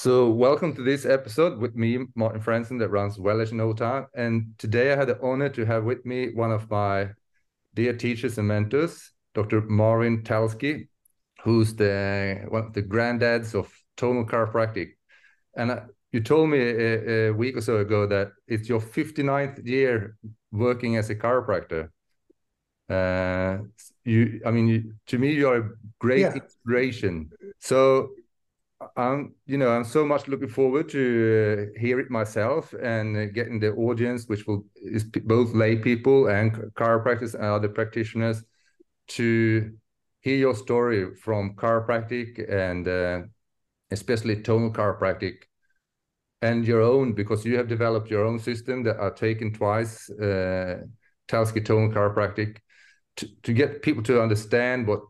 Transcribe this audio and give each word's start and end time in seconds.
So, 0.00 0.30
welcome 0.30 0.76
to 0.76 0.82
this 0.84 1.04
episode 1.04 1.58
with 1.58 1.74
me, 1.74 2.06
Martin 2.14 2.40
Fransson, 2.40 2.78
that 2.78 2.90
runs 2.90 3.18
Welledge 3.18 3.50
in 3.50 3.74
Time. 3.74 4.06
And 4.14 4.54
today 4.56 4.92
I 4.92 4.96
had 4.96 5.08
the 5.08 5.20
honor 5.20 5.48
to 5.48 5.64
have 5.64 5.82
with 5.82 6.06
me 6.06 6.32
one 6.32 6.52
of 6.52 6.70
my 6.70 7.08
dear 7.74 7.96
teachers 7.96 8.38
and 8.38 8.46
mentors, 8.46 9.10
Dr. 9.34 9.60
Marvin 9.62 10.22
Talsky, 10.22 10.86
who's 11.42 11.74
the 11.74 12.44
one 12.46 12.66
of 12.66 12.74
the 12.74 12.82
granddads 12.84 13.56
of 13.56 13.74
tonal 13.96 14.24
chiropractic. 14.24 14.90
And 15.56 15.72
uh, 15.72 15.80
you 16.12 16.20
told 16.20 16.48
me 16.50 16.60
a, 16.60 17.30
a, 17.30 17.30
week 17.32 17.56
or 17.56 17.60
so 17.60 17.78
ago 17.78 18.06
that 18.06 18.30
it's 18.46 18.68
your 18.68 18.80
59th 18.80 19.66
year 19.66 20.16
working 20.52 20.96
as 20.96 21.10
a 21.10 21.16
chiropractor. 21.16 21.88
Uh, 22.88 23.64
you, 24.04 24.42
I 24.46 24.52
mean, 24.52 24.68
you, 24.68 24.94
to 25.08 25.18
me, 25.18 25.32
you're 25.32 25.56
a 25.56 25.70
great 25.98 26.20
yeah. 26.20 26.34
inspiration. 26.34 27.30
So 27.58 28.10
I'm, 28.98 29.34
you 29.46 29.58
know, 29.58 29.70
I'm 29.70 29.84
so 29.84 30.04
much 30.04 30.26
looking 30.26 30.48
forward 30.48 30.88
to 30.88 31.70
uh, 31.76 31.80
hear 31.80 32.00
it 32.00 32.10
myself 32.10 32.74
and 32.82 33.16
uh, 33.16 33.26
getting 33.26 33.60
the 33.60 33.70
audience, 33.70 34.26
which 34.26 34.44
will 34.44 34.64
is 34.74 35.04
both 35.04 35.54
lay 35.54 35.76
people 35.76 36.26
and 36.26 36.52
chiropractors 36.74 37.34
and 37.34 37.44
other 37.44 37.68
practitioners, 37.68 38.42
to 39.08 39.70
hear 40.20 40.36
your 40.36 40.54
story 40.54 41.14
from 41.14 41.54
chiropractic 41.54 42.52
and 42.52 42.88
uh, 42.88 43.20
especially 43.92 44.42
tonal 44.42 44.72
chiropractic 44.72 45.44
and 46.42 46.66
your 46.66 46.82
own 46.82 47.12
because 47.12 47.44
you 47.44 47.56
have 47.56 47.68
developed 47.68 48.10
your 48.10 48.24
own 48.24 48.40
system 48.40 48.82
that 48.82 48.98
are 48.98 49.12
taken 49.12 49.52
twice, 49.52 50.10
uh, 50.10 50.82
Talsky 51.28 51.64
tonal 51.64 51.90
chiropractic, 51.90 52.56
to, 53.16 53.28
to 53.44 53.52
get 53.52 53.80
people 53.80 54.02
to 54.02 54.20
understand 54.20 54.88
what 54.88 55.02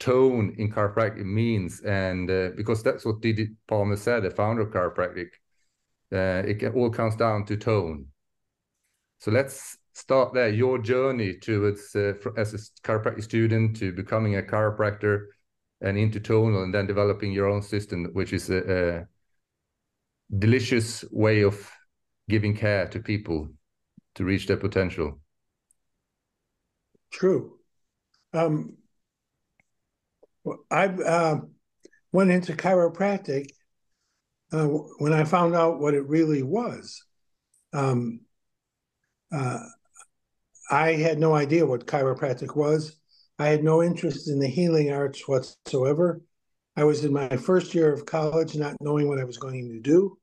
tone 0.00 0.54
in 0.58 0.72
chiropractic 0.72 1.24
means, 1.24 1.80
and 1.82 2.28
uh, 2.30 2.50
because 2.56 2.82
that's 2.82 3.04
what 3.04 3.20
D.D. 3.20 3.48
Palmer 3.68 3.96
said, 3.96 4.24
the 4.24 4.30
founder 4.30 4.62
of 4.62 4.70
chiropractic. 4.70 5.28
Uh, 6.12 6.42
it 6.44 6.74
all 6.74 6.90
comes 6.90 7.14
down 7.14 7.44
to 7.46 7.56
tone. 7.56 8.06
So 9.20 9.30
let's 9.30 9.76
start 9.92 10.34
there. 10.34 10.48
Your 10.48 10.78
journey 10.78 11.34
towards 11.34 11.94
uh, 11.94 12.14
as 12.36 12.54
a 12.54 12.58
chiropractic 12.82 13.22
student 13.22 13.76
to 13.76 13.92
becoming 13.92 14.36
a 14.36 14.42
chiropractor 14.42 15.26
and 15.82 15.96
into 15.96 16.18
tonal, 16.18 16.64
and 16.64 16.74
then 16.74 16.86
developing 16.86 17.32
your 17.32 17.48
own 17.48 17.62
system, 17.62 18.06
which 18.12 18.32
is 18.32 18.50
a, 18.50 18.98
a 19.00 19.06
delicious 20.36 21.04
way 21.10 21.42
of 21.42 21.70
giving 22.28 22.56
care 22.56 22.86
to 22.88 23.00
people 23.00 23.48
to 24.14 24.24
reach 24.24 24.46
their 24.46 24.56
potential. 24.56 25.20
True. 27.12 27.58
Um, 28.32 28.76
I 30.70 30.86
uh, 30.86 31.40
went 32.12 32.30
into 32.30 32.52
chiropractic 32.52 33.50
uh, 34.52 34.66
when 34.66 35.12
I 35.12 35.24
found 35.24 35.54
out 35.54 35.80
what 35.80 35.94
it 35.94 36.08
really 36.08 36.42
was. 36.42 37.02
Um, 37.72 38.20
uh, 39.32 39.60
I 40.70 40.92
had 40.92 41.18
no 41.18 41.34
idea 41.34 41.66
what 41.66 41.86
chiropractic 41.86 42.56
was. 42.56 42.96
I 43.38 43.48
had 43.48 43.64
no 43.64 43.82
interest 43.82 44.28
in 44.28 44.38
the 44.38 44.48
healing 44.48 44.92
arts 44.92 45.26
whatsoever. 45.26 46.20
I 46.76 46.84
was 46.84 47.04
in 47.04 47.12
my 47.12 47.36
first 47.36 47.74
year 47.74 47.92
of 47.92 48.06
college, 48.06 48.56
not 48.56 48.76
knowing 48.80 49.08
what 49.08 49.18
I 49.18 49.24
was 49.24 49.38
going 49.38 49.68
to 49.68 49.80
do. 49.80 50.18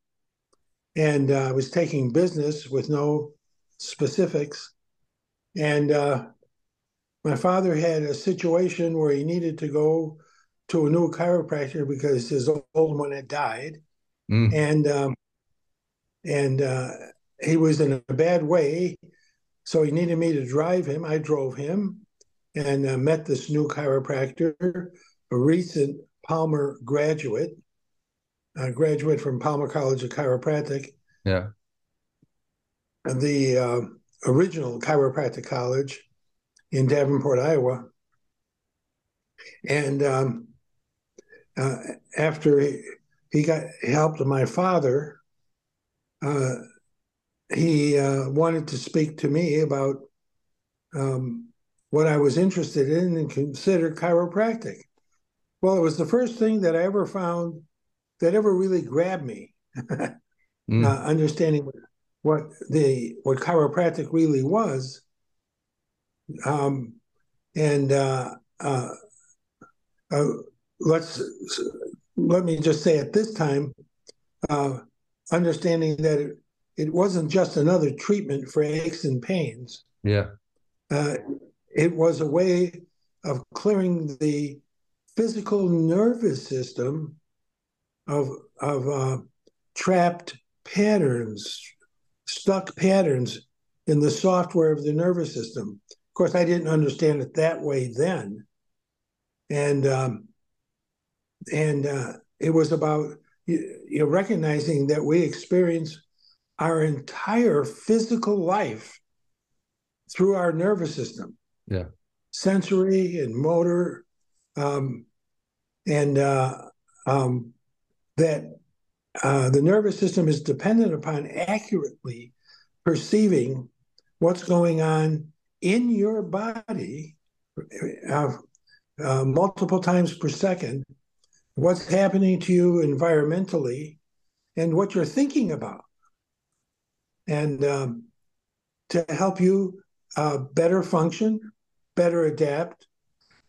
And 0.95 1.31
uh, 1.31 1.49
I 1.49 1.51
was 1.51 1.69
taking 1.69 2.11
business 2.11 2.67
with 2.67 2.89
no 2.89 3.31
specifics. 3.77 4.73
And 5.55 5.91
uh, 5.91 6.27
my 7.27 7.35
father 7.35 7.75
had 7.75 8.03
a 8.03 8.13
situation 8.13 8.97
where 8.97 9.11
he 9.11 9.25
needed 9.25 9.57
to 9.57 9.67
go 9.67 10.17
to 10.69 10.87
a 10.87 10.89
new 10.89 11.11
chiropractor 11.11 11.85
because 11.85 12.29
his 12.29 12.47
old 12.47 12.97
one 12.97 13.11
had 13.11 13.27
died, 13.27 13.81
mm. 14.31 14.53
and 14.53 14.87
um, 14.87 15.13
and 16.23 16.61
uh, 16.61 16.91
he 17.41 17.57
was 17.57 17.81
in 17.81 17.91
a 17.91 18.13
bad 18.13 18.43
way, 18.43 18.95
so 19.65 19.83
he 19.83 19.91
needed 19.91 20.17
me 20.17 20.31
to 20.33 20.45
drive 20.45 20.85
him. 20.85 21.03
I 21.03 21.17
drove 21.17 21.57
him, 21.57 22.05
and 22.55 22.87
uh, 22.87 22.97
met 22.97 23.25
this 23.25 23.49
new 23.49 23.67
chiropractor, 23.67 24.87
a 25.31 25.37
recent 25.37 25.99
Palmer 26.25 26.79
graduate, 26.85 27.51
a 28.55 28.71
graduate 28.71 29.19
from 29.19 29.41
Palmer 29.41 29.67
College 29.67 30.03
of 30.03 30.11
Chiropractic. 30.11 30.87
Yeah. 31.25 31.47
The 33.03 33.57
uh, 33.57 33.81
original 34.25 34.79
chiropractic 34.79 35.45
college 35.45 36.06
in 36.71 36.87
Davenport, 36.87 37.39
Iowa. 37.39 37.85
And 39.67 40.03
um, 40.03 40.47
uh, 41.57 41.77
after 42.17 42.59
he, 42.59 42.81
he, 43.31 43.43
got 43.43 43.63
helped 43.83 44.19
my 44.21 44.45
father, 44.45 45.19
uh, 46.25 46.55
he 47.53 47.97
uh, 47.97 48.29
wanted 48.29 48.67
to 48.69 48.77
speak 48.77 49.19
to 49.19 49.27
me 49.27 49.61
about 49.61 49.97
um, 50.95 51.49
what 51.89 52.07
I 52.07 52.17
was 52.17 52.37
interested 52.37 52.89
in 52.89 53.17
and 53.17 53.29
consider 53.29 53.93
chiropractic. 53.93 54.81
Well, 55.61 55.77
it 55.77 55.81
was 55.81 55.97
the 55.97 56.05
first 56.05 56.37
thing 56.37 56.61
that 56.61 56.75
I 56.75 56.83
ever 56.83 57.05
found 57.05 57.61
that 58.19 58.35
ever 58.35 58.53
really 58.53 58.81
grabbed 58.81 59.25
me, 59.25 59.53
mm. 59.77 61.05
understanding 61.05 61.69
what 62.21 62.49
the 62.69 63.15
what 63.23 63.39
chiropractic 63.39 64.11
really 64.11 64.43
was 64.43 65.01
um, 66.45 66.93
and 67.55 67.91
uh, 67.91 68.35
uh, 68.59 68.89
uh, 70.11 70.25
let's 70.79 71.21
let 72.15 72.43
me 72.43 72.59
just 72.59 72.83
say 72.83 72.97
at 72.99 73.13
this 73.13 73.33
time, 73.33 73.73
uh, 74.49 74.79
understanding 75.31 75.97
that 75.97 76.19
it, 76.19 76.37
it, 76.77 76.93
wasn't 76.93 77.31
just 77.31 77.57
another 77.57 77.91
treatment 77.91 78.47
for 78.49 78.63
aches 78.63 79.05
and 79.05 79.21
pains. 79.21 79.83
Yeah, 80.03 80.27
uh, 80.91 81.15
it 81.75 81.95
was 81.95 82.21
a 82.21 82.27
way 82.27 82.81
of 83.25 83.43
clearing 83.53 84.17
the 84.19 84.59
physical 85.15 85.67
nervous 85.67 86.47
system 86.47 87.15
of 88.07 88.29
of 88.61 88.87
uh, 88.87 89.17
trapped 89.75 90.37
patterns, 90.63 91.61
stuck 92.25 92.75
patterns 92.75 93.47
in 93.87 93.99
the 93.99 94.11
software 94.11 94.71
of 94.71 94.83
the 94.83 94.93
nervous 94.93 95.33
system 95.33 95.79
course, 96.17 96.35
I 96.35 96.45
didn't 96.45 96.67
understand 96.67 97.21
it 97.21 97.35
that 97.35 97.61
way 97.61 97.91
then, 97.95 98.45
and 99.49 99.85
um, 99.85 100.27
and 101.53 101.85
uh, 101.85 102.13
it 102.39 102.49
was 102.49 102.71
about 102.71 103.17
you, 103.45 103.83
you 103.87 103.99
know, 103.99 104.05
recognizing 104.05 104.87
that 104.87 105.03
we 105.03 105.21
experience 105.21 106.01
our 106.57 106.81
entire 106.81 107.63
physical 107.63 108.35
life 108.35 108.99
through 110.11 110.33
our 110.35 110.51
nervous 110.51 110.95
system. 110.95 111.37
Yeah, 111.67 111.85
sensory 112.31 113.19
and 113.19 113.35
motor, 113.35 114.03
um, 114.55 115.05
and 115.85 116.17
uh, 116.17 116.63
um, 117.05 117.53
that 118.17 118.57
uh, 119.23 119.51
the 119.51 119.61
nervous 119.61 119.99
system 119.99 120.27
is 120.27 120.41
dependent 120.41 120.93
upon 120.95 121.27
accurately 121.27 122.33
perceiving 122.83 123.69
what's 124.17 124.43
going 124.43 124.81
on 124.81 125.31
in 125.61 125.89
your 125.89 126.21
body 126.21 127.15
uh, 128.09 128.33
uh, 129.03 129.25
multiple 129.25 129.79
times 129.79 130.15
per 130.15 130.29
second 130.29 130.83
what's 131.55 131.87
happening 131.87 132.39
to 132.39 132.53
you 132.53 132.73
environmentally 132.73 133.97
and 134.55 134.75
what 134.75 134.93
you're 134.93 135.05
thinking 135.05 135.51
about 135.51 135.83
and 137.27 137.63
um, 137.63 138.03
to 138.89 139.03
help 139.09 139.39
you 139.39 139.79
uh, 140.15 140.37
better 140.53 140.83
function 140.83 141.39
better 141.95 142.25
adapt 142.25 142.87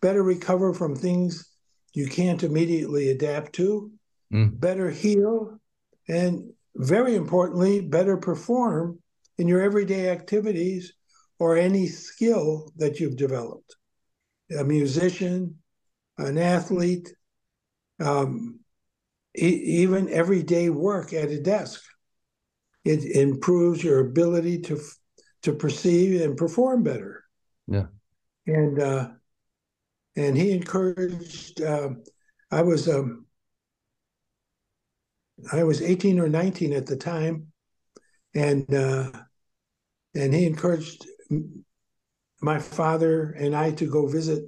better 0.01 0.23
recover 0.23 0.73
from 0.73 0.95
things 0.95 1.49
you 1.93 2.07
can't 2.07 2.43
immediately 2.43 3.11
adapt 3.11 3.53
to 3.53 3.91
mm. 4.33 4.59
better 4.59 4.91
heal 4.91 5.59
and 6.09 6.51
very 6.77 7.15
importantly 7.15 7.81
better 7.81 8.17
perform 8.17 8.99
in 9.37 9.49
your 9.49 9.61
everyday 9.61 10.09
activities 10.09 10.95
or 11.39 11.57
any 11.57 11.87
skill 11.87 12.73
that 12.77 13.01
you've 13.01 13.17
developed 13.17 13.77
a 14.57 14.65
musician, 14.65 15.59
an 16.17 16.39
athlete, 16.39 17.13
um, 18.01 18.61
e- 19.37 19.63
even 19.83 20.09
everyday 20.09 20.71
work 20.71 21.13
at 21.13 21.31
a 21.31 21.41
desk. 21.41 21.83
It 22.85 23.05
improves 23.05 23.83
your 23.83 24.01
ability 24.01 24.61
to 24.63 24.81
to 25.43 25.53
perceive 25.53 26.21
and 26.21 26.37
perform 26.37 26.83
better. 26.83 27.25
Yeah, 27.67 27.87
and 28.47 28.81
uh, 28.81 29.09
and 30.17 30.37
he 30.37 30.53
encouraged. 30.53 31.61
Uh, 31.61 31.91
I 32.51 32.63
was 32.63 32.89
um, 32.89 33.27
I 35.53 35.65
was 35.65 35.83
eighteen 35.83 36.19
or 36.19 36.29
nineteen 36.29 36.73
at 36.73 36.87
the 36.87 36.97
time, 36.97 37.49
and 38.35 38.73
uh, 38.73 39.11
and 40.15 40.33
he 40.33 40.47
encouraged 40.47 41.07
my 42.41 42.59
father 42.59 43.31
and 43.33 43.55
I 43.55 43.73
to 43.73 43.87
go 43.87 44.07
visit 44.07 44.45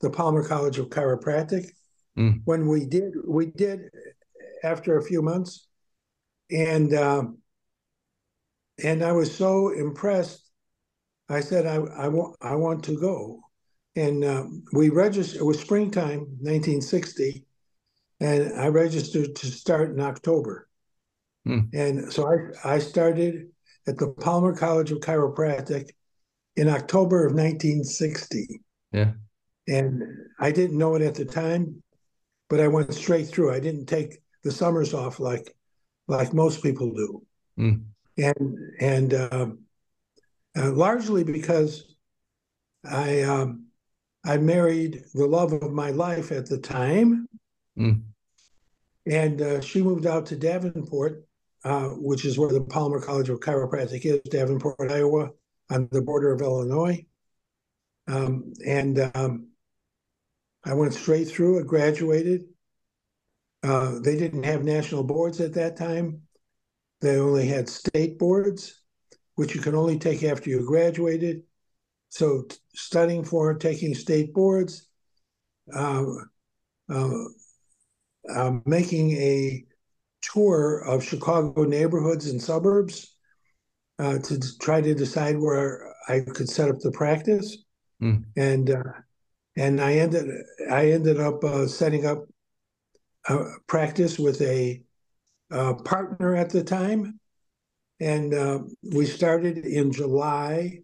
the 0.00 0.10
Palmer 0.10 0.46
College 0.46 0.78
of 0.78 0.90
Chiropractic. 0.90 1.70
Mm. 2.16 2.42
When 2.44 2.66
we 2.66 2.86
did, 2.86 3.12
we 3.26 3.46
did 3.46 3.90
after 4.62 4.96
a 4.96 5.04
few 5.04 5.22
months, 5.22 5.68
and 6.50 6.92
uh, 6.92 7.24
and 8.82 9.04
I 9.04 9.12
was 9.12 9.34
so 9.34 9.70
impressed. 9.70 10.44
I 11.28 11.40
said, 11.40 11.66
I, 11.66 11.76
I 11.76 12.08
want 12.08 12.36
I 12.40 12.54
want 12.54 12.84
to 12.84 12.98
go, 12.98 13.40
and 13.94 14.24
uh, 14.24 14.44
we 14.72 14.88
registered. 14.88 15.40
It 15.40 15.44
was 15.44 15.60
springtime, 15.60 16.20
1960, 16.40 17.44
and 18.20 18.58
I 18.58 18.68
registered 18.68 19.36
to 19.36 19.46
start 19.46 19.90
in 19.90 20.00
October. 20.00 20.68
Hmm. 21.44 21.60
And 21.72 22.12
so 22.12 22.52
I 22.64 22.74
I 22.74 22.78
started 22.78 23.50
at 23.86 23.98
the 23.98 24.08
Palmer 24.08 24.56
College 24.56 24.90
of 24.90 24.98
Chiropractic 24.98 25.90
in 26.58 26.68
October 26.68 27.24
of 27.24 27.32
1960. 27.34 28.60
Yeah. 28.92 29.12
And 29.68 30.02
I 30.40 30.50
didn't 30.50 30.76
know 30.76 30.96
it 30.96 31.02
at 31.02 31.14
the 31.14 31.24
time, 31.24 31.82
but 32.50 32.58
I 32.58 32.66
went 32.66 32.92
straight 32.92 33.28
through. 33.28 33.54
I 33.54 33.60
didn't 33.60 33.86
take 33.86 34.18
the 34.42 34.50
summers 34.50 34.92
off 34.92 35.20
like 35.20 35.54
like 36.08 36.32
most 36.32 36.62
people 36.62 36.92
do. 36.92 37.22
Mm. 37.58 37.84
And 38.16 38.58
and 38.80 39.14
um, 39.14 39.58
uh, 40.56 40.72
largely 40.72 41.22
because 41.22 41.94
I 42.84 43.22
um, 43.22 43.66
I 44.24 44.38
married 44.38 45.04
the 45.14 45.26
love 45.26 45.52
of 45.52 45.70
my 45.72 45.90
life 45.90 46.32
at 46.32 46.48
the 46.48 46.58
time, 46.58 47.28
mm. 47.78 48.02
and 49.06 49.42
uh, 49.42 49.60
she 49.60 49.82
moved 49.82 50.06
out 50.06 50.26
to 50.26 50.36
Davenport, 50.36 51.24
uh, 51.64 51.90
which 51.90 52.24
is 52.24 52.38
where 52.38 52.50
the 52.50 52.62
Palmer 52.62 53.00
College 53.00 53.28
of 53.28 53.40
Chiropractic 53.40 54.04
is, 54.06 54.20
Davenport, 54.30 54.90
Iowa, 54.90 55.30
on 55.70 55.88
the 55.90 56.02
border 56.02 56.32
of 56.32 56.40
Illinois. 56.40 57.04
Um, 58.06 58.52
and 58.66 59.10
um, 59.14 59.48
I 60.64 60.74
went 60.74 60.94
straight 60.94 61.28
through 61.28 61.58
it, 61.58 61.66
graduated. 61.66 62.44
Uh, 63.62 63.98
they 64.00 64.16
didn't 64.16 64.44
have 64.44 64.64
national 64.64 65.04
boards 65.04 65.40
at 65.40 65.54
that 65.54 65.76
time. 65.76 66.22
They 67.00 67.18
only 67.18 67.46
had 67.46 67.68
state 67.68 68.18
boards, 68.18 68.82
which 69.34 69.54
you 69.54 69.60
can 69.60 69.74
only 69.74 69.98
take 69.98 70.24
after 70.24 70.50
you 70.50 70.64
graduated. 70.66 71.42
So, 72.10 72.46
studying 72.74 73.24
for 73.24 73.54
taking 73.54 73.94
state 73.94 74.32
boards, 74.32 74.88
uh, 75.74 76.04
uh, 76.88 77.24
uh, 78.34 78.52
making 78.64 79.12
a 79.12 79.64
tour 80.22 80.80
of 80.80 81.04
Chicago 81.04 81.64
neighborhoods 81.64 82.28
and 82.28 82.42
suburbs 82.42 83.17
uh, 83.98 84.18
to 84.18 84.58
try 84.58 84.80
to 84.80 84.94
decide 84.94 85.38
where 85.38 85.92
I 86.08 86.20
could 86.20 86.48
set 86.48 86.68
up 86.68 86.78
the 86.78 86.92
practice, 86.92 87.58
mm. 88.02 88.24
and 88.36 88.70
uh, 88.70 88.82
and 89.56 89.80
I 89.80 89.94
ended 89.94 90.30
I 90.70 90.92
ended 90.92 91.20
up 91.20 91.42
uh, 91.44 91.66
setting 91.66 92.06
up 92.06 92.24
a 93.28 93.44
practice 93.66 94.18
with 94.18 94.40
a, 94.40 94.82
a 95.50 95.74
partner 95.74 96.36
at 96.36 96.50
the 96.50 96.64
time, 96.64 97.18
and 98.00 98.32
uh, 98.32 98.60
we 98.82 99.06
started 99.06 99.58
in 99.58 99.92
July 99.92 100.80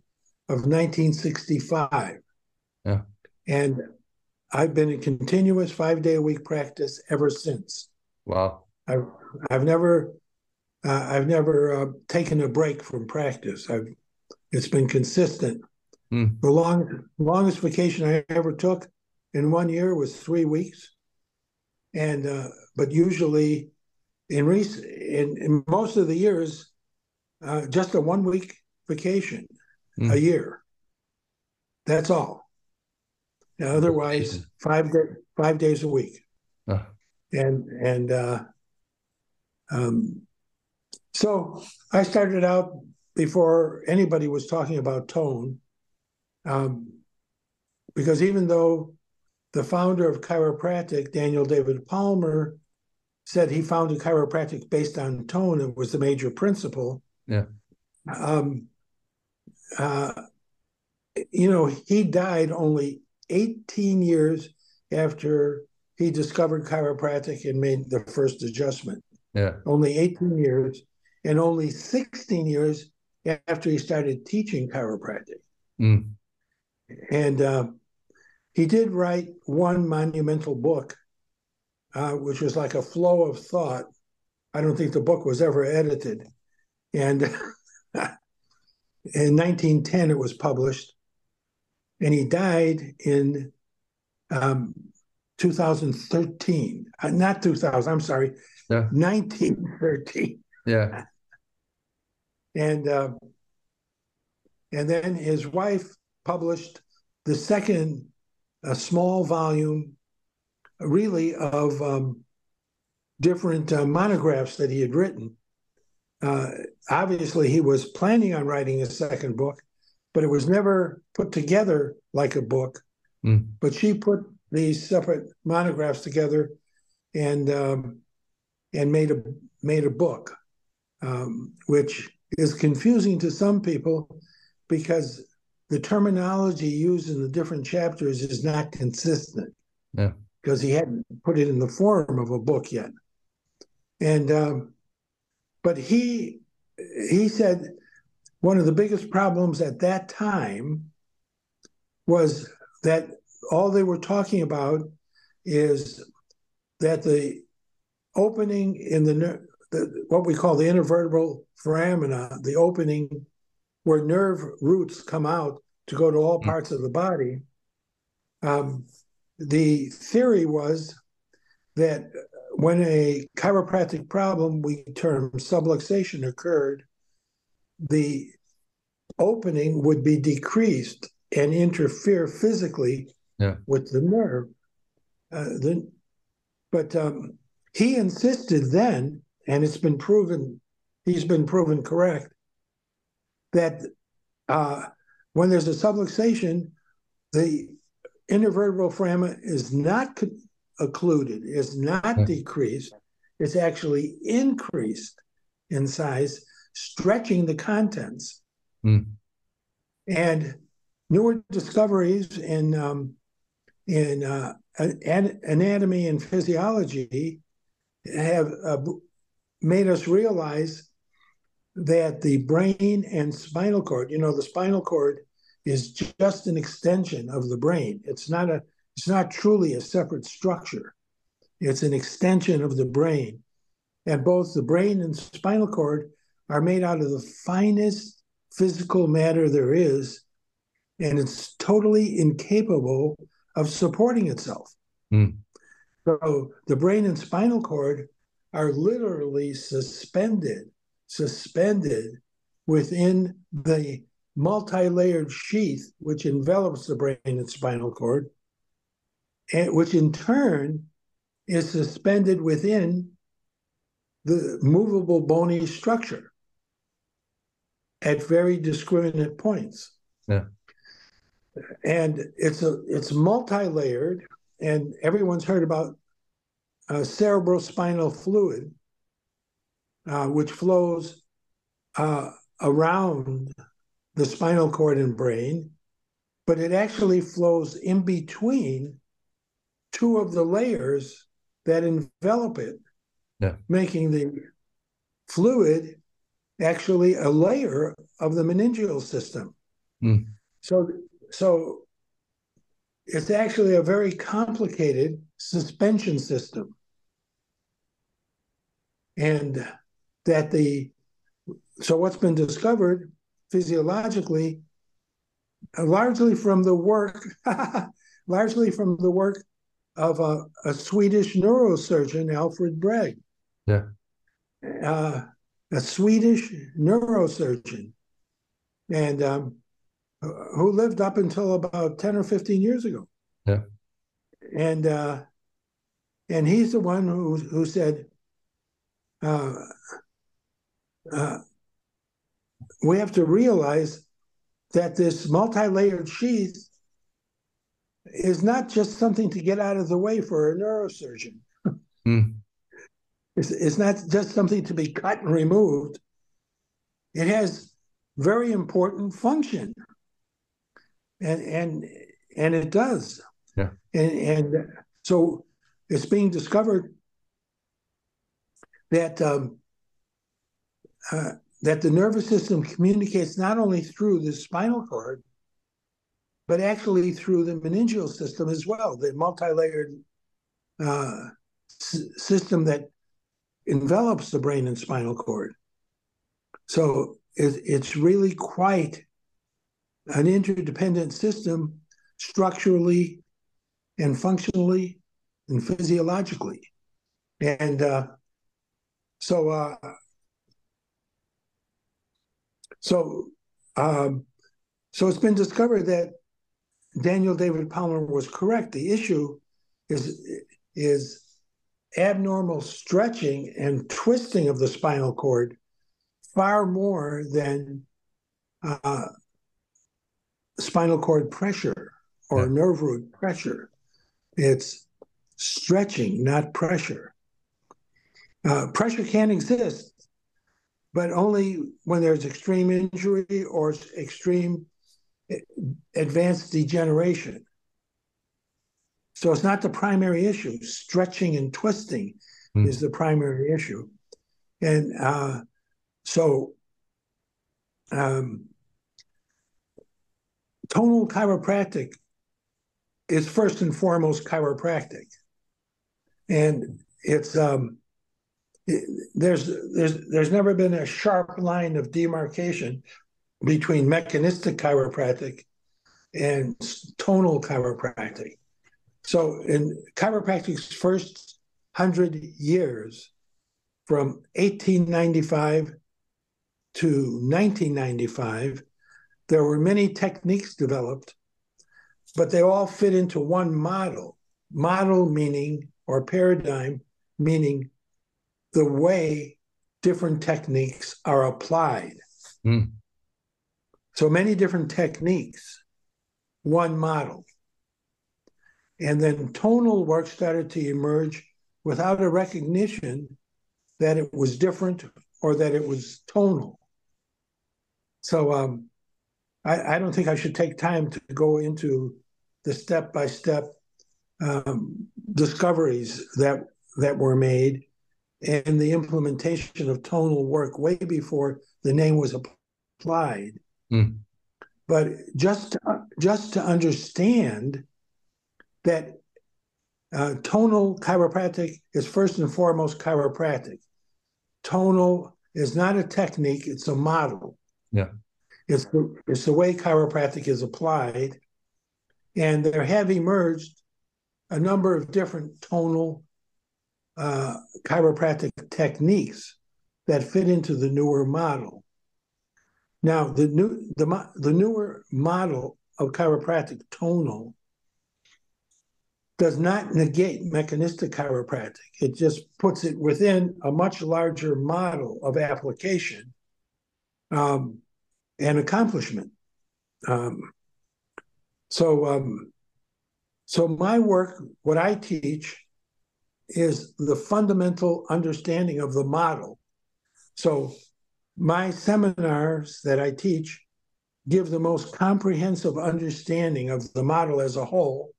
of 0.49 0.67
1965. 0.67 2.19
Yeah, 2.85 3.03
and 3.47 3.81
I've 4.53 4.75
been 4.75 4.91
in 4.91 5.01
continuous 5.01 5.73
five 5.73 6.03
day 6.03 6.15
a 6.15 6.23
week 6.23 6.45
practice 6.45 7.03
ever 7.11 7.31
since. 7.31 7.89
Wow. 8.27 8.65
I've 8.87 9.07
I've 9.51 9.65
never 9.65 10.15
uh, 10.85 11.07
I've 11.11 11.27
never 11.27 11.73
uh, 11.73 11.87
taken 12.09 12.43
a 12.43 12.49
break 12.49 12.83
from 12.83 13.07
practice. 13.07 13.71
I've 13.71 13.89
it's 14.53 14.69
been 14.69 14.89
consistent. 14.89 15.63
Mm. 16.13 16.41
The 16.41 16.51
long 16.51 17.05
longest 17.19 17.59
vacation 17.59 18.09
I 18.09 18.25
ever 18.29 18.53
took 18.53 18.87
in 19.33 19.51
one 19.51 19.69
year 19.69 19.95
was 19.95 20.17
three 20.17 20.45
weeks, 20.45 20.95
and 21.95 22.27
uh, 22.27 22.49
but 22.77 22.93
usually 22.93 23.71
in, 24.29 24.47
recent, 24.47 24.85
in, 24.85 25.37
in 25.39 25.65
most 25.67 25.97
of 25.97 26.07
the 26.07 26.17
years, 26.17 26.71
uh, 27.45 27.67
just 27.67 27.95
a 27.95 28.01
one 28.01 28.23
week 28.23 28.57
vacation 28.89 29.49
mm. 29.99 30.13
a 30.13 30.21
year. 30.21 30.63
That's 31.87 32.11
all. 32.11 32.49
Now, 33.59 33.77
otherwise, 33.77 34.47
five 34.61 34.91
five 35.37 35.59
days 35.59 35.83
a 35.83 35.89
week, 35.89 36.25
and 37.33 37.69
and 37.69 38.13
uh, 38.13 38.45
um, 39.71 40.24
so 41.15 41.63
I 41.93 42.03
started 42.03 42.45
out 42.45 42.73
before 43.17 43.83
anybody 43.87 44.29
was 44.29 44.47
talking 44.47 44.79
about 44.79 45.09
tone, 45.09 45.61
um, 46.45 46.93
because 47.95 48.23
even 48.23 48.49
though 48.49 48.95
the 49.53 49.63
founder 49.65 50.09
of 50.09 50.21
chiropractic, 50.21 51.13
Daniel 51.13 51.45
David 51.45 51.87
Palmer, 51.87 52.57
said 53.25 53.51
he 53.51 53.63
founded 53.63 54.01
chiropractic 54.01 54.69
based 54.69 54.99
on 54.99 55.27
tone 55.27 55.61
and 55.61 55.75
was 55.77 55.93
the 55.93 55.99
major 55.99 56.31
principle. 56.31 57.03
Yeah. 57.27 57.45
Um, 58.15 58.67
uh, 59.79 60.13
you 61.31 61.51
know, 61.51 61.67
he 61.67 62.03
died 62.03 62.51
only 62.51 63.01
18 63.31 64.03
years 64.03 64.49
after 64.93 65.63
he 65.97 66.11
discovered 66.11 66.67
chiropractic 66.67 67.49
and 67.49 67.61
made 67.61 67.89
the 67.89 68.01
first 68.01 68.43
adjustment. 68.43 69.03
Yeah. 69.33 69.55
Only 69.65 69.97
18 69.97 70.37
years 70.37 70.83
and 71.25 71.41
only 71.41 71.71
16 71.71 72.47
years 72.47 72.91
after 73.49 73.71
he 73.71 73.79
started 73.79 74.27
teaching 74.27 74.69
chiropractic. 74.69 75.41
Mm. 75.81 76.11
And 77.11 77.41
uh, 77.41 77.67
he 78.53 78.67
did 78.67 78.91
write 78.91 79.29
one 79.47 79.89
monumental 79.89 80.55
book, 80.55 80.95
uh, 81.95 82.13
which 82.13 82.41
was 82.41 82.57
like 82.57 82.75
a 82.75 82.83
flow 82.83 83.23
of 83.23 83.39
thought. 83.41 83.87
I 84.53 84.61
don't 84.61 84.77
think 84.77 84.93
the 84.93 85.01
book 85.01 85.25
was 85.25 85.41
ever 85.41 85.65
edited. 85.65 86.29
And 86.93 87.23
in 89.15 89.37
1910, 89.37 90.11
it 90.11 90.19
was 90.19 90.35
published. 90.35 90.93
And 92.01 92.13
he 92.13 92.27
died 92.27 92.81
in 93.01 93.53
um, 94.31 94.75
2013. 95.39 96.87
Uh, 97.03 97.09
not 97.09 97.43
2000, 97.43 97.93
I'm 97.93 98.01
sorry, 98.01 98.35
yeah. 98.69 98.89
1913. 98.93 100.41
Yeah 100.67 101.05
and 102.55 102.89
uh, 102.89 103.11
and 104.73 104.89
then 104.89 105.15
his 105.15 105.47
wife 105.47 105.95
published 106.25 106.81
the 107.25 107.35
second 107.35 108.07
a 108.65 108.75
small 108.75 109.25
volume, 109.25 109.93
really 110.81 111.35
of 111.35 111.81
um, 111.83 112.25
different 113.21 113.73
uh, 113.73 113.85
monographs 113.85 114.57
that 114.57 114.71
he 114.71 114.81
had 114.81 114.95
written. 114.95 115.37
Uh, 116.23 116.51
obviously, 116.91 117.49
he 117.49 117.61
was 117.61 117.85
planning 117.85 118.35
on 118.35 118.47
writing 118.47 118.83
a 118.83 118.87
second 118.87 119.37
book, 119.37 119.63
but 120.15 120.25
it 120.25 120.29
was 120.29 120.49
never 120.49 121.03
put 121.15 121.31
together 121.33 121.97
like 122.13 122.37
a 122.37 122.43
book. 122.43 122.81
Mm. 123.25 123.49
But 123.61 123.75
she 123.75 123.95
put 123.95 124.21
these 124.51 124.89
separate 124.89 125.31
monographs 125.45 126.01
together 126.01 126.51
and 127.15 127.51
um, 127.51 128.01
and 128.73 128.91
made 128.91 129.11
a 129.11 129.23
made 129.63 129.85
a 129.85 129.91
book, 129.91 130.35
um, 131.03 131.53
which 131.67 132.11
is 132.39 132.55
confusing 132.55 133.19
to 133.21 133.31
some 133.31 133.61
people 133.61 134.21
because 134.69 135.25
the 135.71 135.81
terminology 135.81 136.69
used 136.69 137.09
in 137.09 137.23
the 137.23 137.29
different 137.29 137.67
chapters 137.67 138.23
is 138.23 138.45
not 138.45 138.73
consistent. 138.73 139.55
Yeah. 139.97 140.13
Because 140.43 140.61
he 140.61 140.71
hadn't 140.71 141.07
put 141.25 141.39
it 141.39 141.49
in 141.49 141.59
the 141.59 141.69
form 141.69 142.19
of 142.19 142.31
a 142.31 142.39
book 142.39 142.71
yet. 142.71 142.91
And 144.01 144.31
um, 144.31 144.75
but 145.63 145.79
he 145.79 146.41
he 147.09 147.29
said 147.29 147.71
one 148.41 148.59
of 148.59 148.67
the 148.67 148.73
biggest 148.73 149.11
problems 149.11 149.63
at 149.63 149.81
that 149.81 150.09
time 150.09 150.91
was 152.07 152.51
that 152.83 153.09
all 153.51 153.71
they 153.71 153.83
were 153.83 153.99
talking 153.99 154.43
about 154.43 154.83
is 155.47 156.05
that 156.81 157.03
the 157.03 157.43
opening 158.15 158.77
in 158.77 159.05
the 159.05 159.47
the, 159.75 160.05
what 160.09 160.25
we 160.25 160.35
call 160.35 160.55
the 160.55 160.67
intervertebral 160.67 161.43
foramina, 161.63 162.41
the 162.43 162.55
opening 162.55 163.27
where 163.83 164.05
nerve 164.05 164.41
roots 164.61 165.03
come 165.03 165.27
out 165.27 165.63
to 165.89 165.97
go 165.97 166.11
to 166.11 166.19
all 166.19 166.39
parts 166.41 166.71
of 166.71 166.81
the 166.81 166.89
body. 166.89 167.41
Um, 168.43 168.87
the 169.39 169.87
theory 169.91 170.47
was 170.47 170.99
that 171.77 172.05
when 172.53 172.83
a 172.85 173.27
chiropractic 173.37 174.09
problem 174.09 174.63
we 174.63 174.85
term 174.95 175.33
subluxation 175.33 176.27
occurred, 176.27 176.85
the 177.81 178.31
opening 179.19 179.83
would 179.83 180.05
be 180.05 180.19
decreased 180.19 181.11
and 181.37 181.53
interfere 181.53 182.29
physically 182.29 183.09
yeah. 183.39 183.57
with 183.67 183.91
the 183.91 184.01
nerve. 184.01 184.49
Uh, 185.33 185.45
the, 185.45 185.91
but 186.71 186.95
um, 186.95 187.39
he 187.75 187.97
insisted 187.97 188.71
then 188.71 189.21
and 189.47 189.65
it's 189.65 189.77
been 189.77 189.99
proven, 189.99 190.61
he's 191.05 191.25
been 191.25 191.47
proven 191.47 191.83
correct, 191.83 192.33
that 193.53 193.83
uh, 194.49 194.85
when 195.33 195.51
there's 195.51 195.69
a 195.69 195.73
subluxation, 195.73 196.71
the 197.33 197.69
intervertebral 198.31 198.93
foramen 198.93 199.41
is 199.43 199.73
not 199.73 200.23
occluded, 200.81 201.43
is 201.45 201.77
not 201.79 202.27
decreased, 202.27 202.95
it's 203.39 203.57
actually 203.57 204.17
increased 204.23 205.21
in 205.71 205.87
size, 205.87 206.45
stretching 206.75 207.47
the 207.47 207.55
contents. 207.55 208.43
Mm. 208.85 209.07
And 210.09 210.55
newer 211.11 211.43
discoveries 211.51 212.39
in 212.39 212.75
um, 212.75 213.15
in 213.87 214.25
uh, 214.25 214.55
anatomy 214.79 216.09
and 216.09 216.23
physiology 216.23 217.41
have 218.07 218.51
uh, 218.65 218.79
made 219.65 219.89
us 219.89 220.07
realize 220.07 220.91
that 221.77 222.21
the 222.21 222.39
brain 222.39 223.05
and 223.11 223.35
spinal 223.35 223.83
cord, 223.83 224.11
you 224.11 224.19
know, 224.19 224.35
the 224.35 224.43
spinal 224.43 224.83
cord 224.83 225.21
is 225.65 225.93
just 225.93 226.47
an 226.47 226.57
extension 226.57 227.29
of 227.31 227.49
the 227.49 227.57
brain. 227.57 228.01
It's 228.05 228.31
not 228.31 228.51
a 228.51 228.63
it's 228.97 229.09
not 229.09 229.31
truly 229.31 229.75
a 229.75 229.81
separate 229.81 230.25
structure. 230.25 230.95
It's 231.61 231.83
an 231.83 231.93
extension 231.93 232.63
of 232.63 232.77
the 232.77 232.85
brain. 232.85 233.43
And 234.07 234.25
both 234.25 234.55
the 234.55 234.63
brain 234.63 235.01
and 235.01 235.17
spinal 235.17 235.67
cord 235.67 236.11
are 236.49 236.61
made 236.61 236.85
out 236.85 237.01
of 237.01 237.11
the 237.11 237.27
finest 237.45 238.23
physical 238.53 239.09
matter 239.09 239.49
there 239.49 239.75
is, 239.75 240.23
and 241.01 241.19
it's 241.19 241.57
totally 241.57 242.19
incapable 242.19 243.17
of 243.57 243.69
supporting 243.69 244.29
itself. 244.29 244.73
Mm. 245.13 245.39
So 246.07 246.53
the 246.67 246.77
brain 246.77 247.07
and 247.07 247.19
spinal 247.19 247.63
cord 247.63 248.09
are 248.55 248.73
literally 248.73 249.53
suspended, 249.53 250.71
suspended 251.09 252.13
within 252.67 253.41
the 253.53 254.05
multi-layered 254.37 255.31
sheath 255.31 255.93
which 255.99 256.25
envelops 256.25 256.87
the 256.87 256.97
brain 256.97 257.19
and 257.25 257.51
spinal 257.51 257.91
cord, 257.91 258.31
and 259.53 259.75
which 259.75 259.95
in 259.95 260.13
turn 260.13 260.85
is 261.47 261.71
suspended 261.71 262.41
within 262.41 263.11
the 264.25 264.59
movable 264.63 265.21
bony 265.21 265.67
structure 265.67 266.33
at 268.03 268.27
very 268.27 268.57
discriminate 268.57 269.37
points. 269.37 269.93
Yeah. 270.27 270.45
And 271.85 272.21
it's 272.37 272.63
a 272.63 272.83
it's 272.89 273.13
multi-layered, 273.13 274.27
and 274.61 274.95
everyone's 275.03 275.45
heard 275.45 275.63
about 275.63 275.97
uh, 276.89 276.95
cerebrospinal 276.95 278.15
fluid, 278.15 278.75
uh, 280.07 280.27
which 280.27 280.51
flows 280.51 281.23
uh, 281.97 282.31
around 282.61 283.53
the 284.15 284.25
spinal 284.25 284.71
cord 284.71 284.99
and 284.99 285.17
brain, 285.17 285.71
but 286.47 286.59
it 286.59 286.73
actually 286.73 287.21
flows 287.21 287.77
in 287.77 288.03
between 288.03 288.99
two 289.93 290.19
of 290.19 290.33
the 290.33 290.45
layers 290.45 291.27
that 291.65 291.85
envelop 291.85 292.59
it, 292.59 292.77
yeah. 293.41 293.55
making 293.69 294.11
the 294.11 294.33
fluid 295.29 296.01
actually 296.61 297.15
a 297.15 297.29
layer 297.29 297.97
of 298.21 298.35
the 298.35 298.43
meningeal 298.43 299.01
system. 299.01 299.55
Mm. 300.03 300.27
So, 300.61 300.89
so 301.31 301.81
it's 303.07 303.31
actually 303.31 303.75
a 303.75 303.83
very 303.83 304.13
complicated 304.13 305.23
suspension 305.39 306.19
system. 306.19 306.74
And 309.17 309.67
that 310.25 310.51
the 310.51 310.91
so 311.81 311.97
what's 311.97 312.17
been 312.17 312.35
discovered 312.35 313.13
physiologically, 313.51 314.61
largely 315.79 316.35
from 316.35 316.63
the 316.63 316.75
work, 316.75 317.25
largely 318.27 318.71
from 318.71 318.97
the 318.99 319.11
work 319.11 319.45
of 319.97 320.21
a, 320.21 320.45
a 320.65 320.75
Swedish 320.75 321.35
neurosurgeon, 321.35 322.33
Alfred 322.35 322.81
Breig. 322.81 323.19
Yeah. 323.67 323.85
Uh, 324.83 325.23
a 325.73 325.81
Swedish 325.81 326.53
neurosurgeon, 326.79 327.93
and 328.91 329.23
um, 329.23 329.57
who 330.21 330.73
lived 330.73 331.01
up 331.01 331.17
until 331.17 331.55
about 331.55 331.99
10 331.99 332.17
or 332.17 332.25
15 332.25 332.63
years 332.63 332.85
ago. 332.85 333.09
Yeah. 333.47 333.63
And 334.57 334.87
uh, 334.87 335.23
and 336.29 336.47
he's 336.47 336.73
the 336.73 336.81
one 336.81 337.09
who 337.09 337.37
who 337.37 337.67
said, 337.67 338.07
uh, 339.25 339.55
uh, 341.13 341.39
we 342.83 342.99
have 342.99 343.13
to 343.13 343.25
realize 343.25 344.05
that 344.73 344.97
this 344.97 345.29
multi-layered 345.29 346.09
sheath 346.09 346.69
is 348.07 348.43
not 348.43 348.69
just 348.69 348.99
something 348.99 349.31
to 349.31 349.41
get 349.41 349.59
out 349.59 349.77
of 349.77 349.89
the 349.89 349.99
way 349.99 350.21
for 350.21 350.53
a 350.53 350.57
neurosurgeon. 350.57 351.37
Mm. 352.07 352.35
It's, 353.37 353.51
it's 353.51 353.79
not 353.79 353.97
just 354.11 354.31
something 354.31 354.65
to 354.65 354.75
be 354.75 354.93
cut 354.93 355.23
and 355.23 355.31
removed. 355.31 355.99
It 357.15 357.29
has 357.29 357.73
very 358.17 358.53
important 358.53 359.15
function, 359.15 359.75
and 361.21 361.43
and 361.43 361.85
and 362.37 362.55
it 362.55 362.71
does. 362.71 363.23
Yeah. 363.57 363.71
And 363.93 364.13
and 364.13 364.69
so 365.03 365.45
it's 365.89 366.07
being 366.07 366.31
discovered 366.31 366.94
that 368.95 369.21
um, 369.21 369.59
uh, 371.13 371.33
that 371.63 371.81
the 371.81 371.91
nervous 371.91 372.29
system 372.29 372.63
communicates 372.63 373.39
not 373.39 373.59
only 373.59 373.81
through 373.81 374.21
the 374.21 374.33
spinal 374.33 374.87
cord, 374.87 375.23
but 376.47 376.61
actually 376.61 377.13
through 377.13 377.45
the 377.45 377.57
meningeal 377.57 378.09
system 378.09 378.49
as 378.49 378.67
well, 378.67 378.97
the 378.97 379.13
multi-layered 379.15 379.95
uh, 380.79 381.29
s- 381.81 382.05
system 382.17 382.65
that 382.65 382.91
envelops 383.67 384.31
the 384.31 384.39
brain 384.39 384.67
and 384.67 384.79
spinal 384.79 385.15
cord. 385.15 385.55
So 386.69 387.17
it, 387.37 387.61
it's 387.65 387.97
really 387.97 388.35
quite 388.35 389.05
an 390.07 390.27
interdependent 390.27 391.13
system 391.15 391.81
structurally 392.19 393.23
and 393.99 394.19
functionally 394.19 394.99
and 395.49 395.67
physiologically. 395.67 396.61
And 397.41 397.81
uh, 397.81 398.09
so 399.25 399.49
uh, 399.49 399.77
so, 402.85 403.31
um, 403.79 404.27
so 404.93 405.09
it's 405.09 405.17
been 405.17 405.35
discovered 405.35 405.87
that 405.87 406.13
Daniel 407.01 407.35
David 407.35 407.71
Palmer 407.71 408.05
was 408.05 408.29
correct. 408.29 408.73
The 408.73 408.93
issue 408.93 409.41
is 409.89 410.21
is 410.75 411.23
abnormal 411.97 412.61
stretching 412.61 413.55
and 413.59 413.89
twisting 413.89 414.51
of 414.51 414.59
the 414.59 414.69
spinal 414.69 415.15
cord 415.15 415.57
far 416.35 416.67
more 416.67 417.23
than 417.33 417.87
uh, 418.63 419.07
spinal 420.61 420.99
cord 420.99 421.31
pressure 421.31 421.91
or 422.29 422.41
yeah. 422.41 422.53
nerve 422.53 422.83
root 422.83 423.11
pressure. 423.13 423.71
It's 424.37 424.87
stretching, 425.37 426.23
not 426.23 426.53
pressure. 426.53 427.14
Uh, 428.45 428.67
pressure 428.73 429.05
can 429.05 429.31
exist 429.31 429.95
but 430.95 431.11
only 431.11 431.59
when 431.83 432.01
there's 432.01 432.25
extreme 432.25 432.71
injury 432.71 433.45
or 433.51 433.75
extreme 433.99 434.65
eh, 435.29 435.41
advanced 435.97 436.53
degeneration. 436.53 437.45
So 439.15 439.33
it's 439.33 439.43
not 439.43 439.61
the 439.61 439.69
primary 439.69 440.27
issue. 440.27 440.59
Stretching 440.63 441.37
and 441.37 441.53
twisting 441.53 442.15
mm. 442.57 442.67
is 442.67 442.81
the 442.81 442.91
primary 442.91 443.53
issue. 443.53 443.89
And 444.63 444.93
uh, 444.99 445.41
so 446.05 446.53
um, 447.91 448.47
tonal 450.69 451.09
chiropractic 451.09 451.95
is 453.09 453.29
first 453.29 453.63
and 453.63 453.75
foremost 453.75 454.25
chiropractic. 454.25 455.07
And 456.29 456.81
it's 457.03 457.37
um, 457.37 457.79
there's 458.67 459.47
there's 459.75 460.09
there's 460.09 460.33
never 460.33 460.55
been 460.55 460.75
a 460.75 460.87
sharp 460.87 461.39
line 461.39 461.77
of 461.77 461.93
demarcation 461.93 462.83
between 463.45 463.89
mechanistic 463.89 464.57
chiropractic 464.57 465.45
and 466.15 466.57
tonal 466.97 467.41
chiropractic. 467.41 468.39
So 469.03 469.43
in 469.43 469.83
chiropractic's 469.97 470.73
first 470.73 471.39
hundred 471.75 472.15
years, 472.15 473.11
from 473.87 474.23
1895 474.35 475.75
to 476.75 476.87
1995, 476.87 478.63
there 479.29 479.45
were 479.45 479.59
many 479.59 479.93
techniques 479.93 480.55
developed, 480.55 481.15
but 482.17 482.31
they 482.31 482.41
all 482.41 482.67
fit 482.67 482.95
into 482.95 483.21
one 483.21 483.55
model. 483.55 484.17
Model 484.53 485.09
meaning 485.09 485.69
or 485.87 486.05
paradigm 486.05 486.81
meaning 487.19 487.71
the 488.55 488.65
way 488.65 489.37
different 489.83 490.23
techniques 490.23 490.97
are 491.05 491.27
applied. 491.27 491.97
Mm. 492.47 492.73
So 493.95 494.09
many 494.09 494.35
different 494.35 494.71
techniques, 494.71 495.63
one 496.43 496.79
model. 496.79 497.25
And 498.81 499.01
then 499.01 499.33
tonal 499.33 499.85
work 499.85 500.07
started 500.07 500.51
to 500.51 500.69
emerge 500.69 501.25
without 501.63 502.03
a 502.03 502.09
recognition 502.09 503.17
that 503.79 503.97
it 503.97 504.13
was 504.13 504.39
different 504.39 504.85
or 505.23 505.37
that 505.37 505.55
it 505.55 505.67
was 505.67 506.01
tonal. 506.07 506.59
So 508.01 508.33
um, 508.33 508.71
I, 509.45 509.77
I, 509.77 509.79
don't 509.79 509.95
think 509.95 510.09
I 510.09 510.15
should 510.15 510.35
take 510.35 510.59
time 510.59 510.91
to 510.91 511.01
go 511.13 511.39
into 511.39 511.97
the 512.45 512.53
step 512.53 512.93
by 512.93 513.07
step 513.07 513.45
discoveries 515.15 516.07
that 516.17 516.45
that 516.77 516.99
were 516.99 517.17
made 517.17 517.65
and 518.27 518.61
the 518.61 518.73
implementation 518.73 519.69
of 519.69 519.83
tonal 519.83 520.25
work 520.25 520.59
way 520.59 520.77
before 520.77 521.41
the 521.63 521.73
name 521.73 521.97
was 521.97 522.15
applied. 522.15 523.39
Mm. 523.73 523.99
But 524.67 524.93
just 525.17 525.53
to, 525.53 525.83
just 526.01 526.33
to 526.35 526.43
understand 526.43 527.65
that 528.65 528.93
uh, 529.95 530.15
tonal 530.23 530.79
chiropractic 530.79 531.61
is 531.73 531.87
first 531.87 532.19
and 532.19 532.33
foremost 532.33 532.79
chiropractic. 532.79 533.59
Tonal 534.43 535.17
is 535.35 535.55
not 535.55 535.77
a 535.77 535.85
technique; 535.85 536.47
it's 536.47 536.69
a 536.69 536.75
model. 536.75 537.39
Yeah, 537.73 537.91
it's 538.49 538.65
the, 538.67 538.97
it's 539.07 539.25
the 539.25 539.33
way 539.33 539.55
chiropractic 539.55 540.29
is 540.29 540.43
applied, 540.43 541.19
and 542.17 542.45
there 542.45 542.65
have 542.65 542.91
emerged 542.91 543.61
a 544.31 544.41
number 544.41 544.75
of 544.75 544.91
different 544.91 545.41
tonal 545.43 546.04
uh, 546.97 547.37
chiropractic 547.67 548.31
techniques 548.51 549.37
that 549.87 550.03
fit 550.05 550.29
into 550.29 550.57
the 550.57 550.71
newer 550.71 551.05
model. 551.05 551.65
Now, 552.83 553.09
the 553.09 553.29
new 553.29 553.73
the 553.77 554.11
the 554.17 554.33
newer 554.33 554.85
model 554.93 555.59
of 555.79 555.93
chiropractic 555.93 556.61
tonal 556.71 557.35
does 559.17 559.39
not 559.39 559.73
negate 559.73 560.23
mechanistic 560.23 560.91
chiropractic. 560.91 561.59
It 561.81 561.95
just 561.95 562.23
puts 562.39 562.65
it 562.65 562.79
within 562.79 563.37
a 563.43 563.53
much 563.53 563.81
larger 563.81 564.35
model 564.35 564.99
of 565.03 565.17
application 565.17 566.13
um, 567.11 567.59
and 568.19 568.39
accomplishment. 568.39 569.13
Um, 569.87 570.33
so, 571.49 571.87
um, 571.87 572.33
so 573.27 573.47
my 573.47 573.79
work, 573.79 574.21
what 574.43 574.59
I 574.59 574.75
teach, 574.75 575.44
is 576.29 576.75
the 576.77 576.97
fundamental 576.97 577.87
understanding 577.91 578.61
of 578.61 578.73
the 578.73 578.85
model. 578.85 579.39
So, 580.17 580.53
my 581.17 581.51
seminars 581.51 582.61
that 582.65 582.81
I 582.81 582.91
teach 582.91 583.41
give 584.09 584.31
the 584.31 584.41
most 584.41 584.75
comprehensive 584.75 585.57
understanding 585.57 586.51
of 586.51 586.73
the 586.75 586.83
model 586.83 587.21
as 587.21 587.37
a 587.37 587.45
whole 587.45 587.95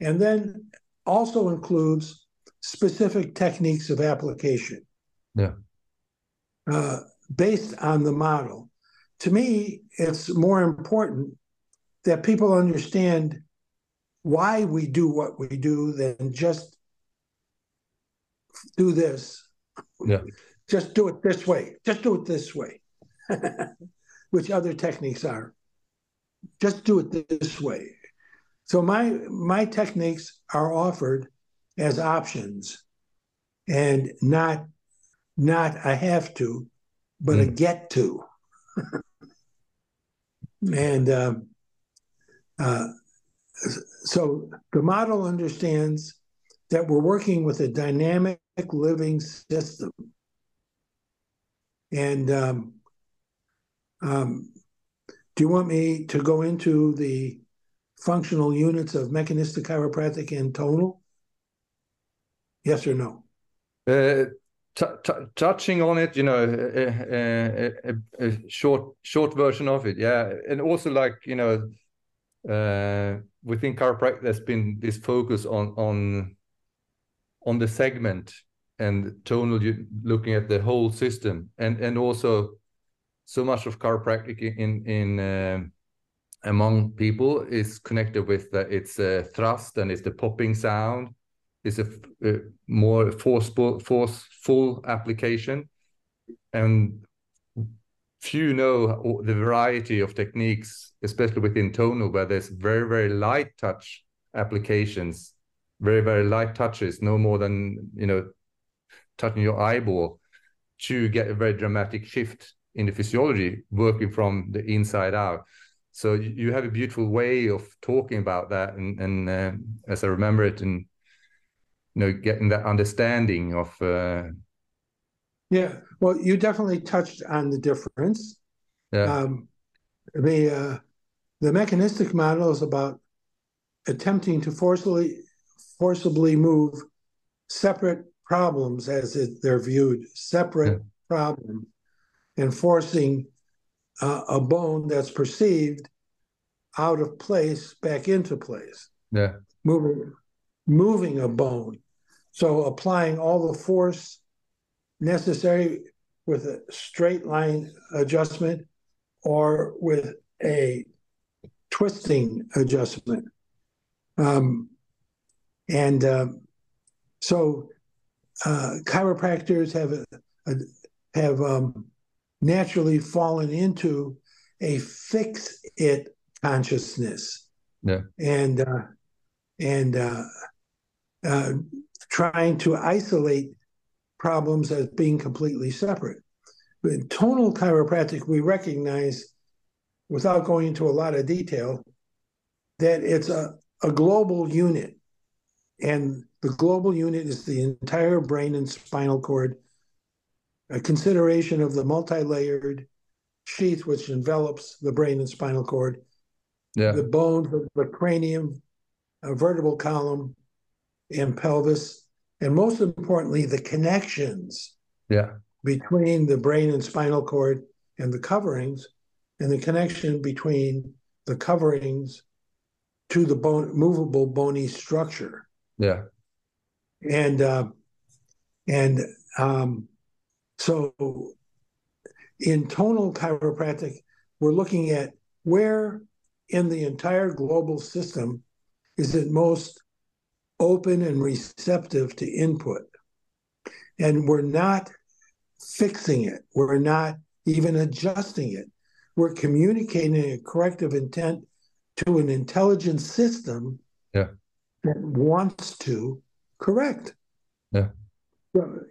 and 0.00 0.20
then 0.20 0.66
also 1.06 1.48
includes 1.48 2.26
specific 2.60 3.34
techniques 3.34 3.90
of 3.90 4.00
application. 4.00 4.84
Yeah. 5.34 5.52
Uh, 6.70 7.00
based 7.34 7.74
on 7.78 8.02
the 8.02 8.12
model. 8.12 8.70
To 9.20 9.30
me, 9.30 9.82
it's 9.98 10.34
more 10.34 10.62
important 10.62 11.36
that 12.04 12.22
people 12.22 12.52
understand 12.52 13.40
why 14.22 14.64
we 14.64 14.86
do 14.86 15.08
what 15.08 15.38
we 15.38 15.48
do 15.56 15.92
than 15.92 16.32
just 16.32 16.77
do 18.76 18.92
this. 18.92 19.42
Yeah. 20.04 20.22
Just 20.68 20.94
do 20.94 21.08
it 21.08 21.22
this 21.22 21.46
way. 21.46 21.76
Just 21.84 22.02
do 22.02 22.14
it 22.16 22.26
this 22.26 22.54
way, 22.54 22.80
which 24.30 24.50
other 24.50 24.74
techniques 24.74 25.24
are. 25.24 25.54
Just 26.60 26.84
do 26.84 26.98
it 27.00 27.28
this 27.28 27.60
way. 27.60 27.90
So 28.64 28.82
my 28.82 29.10
my 29.28 29.64
techniques 29.64 30.40
are 30.52 30.72
offered 30.72 31.28
as 31.78 31.98
options 31.98 32.82
and 33.68 34.12
not 34.20 34.66
not 35.36 35.76
a 35.84 35.94
have 35.94 36.34
to, 36.34 36.66
but 37.20 37.36
mm. 37.36 37.48
a 37.48 37.50
get 37.50 37.90
to. 37.90 38.24
and 40.72 41.08
um, 41.08 41.46
uh, 42.58 42.88
so 44.04 44.50
the 44.72 44.82
model 44.82 45.24
understands 45.24 46.14
that 46.70 46.86
we're 46.86 47.00
working 47.00 47.44
with 47.44 47.60
a 47.60 47.68
dynamic 47.68 48.40
living 48.72 49.20
system. 49.20 49.90
And 51.92 52.30
um, 52.30 52.74
um, 54.02 54.52
do 55.36 55.44
you 55.44 55.48
want 55.48 55.68
me 55.68 56.04
to 56.06 56.22
go 56.22 56.42
into 56.42 56.94
the 56.94 57.40
functional 58.00 58.54
units 58.54 58.94
of 58.94 59.10
mechanistic 59.10 59.64
chiropractic 59.64 60.38
and 60.38 60.54
tonal? 60.54 61.00
Yes 62.64 62.86
or 62.86 62.94
no? 62.94 63.24
Uh, 63.86 64.26
touching 65.34 65.82
on 65.82 65.98
it, 65.98 66.16
you 66.16 66.22
know, 66.22 66.44
a, 66.44 67.72
a, 67.88 67.94
a, 68.20 68.50
short 68.50 68.94
short 69.02 69.34
version 69.34 69.66
of 69.66 69.86
it, 69.86 69.96
yeah, 69.96 70.32
and 70.48 70.60
also 70.60 70.90
like 70.90 71.14
you 71.24 71.34
know, 71.34 71.70
uh, 72.48 73.20
within 73.42 73.74
chiropractic, 73.74 74.22
there's 74.22 74.40
been 74.40 74.76
this 74.78 74.98
focus 74.98 75.46
on 75.46 75.68
on 75.76 76.36
on 77.46 77.58
the 77.58 77.66
segment 77.66 78.34
and 78.78 79.16
tonal, 79.24 79.60
looking 80.02 80.34
at 80.34 80.48
the 80.48 80.60
whole 80.60 80.90
system, 80.90 81.50
and 81.58 81.78
and 81.80 81.98
also 81.98 82.58
so 83.24 83.44
much 83.44 83.66
of 83.66 83.78
chiropractic 83.78 84.40
in 84.40 84.84
in 84.86 85.20
uh, 85.20 85.60
among 86.44 86.92
people 86.92 87.42
is 87.42 87.78
connected 87.78 88.26
with 88.26 88.50
that 88.52 88.72
it's 88.72 88.98
a 88.98 89.24
thrust 89.34 89.78
and 89.78 89.90
it's 89.90 90.02
the 90.02 90.10
popping 90.10 90.54
sound. 90.54 91.08
It's 91.64 91.78
a, 91.78 91.86
a 92.24 92.38
more 92.66 93.12
forceful 93.12 93.80
forceful 93.80 94.82
application. 94.86 95.68
And 96.52 97.04
few 98.20 98.52
know 98.52 99.22
the 99.24 99.34
variety 99.34 100.00
of 100.00 100.14
techniques 100.14 100.92
especially 101.04 101.40
within 101.40 101.72
tonal 101.72 102.10
where 102.10 102.24
there's 102.24 102.48
very 102.48 102.88
very 102.88 103.08
light 103.08 103.56
touch 103.56 104.04
applications 104.34 105.34
very 105.80 106.00
very 106.00 106.24
light 106.24 106.52
touches 106.52 107.00
no 107.00 107.16
more 107.16 107.38
than 107.38 107.78
you 107.94 108.06
know 108.06 108.28
touching 109.18 109.42
your 109.42 109.60
eyeball 109.60 110.20
to 110.78 111.08
get 111.08 111.28
a 111.28 111.34
very 111.34 111.52
dramatic 111.52 112.06
shift 112.06 112.54
in 112.74 112.86
the 112.86 112.92
physiology 112.92 113.64
working 113.70 114.10
from 114.10 114.48
the 114.52 114.64
inside 114.64 115.14
out. 115.14 115.44
So 115.92 116.14
you 116.14 116.52
have 116.52 116.64
a 116.64 116.70
beautiful 116.70 117.08
way 117.08 117.48
of 117.48 117.68
talking 117.82 118.18
about 118.18 118.50
that 118.50 118.74
and 118.74 119.00
and 119.00 119.28
uh, 119.28 119.52
as 119.88 120.04
i 120.04 120.06
remember 120.06 120.44
it 120.44 120.60
and 120.60 120.86
you 121.94 122.00
know 122.00 122.12
getting 122.12 122.50
that 122.50 122.64
understanding 122.64 123.54
of 123.54 123.74
uh... 123.82 124.24
yeah. 125.50 125.72
Well 126.00 126.16
you 126.16 126.36
definitely 126.36 126.80
touched 126.80 127.22
on 127.24 127.50
the 127.50 127.58
difference. 127.58 128.38
Yeah. 128.92 129.12
Um, 129.12 129.48
the 130.14 130.56
uh, 130.56 130.78
the 131.40 131.52
mechanistic 131.52 132.14
model 132.14 132.50
is 132.50 132.62
about 132.62 133.00
attempting 133.88 134.40
to 134.42 134.52
forcibly 134.52 135.18
forcibly 135.78 136.36
move 136.36 136.74
separate 137.48 138.04
problems 138.28 138.88
as 138.88 139.16
it, 139.16 139.40
they're 139.42 139.58
viewed 139.58 140.06
separate 140.14 140.72
yeah. 140.72 140.78
problems 141.08 141.66
and 142.36 142.54
forcing 142.54 143.26
uh, 144.02 144.22
a 144.28 144.40
bone 144.40 144.86
that's 144.86 145.10
perceived 145.10 145.88
out 146.76 147.00
of 147.00 147.18
place 147.18 147.74
back 147.82 148.06
into 148.06 148.36
place. 148.36 148.90
Yeah. 149.10 149.32
Moving 149.64 150.12
moving 150.66 151.18
a 151.18 151.28
bone. 151.28 151.78
So 152.30 152.64
applying 152.64 153.18
all 153.18 153.50
the 153.50 153.58
force 153.58 154.18
necessary 155.00 155.80
with 156.26 156.44
a 156.44 156.60
straight 156.70 157.24
line 157.24 157.72
adjustment 157.94 158.66
or 159.22 159.74
with 159.80 160.14
a 160.44 160.84
twisting 161.70 162.48
adjustment. 162.54 163.24
Um, 164.18 164.68
and 165.70 166.04
uh, 166.04 166.26
so 167.20 167.70
uh, 168.44 168.76
chiropractors 168.84 169.72
have 169.72 169.92
a, 169.92 170.04
a, 170.46 170.54
have 171.14 171.40
um, 171.40 171.86
naturally 172.40 172.98
fallen 172.98 173.50
into 173.50 174.16
a 174.60 174.78
fix 174.78 175.60
it 175.76 176.16
consciousness. 176.42 177.48
Yeah. 177.82 178.02
And 178.18 178.60
uh, 178.60 178.82
and 179.58 179.96
uh, 179.96 180.24
uh, 181.24 181.52
trying 182.10 182.58
to 182.58 182.76
isolate 182.76 183.50
problems 184.18 184.72
as 184.72 184.88
being 184.88 185.18
completely 185.18 185.70
separate. 185.70 186.18
But 186.82 186.92
in 186.92 187.08
tonal 187.08 187.52
chiropractic, 187.52 188.28
we 188.28 188.40
recognize, 188.40 189.34
without 190.08 190.44
going 190.44 190.68
into 190.68 190.88
a 190.88 190.90
lot 190.90 191.14
of 191.14 191.26
detail, 191.26 191.82
that 192.78 193.02
it's 193.02 193.28
a, 193.28 193.54
a 193.82 193.90
global 193.90 194.48
unit. 194.48 194.96
And 195.80 196.24
the 196.42 196.50
global 196.50 196.94
unit 196.94 197.26
is 197.26 197.44
the 197.44 197.62
entire 197.62 198.20
brain 198.20 198.54
and 198.54 198.68
spinal 198.68 199.20
cord 199.20 199.58
a 200.70 200.80
consideration 200.80 201.62
of 201.62 201.74
the 201.74 201.84
multi-layered 201.84 202.86
sheath 203.44 203.86
which 203.86 204.10
envelops 204.10 204.76
the 204.78 204.92
brain 204.92 205.18
and 205.20 205.28
spinal 205.28 205.64
cord, 205.64 206.02
yeah. 206.76 206.92
the 206.92 207.02
bones, 207.02 207.52
of 207.54 207.66
the 207.74 207.86
cranium, 207.86 208.60
a 209.22 209.34
vertebral 209.34 209.76
column, 209.76 210.36
and 211.16 211.36
pelvis, 211.36 212.06
and 212.40 212.54
most 212.54 212.80
importantly, 212.80 213.46
the 213.46 213.60
connections 213.60 214.74
Yeah. 215.08 215.36
Between 215.64 216.26
the 216.26 216.36
brain 216.36 216.70
and 216.70 216.84
spinal 216.84 217.24
cord 217.24 217.64
and 217.98 218.12
the 218.12 218.18
coverings, 218.18 218.86
and 219.40 219.50
the 219.50 219.58
connection 219.58 220.22
between 220.22 220.94
the 221.26 221.34
coverings 221.34 222.22
to 223.08 223.24
the 223.24 223.34
bone, 223.34 223.72
movable 223.76 224.26
bony 224.26 224.68
structure. 224.68 225.47
Yeah. 225.78 226.02
And 227.08 227.40
uh, 227.40 227.68
and 228.66 229.00
um, 229.38 229.88
so 230.58 230.92
in 232.40 232.66
tonal 232.68 233.12
chiropractic, 233.12 233.94
we're 234.40 234.52
looking 234.52 234.90
at 234.90 235.12
where 235.44 236.02
in 236.48 236.68
the 236.68 236.84
entire 236.84 237.32
global 237.32 237.78
system 237.78 238.42
is 238.96 239.14
it 239.14 239.30
most 239.30 239.82
open 240.60 241.02
and 241.02 241.22
receptive 241.22 242.16
to 242.16 242.26
input. 242.26 242.82
And 244.00 244.26
we're 244.26 244.42
not 244.42 244.90
fixing 245.60 246.24
it, 246.24 246.44
we're 246.54 246.78
not 246.78 247.16
even 247.46 247.76
adjusting 247.76 248.52
it. 248.52 248.66
We're 249.16 249.34
communicating 249.34 250.16
a 250.16 250.38
corrective 250.38 250.94
intent 250.94 251.46
to 251.96 252.18
an 252.18 252.28
intelligent 252.28 253.00
system 253.00 253.80
yeah. 254.14 254.28
That 254.88 255.00
wants 255.00 255.76
to 255.78 256.20
correct. 256.58 257.14
Yeah. 257.72 257.88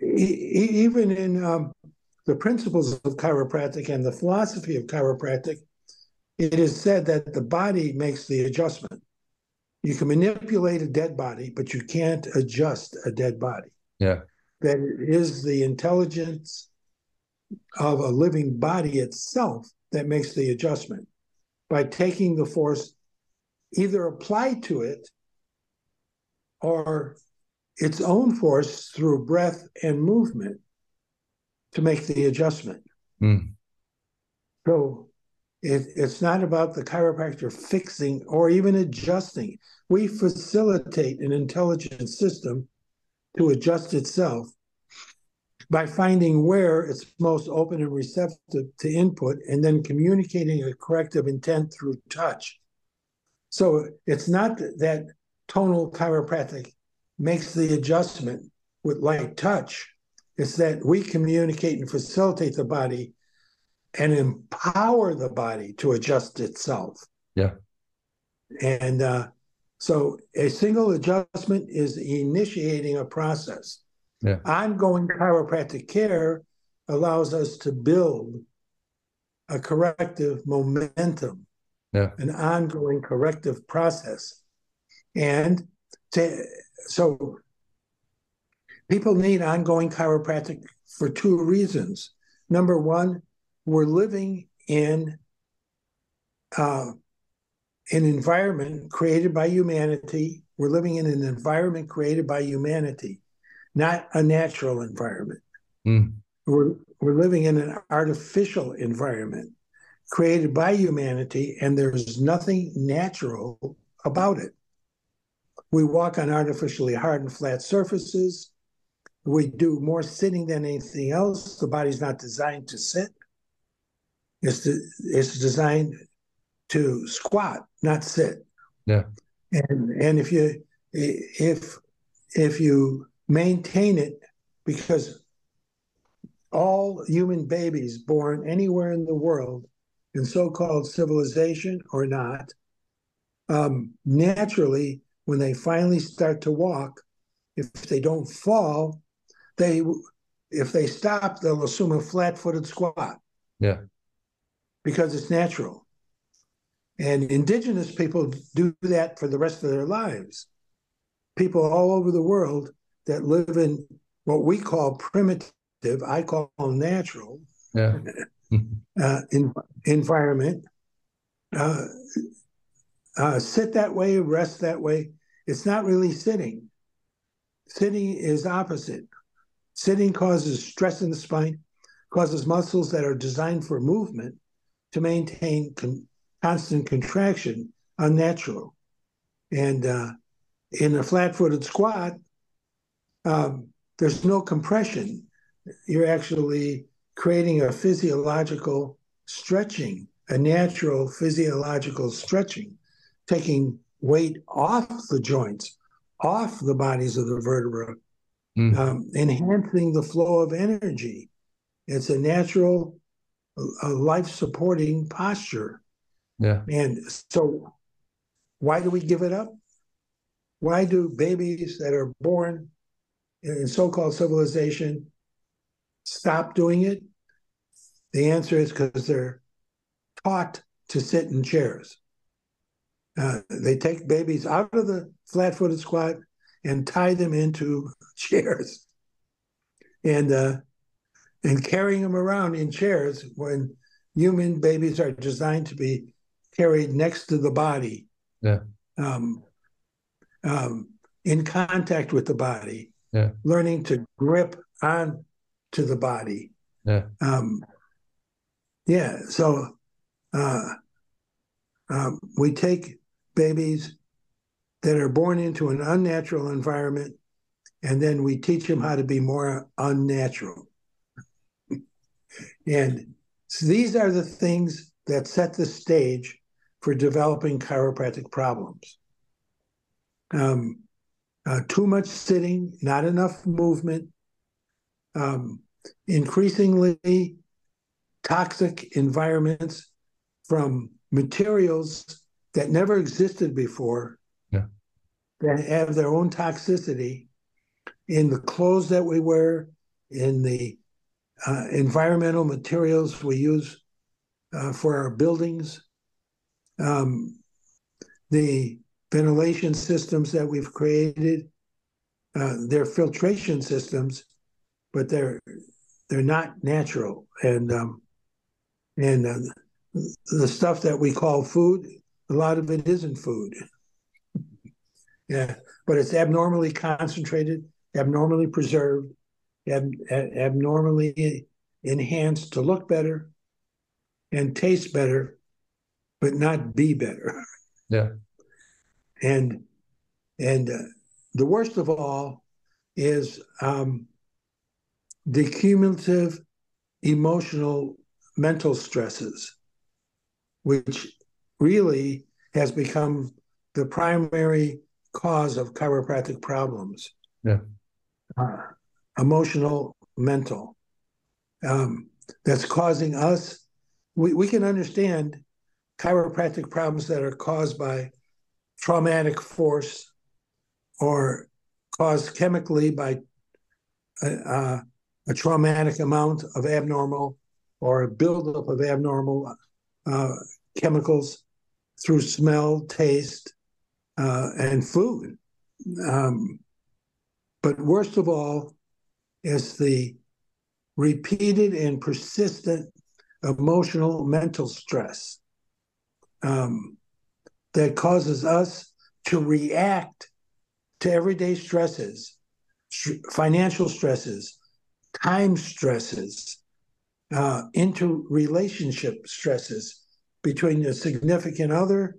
even 0.01 1.11
in 1.11 1.43
um, 1.43 1.73
the 2.25 2.35
principles 2.35 2.93
of 2.93 3.17
chiropractic 3.17 3.89
and 3.89 4.05
the 4.05 4.11
philosophy 4.11 4.75
of 4.75 4.83
chiropractic, 4.83 5.57
it 6.37 6.59
is 6.59 6.79
said 6.79 7.05
that 7.07 7.33
the 7.33 7.41
body 7.41 7.93
makes 7.93 8.27
the 8.27 8.45
adjustment. 8.45 9.01
You 9.83 9.95
can 9.95 10.07
manipulate 10.09 10.81
a 10.81 10.87
dead 10.87 11.17
body, 11.17 11.51
but 11.55 11.73
you 11.73 11.81
can't 11.81 12.27
adjust 12.35 12.95
a 13.05 13.11
dead 13.11 13.39
body. 13.39 13.69
Yeah. 13.99 14.21
That 14.61 14.77
it 14.77 15.09
is 15.09 15.43
the 15.43 15.63
intelligence 15.63 16.69
of 17.79 17.99
a 17.99 18.09
living 18.09 18.59
body 18.59 18.99
itself 18.99 19.67
that 19.91 20.07
makes 20.07 20.33
the 20.33 20.51
adjustment 20.51 21.07
by 21.69 21.83
taking 21.83 22.35
the 22.35 22.45
force 22.45 22.93
either 23.73 24.05
applied 24.05 24.63
to 24.63 24.81
it 24.81 25.09
or 26.61 27.17
its 27.77 28.01
own 28.01 28.35
force 28.35 28.89
through 28.89 29.25
breath 29.25 29.67
and 29.83 30.01
movement 30.01 30.59
to 31.73 31.81
make 31.81 32.07
the 32.07 32.25
adjustment. 32.25 32.83
Mm. 33.21 33.53
So 34.65 35.09
it, 35.61 35.87
it's 35.95 36.21
not 36.21 36.43
about 36.43 36.73
the 36.73 36.83
chiropractor 36.83 37.51
fixing 37.51 38.23
or 38.27 38.49
even 38.49 38.75
adjusting. 38.75 39.57
We 39.89 40.07
facilitate 40.07 41.19
an 41.19 41.31
intelligent 41.31 42.09
system 42.09 42.67
to 43.37 43.49
adjust 43.49 43.93
itself 43.93 44.49
by 45.69 45.85
finding 45.85 46.45
where 46.45 46.81
it's 46.81 47.05
most 47.19 47.49
open 47.49 47.81
and 47.81 47.93
receptive 47.93 48.65
to 48.79 48.89
input 48.89 49.37
and 49.47 49.63
then 49.63 49.83
communicating 49.83 50.63
a 50.63 50.73
corrective 50.73 51.27
intent 51.27 51.73
through 51.73 52.01
touch. 52.09 52.59
So 53.49 53.87
it's 54.05 54.29
not 54.29 54.57
that 54.57 55.07
tonal 55.47 55.91
chiropractic 55.91 56.73
makes 57.17 57.53
the 57.53 57.73
adjustment 57.73 58.51
with 58.83 58.97
light 58.99 59.37
touch. 59.37 59.87
It's 60.37 60.55
that 60.57 60.85
we 60.85 61.01
communicate 61.01 61.79
and 61.79 61.89
facilitate 61.89 62.55
the 62.55 62.65
body 62.65 63.13
and 63.97 64.13
empower 64.13 65.15
the 65.15 65.29
body 65.29 65.73
to 65.73 65.93
adjust 65.93 66.39
itself. 66.39 67.01
Yeah. 67.35 67.53
And 68.61 69.01
uh, 69.01 69.27
so 69.79 70.17
a 70.35 70.49
single 70.49 70.91
adjustment 70.91 71.69
is 71.69 71.97
initiating 71.97 72.97
a 72.97 73.05
process. 73.05 73.79
Yeah. 74.21 74.37
Ongoing 74.45 75.07
chiropractic 75.07 75.87
care 75.87 76.43
allows 76.87 77.33
us 77.33 77.57
to 77.57 77.71
build 77.71 78.41
a 79.49 79.59
corrective 79.59 80.45
momentum, 80.45 81.45
yeah. 81.93 82.11
an 82.17 82.29
ongoing 82.29 83.01
corrective 83.01 83.67
process. 83.67 84.41
And 85.17 85.67
to, 86.11 86.43
so 86.87 87.39
people 88.89 89.15
need 89.15 89.41
ongoing 89.41 89.89
chiropractic 89.89 90.63
for 90.97 91.09
two 91.09 91.43
reasons. 91.43 92.11
Number 92.49 92.77
one, 92.77 93.21
we're 93.65 93.85
living 93.85 94.47
in 94.67 95.17
uh, 96.57 96.91
an 97.91 98.05
environment 98.05 98.91
created 98.91 99.33
by 99.33 99.47
humanity. 99.47 100.43
We're 100.57 100.69
living 100.69 100.95
in 100.95 101.05
an 101.05 101.23
environment 101.23 101.89
created 101.89 102.27
by 102.27 102.41
humanity 102.41 103.19
not 103.77 104.07
a 104.13 104.23
natural 104.23 104.81
environment. 104.81 105.41
Mm. 105.85 106.13
We're, 106.47 106.73
we're 106.99 107.13
living 107.13 107.43
in 107.43 107.57
an 107.57 107.77
artificial 107.91 108.73
environment 108.73 109.53
created 110.09 110.53
by 110.53 110.71
humanity, 110.71 111.57
and 111.61 111.77
there's 111.77 112.19
nothing 112.19 112.73
natural 112.75 113.77
about 114.03 114.39
it. 114.39 114.55
We 115.71 115.83
walk 115.83 116.17
on 116.17 116.29
artificially 116.29 116.93
hard 116.93 117.21
and 117.21 117.31
flat 117.31 117.61
surfaces. 117.61 118.51
We 119.25 119.47
do 119.47 119.79
more 119.81 120.03
sitting 120.03 120.47
than 120.47 120.63
anything 120.63 121.11
else. 121.11 121.57
The 121.57 121.67
body's 121.67 121.99
not 121.99 122.19
designed 122.19 122.67
to 122.69 122.77
sit. 122.77 123.09
It's, 124.41 124.63
to, 124.63 124.79
it's 124.99 125.39
designed 125.39 125.95
to 126.69 127.07
squat, 127.07 127.65
not 127.81 128.03
sit. 128.03 128.45
Yeah. 128.85 129.03
And 129.51 130.01
and 130.01 130.19
if 130.19 130.31
you 130.31 130.63
if 130.91 131.77
if 132.33 132.59
you 132.59 133.07
maintain 133.27 133.97
it 133.97 134.19
because 134.65 135.21
all 136.51 137.03
human 137.07 137.45
babies 137.45 137.97
born 137.97 138.47
anywhere 138.47 138.91
in 138.91 139.05
the 139.05 139.15
world 139.15 139.65
in 140.13 140.25
so-called 140.25 140.87
civilization 140.87 141.79
or 141.91 142.05
not 142.05 142.49
um, 143.49 143.93
naturally 144.05 145.01
when 145.27 145.39
they 145.39 145.53
finally 145.53 145.99
start 145.99 146.41
to 146.41 146.51
walk 146.51 147.01
if 147.55 147.71
they 147.73 147.99
don't 147.99 148.25
fall 148.25 149.01
they 149.57 149.81
if 150.51 150.71
they 150.71 150.87
stop 150.87 151.39
they'll 151.39 151.63
assume 151.63 151.91
a 151.91 152.01
flat-footed 152.01 152.65
squat 152.65 153.19
yeah 153.59 153.77
because 154.83 155.15
it's 155.15 155.29
natural 155.29 155.85
and 156.99 157.23
indigenous 157.25 157.93
people 157.93 158.33
do 158.55 158.75
that 158.81 159.19
for 159.19 159.27
the 159.27 159.37
rest 159.37 159.63
of 159.63 159.69
their 159.69 159.85
lives 159.85 160.47
people 161.37 161.63
all 161.63 161.93
over 161.93 162.11
the 162.11 162.21
world 162.21 162.71
that 163.05 163.23
live 163.23 163.57
in 163.57 163.87
what 164.25 164.43
we 164.43 164.57
call 164.57 164.95
primitive, 164.95 166.03
I 166.05 166.21
call 166.21 166.51
natural 166.59 167.39
yeah. 167.73 167.97
uh, 169.01 169.21
in, 169.31 169.53
environment. 169.85 170.65
Uh, 171.55 171.85
uh, 173.15 173.39
sit 173.39 173.73
that 173.73 173.95
way, 173.95 174.17
rest 174.17 174.59
that 174.61 174.81
way. 174.81 175.11
It's 175.47 175.65
not 175.65 175.85
really 175.85 176.11
sitting. 176.11 176.69
Sitting 177.67 178.15
is 178.15 178.45
opposite. 178.45 179.05
Sitting 179.73 180.11
causes 180.11 180.65
stress 180.65 181.01
in 181.01 181.09
the 181.09 181.15
spine, 181.15 181.59
causes 182.09 182.45
muscles 182.45 182.91
that 182.91 183.05
are 183.05 183.15
designed 183.15 183.65
for 183.65 183.79
movement 183.79 184.35
to 184.91 185.01
maintain 185.01 185.73
con- 185.73 186.07
constant 186.41 186.85
contraction 186.85 187.71
unnatural. 187.97 188.75
And 189.51 189.85
uh, 189.85 190.11
in 190.71 190.95
a 190.95 191.03
flat 191.03 191.35
footed 191.35 191.63
squat, 191.63 192.13
um, 193.25 193.67
there's 193.97 194.25
no 194.25 194.41
compression. 194.41 195.27
You're 195.87 196.07
actually 196.07 196.85
creating 197.15 197.61
a 197.61 197.71
physiological 197.71 198.97
stretching, 199.25 200.07
a 200.29 200.37
natural 200.37 201.09
physiological 201.09 202.11
stretching, 202.11 202.75
taking 203.27 203.79
weight 204.01 204.43
off 204.47 204.87
the 205.09 205.19
joints, 205.19 205.77
off 206.21 206.59
the 206.59 206.75
bodies 206.75 207.17
of 207.17 207.27
the 207.27 207.39
vertebra, 207.39 207.95
mm. 208.57 208.77
um, 208.77 209.09
enhancing 209.15 209.93
the 209.93 210.03
flow 210.03 210.39
of 210.39 210.53
energy. 210.53 211.29
It's 211.87 212.09
a 212.09 212.17
natural, 212.17 212.99
a 213.83 213.89
life 213.89 214.27
supporting 214.27 215.07
posture. 215.09 215.81
Yeah. 216.39 216.61
And 216.69 216.99
so, 217.29 217.73
why 218.59 218.81
do 218.81 218.89
we 218.89 218.99
give 218.99 219.21
it 219.21 219.33
up? 219.33 219.53
Why 220.59 220.85
do 220.85 221.09
babies 221.09 221.77
that 221.79 221.93
are 221.93 222.13
born 222.21 222.69
in 223.43 223.67
so-called 223.67 224.13
civilization 224.13 225.11
stop 226.03 226.55
doing 226.55 226.83
it? 226.83 227.03
The 228.13 228.31
answer 228.31 228.57
is 228.57 228.71
because 228.71 229.07
they're 229.07 229.41
taught 230.23 230.61
to 230.89 231.01
sit 231.01 231.25
in 231.25 231.43
chairs. 231.43 231.97
Uh, 233.17 233.39
they 233.49 233.77
take 233.77 234.07
babies 234.07 234.45
out 234.45 234.73
of 234.73 234.87
the 234.87 235.11
flat-footed 235.25 235.79
squat 235.79 236.17
and 236.63 236.85
tie 236.85 237.13
them 237.13 237.33
into 237.33 237.89
chairs, 238.15 238.85
and 240.03 240.31
uh, 240.31 240.57
and 241.43 241.63
carrying 241.63 242.01
them 242.01 242.15
around 242.15 242.55
in 242.55 242.69
chairs 242.71 243.25
when 243.35 243.75
human 244.15 244.59
babies 244.59 244.99
are 244.99 245.11
designed 245.11 245.67
to 245.67 245.75
be 245.75 246.07
carried 246.55 246.91
next 246.91 247.27
to 247.27 247.37
the 247.37 247.51
body, 247.51 248.07
yeah. 248.41 248.59
um, 248.97 249.43
um, 250.43 250.89
in 251.23 251.45
contact 251.45 252.11
with 252.13 252.25
the 252.25 252.33
body, 252.33 252.91
yeah. 253.13 253.29
learning 253.43 253.83
to 253.83 254.05
grip 254.17 254.55
on 254.81 255.23
to 255.71 255.83
the 255.83 255.95
body. 255.95 256.51
Yeah. 256.83 257.03
Um, 257.21 257.63
yeah. 258.87 259.19
So 259.29 259.77
uh, 260.33 260.69
um, 261.89 262.19
we 262.37 262.53
take 262.53 262.99
babies 263.37 263.95
that 264.81 264.97
are 264.97 265.07
born 265.07 265.39
into 265.39 265.69
an 265.69 265.81
unnatural 265.81 266.49
environment, 266.49 267.15
and 267.83 268.01
then 268.01 268.23
we 268.23 268.37
teach 268.37 268.67
them 268.67 268.81
how 268.81 268.95
to 268.95 269.03
be 269.03 269.21
more 269.21 269.69
unnatural. 269.77 270.67
and 272.67 273.13
so 273.47 273.65
these 273.67 273.95
are 273.95 274.11
the 274.11 274.23
things 274.23 274.91
that 275.05 275.27
set 275.27 275.53
the 275.53 275.65
stage 275.65 276.37
for 276.81 276.93
developing 276.93 277.59
chiropractic 277.59 278.29
problems. 278.31 278.97
Um, 280.33 280.79
uh, 281.45 281.61
too 281.69 281.87
much 281.87 282.07
sitting, 282.07 282.77
not 282.81 283.05
enough 283.05 283.45
movement, 283.45 284.09
um, 285.15 285.61
increasingly 286.07 287.37
toxic 288.23 288.95
environments 288.97 289.89
from 290.43 290.91
materials 291.11 292.26
that 292.57 292.71
never 292.71 292.97
existed 292.97 293.53
before 293.53 294.17
yeah. 294.51 294.65
that 295.41 295.59
have 295.59 295.93
their 295.93 296.07
own 296.07 296.27
toxicity 296.27 297.27
in 298.07 298.31
the 298.31 298.39
clothes 298.39 298.89
that 298.89 299.03
we 299.03 299.19
wear, 299.19 299.69
in 300.09 300.41
the 300.41 300.75
uh, 301.45 301.67
environmental 301.69 302.43
materials 302.43 303.23
we 303.23 303.37
use 303.37 303.83
uh, 304.53 304.73
for 304.73 304.97
our 304.97 305.11
buildings, 305.11 305.83
um, 306.79 307.37
the 308.31 308.79
ventilation 309.11 309.75
systems 309.75 310.31
that 310.31 310.47
we've 310.47 310.73
created. 310.73 311.47
Uh, 312.35 312.55
they're 312.67 312.85
filtration 312.87 313.61
systems, 313.61 314.23
but 314.93 315.09
they're 315.09 315.39
they're 316.09 316.23
not 316.23 316.55
natural, 316.63 317.27
and 317.43 317.71
um, 317.71 318.01
and 318.97 319.27
uh, 319.27 319.37
the 320.31 320.47
stuff 320.47 320.81
that 320.81 320.97
we 320.97 321.11
call 321.11 321.43
food, 321.43 321.85
a 322.29 322.33
lot 322.33 322.57
of 322.57 322.69
it 322.69 322.87
isn't 322.87 323.15
food. 323.15 323.55
yeah, 325.29 325.55
but 325.85 325.97
it's 325.97 326.13
abnormally 326.13 326.71
concentrated, 326.71 327.65
abnormally 327.95 328.47
preserved, 328.47 329.11
ab- 329.69 329.95
abnormally 330.11 331.47
enhanced 331.83 332.53
to 332.53 332.61
look 332.61 332.87
better 332.87 333.29
and 334.31 334.55
taste 334.55 334.93
better, 334.93 335.37
but 336.19 336.33
not 336.33 336.75
be 336.75 336.93
better. 336.93 337.43
Yeah. 337.89 338.09
And 339.21 339.63
and 340.39 340.69
uh, 340.69 340.77
the 341.33 341.45
worst 341.45 341.77
of 341.77 341.89
all 341.89 342.43
is 342.95 343.41
um, 343.61 344.07
the 345.25 345.49
cumulative 345.49 346.39
emotional 347.01 347.95
mental 348.37 348.75
stresses, 348.75 349.55
which 350.63 351.07
really 351.59 352.25
has 352.53 352.71
become 352.71 353.33
the 353.73 353.85
primary 353.85 354.79
cause 355.13 355.57
of 355.57 355.73
chiropractic 355.73 356.41
problems. 356.41 357.09
Yeah. 357.43 357.59
Uh, 358.37 358.57
emotional, 359.17 359.95
mental. 360.17 360.75
Um, 361.67 362.09
that's 362.45 362.65
causing 362.65 363.15
us, 363.15 363.65
we, 364.15 364.33
we 364.33 364.47
can 364.47 364.63
understand 364.63 365.37
chiropractic 365.99 366.69
problems 366.69 367.07
that 367.07 367.23
are 367.23 367.31
caused 367.31 367.77
by 367.77 368.11
traumatic 368.79 369.41
force 369.41 370.11
or 370.99 371.47
caused 371.97 372.35
chemically 372.35 372.91
by 372.91 373.19
a, 374.21 374.27
uh, 374.27 374.81
a 375.27 375.33
traumatic 375.33 375.99
amount 375.99 376.43
of 376.55 376.65
abnormal 376.65 377.37
or 377.81 378.03
a 378.03 378.07
buildup 378.07 378.67
of 378.67 378.81
abnormal 378.81 379.55
uh, 380.05 380.35
chemicals 380.79 381.43
through 382.03 382.21
smell, 382.21 382.81
taste, 382.81 383.53
uh, 384.17 384.49
and 384.57 384.87
food. 384.87 385.37
Um, 386.07 386.59
but 387.61 387.79
worst 387.79 388.17
of 388.17 388.27
all 388.27 388.75
is 389.43 389.77
the 389.77 390.15
repeated 390.95 391.73
and 391.73 392.01
persistent 392.01 392.91
emotional 393.43 394.25
mental 394.25 394.67
stress 394.67 395.39
um, 396.43 396.97
that 397.73 397.95
causes 397.95 398.43
us 398.43 398.91
to 399.25 399.39
react 399.39 400.29
to 400.99 401.11
everyday 401.11 401.53
stresses, 401.53 402.35
financial 403.31 403.89
stresses, 403.89 404.57
time 405.23 405.55
stresses, 405.55 406.57
uh, 407.33 407.63
interrelationship 407.73 409.27
stresses 409.27 410.06
between 410.47 410.85
a 410.85 410.93
significant 410.93 411.73
other, 411.73 412.15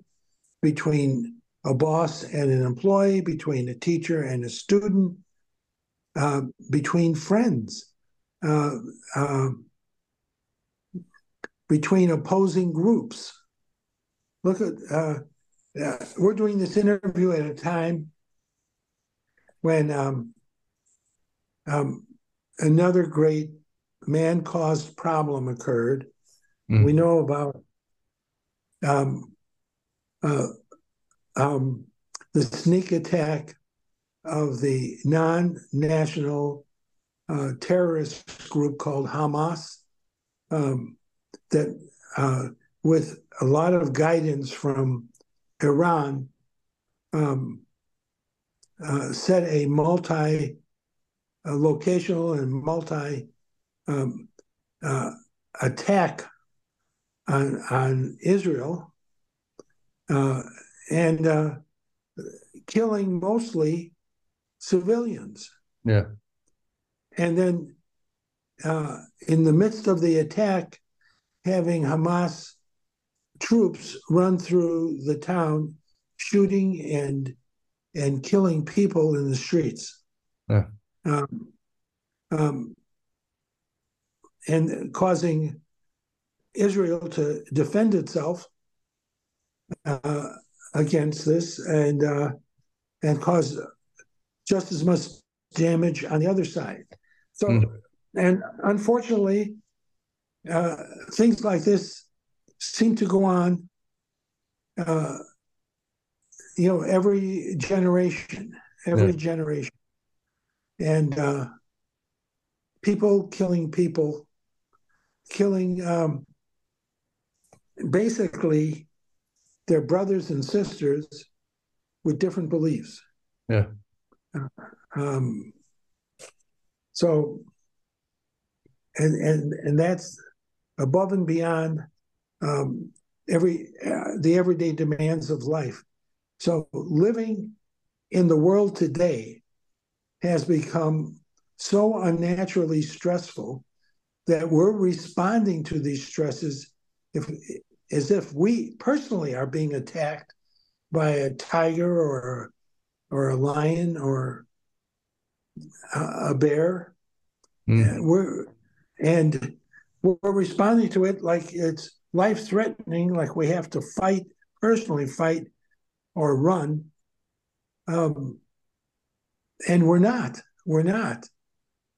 between 0.61 1.41
a 1.64 1.73
boss 1.73 2.25
and 2.25 2.51
an 2.51 2.62
employee, 2.62 3.23
between 3.23 3.71
a 3.71 3.75
teacher 3.75 4.23
and 4.23 4.45
a 4.45 4.51
student, 4.51 5.17
uh, 6.14 6.43
between 6.69 7.14
friends, 7.14 7.91
uh, 8.47 8.75
uh, 9.17 9.49
between 11.71 12.11
opposing 12.11 12.71
groups. 12.71 13.33
Look 14.45 14.61
at, 14.61 14.75
uh, 14.91 15.21
uh, 15.83 15.97
we're 16.19 16.35
doing 16.35 16.59
this 16.59 16.77
interview 16.77 17.33
at 17.33 17.47
a 17.47 17.55
time 17.55 18.11
when 19.62 19.91
um, 19.91 20.35
um, 21.67 22.07
another 22.59 23.07
great 23.07 23.53
man 24.07 24.43
caused 24.43 24.99
problem 24.99 25.49
occurred. 25.49 26.09
Mm. 26.71 26.85
We 26.85 26.93
know 26.93 27.21
about 27.21 27.62
um, 28.85 29.33
uh, 30.23 30.47
um, 31.37 31.85
the 32.35 32.43
sneak 32.43 32.93
attack 32.93 33.55
of 34.25 34.61
the 34.61 34.99
non 35.05 35.57
national 35.73 36.67
uh, 37.29 37.53
terrorist 37.61 38.49
group 38.49 38.79
called 38.79 39.09
Hamas, 39.09 39.79
um, 40.51 40.97
that 41.51 41.79
uh, 42.17 42.49
with 42.83 43.19
a 43.41 43.45
lot 43.45 43.75
of 43.75 43.93
guidance 43.93 44.51
from 44.51 45.09
Iran, 45.62 46.29
um, 47.12 47.62
uh, 48.83 49.12
set 49.12 49.45
a 49.49 49.67
multi 49.67 50.57
uh, 51.45 51.51
locational 51.51 52.38
and 52.38 52.53
multi 52.53 53.29
um, 53.87 54.29
uh, 54.83 55.11
attack 55.61 56.25
on, 57.29 57.62
on 57.71 58.19
Israel 58.23 58.93
uh, 60.09 60.43
and 60.91 61.27
uh, 61.27 61.55
killing 62.67 63.21
mostly 63.21 63.93
civilians. 64.59 65.51
Yeah. 65.85 66.07
And 67.17 67.37
then 67.37 67.77
uh, 68.64 68.99
in 69.27 69.45
the 69.45 69.53
midst 69.53 69.87
of 69.87 70.01
the 70.01 70.19
attack, 70.19 70.81
having 71.45 71.83
Hamas 71.83 72.55
troops 73.41 73.97
run 74.11 74.38
through 74.38 75.03
the 75.05 75.17
town, 75.17 75.75
shooting 76.17 76.93
and 76.93 77.35
and 77.95 78.23
killing 78.23 78.64
people 78.64 79.17
in 79.17 79.31
the 79.31 79.37
streets. 79.37 80.03
Yeah. 80.49 80.67
Um, 81.05 81.49
um, 82.31 82.77
and 84.47 84.93
causing 84.93 85.61
Israel 86.59 87.09
to 87.09 87.44
defend 87.53 87.94
itself 87.94 88.47
uh, 89.85 90.29
against 90.75 91.25
this 91.25 91.59
and 91.59 92.03
uh, 92.05 92.31
and 93.03 93.21
cause 93.21 93.61
just 94.47 94.73
as 94.73 94.85
much 94.85 95.03
damage 95.55 96.05
on 96.05 96.21
the 96.21 96.27
other 96.27 96.44
side. 96.44 96.85
So, 97.33 97.49
mm. 97.49 97.64
and 98.16 98.42
unfortunately, 98.64 99.55
uh, 100.51 100.77
things 101.12 101.44
like 101.44 101.62
this 101.62 102.05
seem 102.59 102.97
to 102.97 103.07
go 103.07 103.25
on. 103.25 103.68
Uh, 104.77 105.18
you 106.57 106.68
know, 106.68 106.83
every 106.83 107.55
generation, 107.57 108.53
every 108.87 109.11
yeah. 109.11 109.16
generation, 109.16 109.73
and 110.81 111.16
uh, 111.18 111.47
people 112.83 113.29
killing 113.29 113.71
people 113.71 114.27
killing 115.29 115.85
um, 115.87 116.25
basically 117.91 118.88
their 119.67 119.81
brothers 119.81 120.31
and 120.31 120.45
sisters 120.45 121.07
with 122.05 122.19
different 122.19 122.49
beliefs. 122.49 123.01
Yeah. 123.49 123.67
Uh, 124.35 124.49
um, 124.97 125.53
so, 126.93 127.41
and 128.97 129.14
and 129.14 129.53
and 129.53 129.79
that's 129.79 130.21
above 130.79 131.12
and 131.12 131.27
beyond 131.27 131.81
um, 132.43 132.91
every 133.29 133.69
uh, 133.85 134.17
the 134.21 134.37
everyday 134.37 134.73
demands 134.73 135.31
of 135.31 135.45
life. 135.45 135.83
So, 136.41 136.69
living 136.73 137.53
in 138.11 138.29
the 138.29 138.37
world 138.37 138.77
today 138.77 139.43
has 140.23 140.45
become 140.45 141.21
so 141.57 142.01
unnaturally 142.03 142.83
stressful 142.83 143.64
that 144.27 144.49
we're 144.49 144.73
responding 144.73 145.64
to 145.64 145.81
these 145.81 146.07
stresses 146.07 146.73
if, 147.14 147.29
as 147.90 148.11
if 148.11 148.33
we 148.33 148.72
personally 148.79 149.35
are 149.35 149.46
being 149.46 149.74
attacked 149.74 150.35
by 150.92 151.11
a 151.11 151.35
tiger 151.35 152.01
or 152.01 152.53
or 153.11 153.31
a 153.31 153.37
lion 153.37 153.96
or 153.96 154.46
a, 155.94 156.31
a 156.31 156.35
bear. 156.35 156.94
Mm. 157.68 158.03
We're 158.03 158.46
and 159.01 159.57
we're 160.03 160.33
responding 160.33 160.88
to 160.90 161.05
it 161.05 161.22
like 161.22 161.53
it's 161.53 161.98
life 162.12 162.46
threatening, 162.46 163.12
like 163.12 163.37
we 163.37 163.48
have 163.48 163.70
to 163.70 163.81
fight 163.81 164.27
personally, 164.61 165.07
fight 165.07 165.46
or 166.14 166.37
run. 166.37 166.87
Um, 167.87 168.38
and 169.66 169.87
we're 169.87 169.98
not. 169.98 170.40
We're 170.64 170.83
not. 170.83 171.27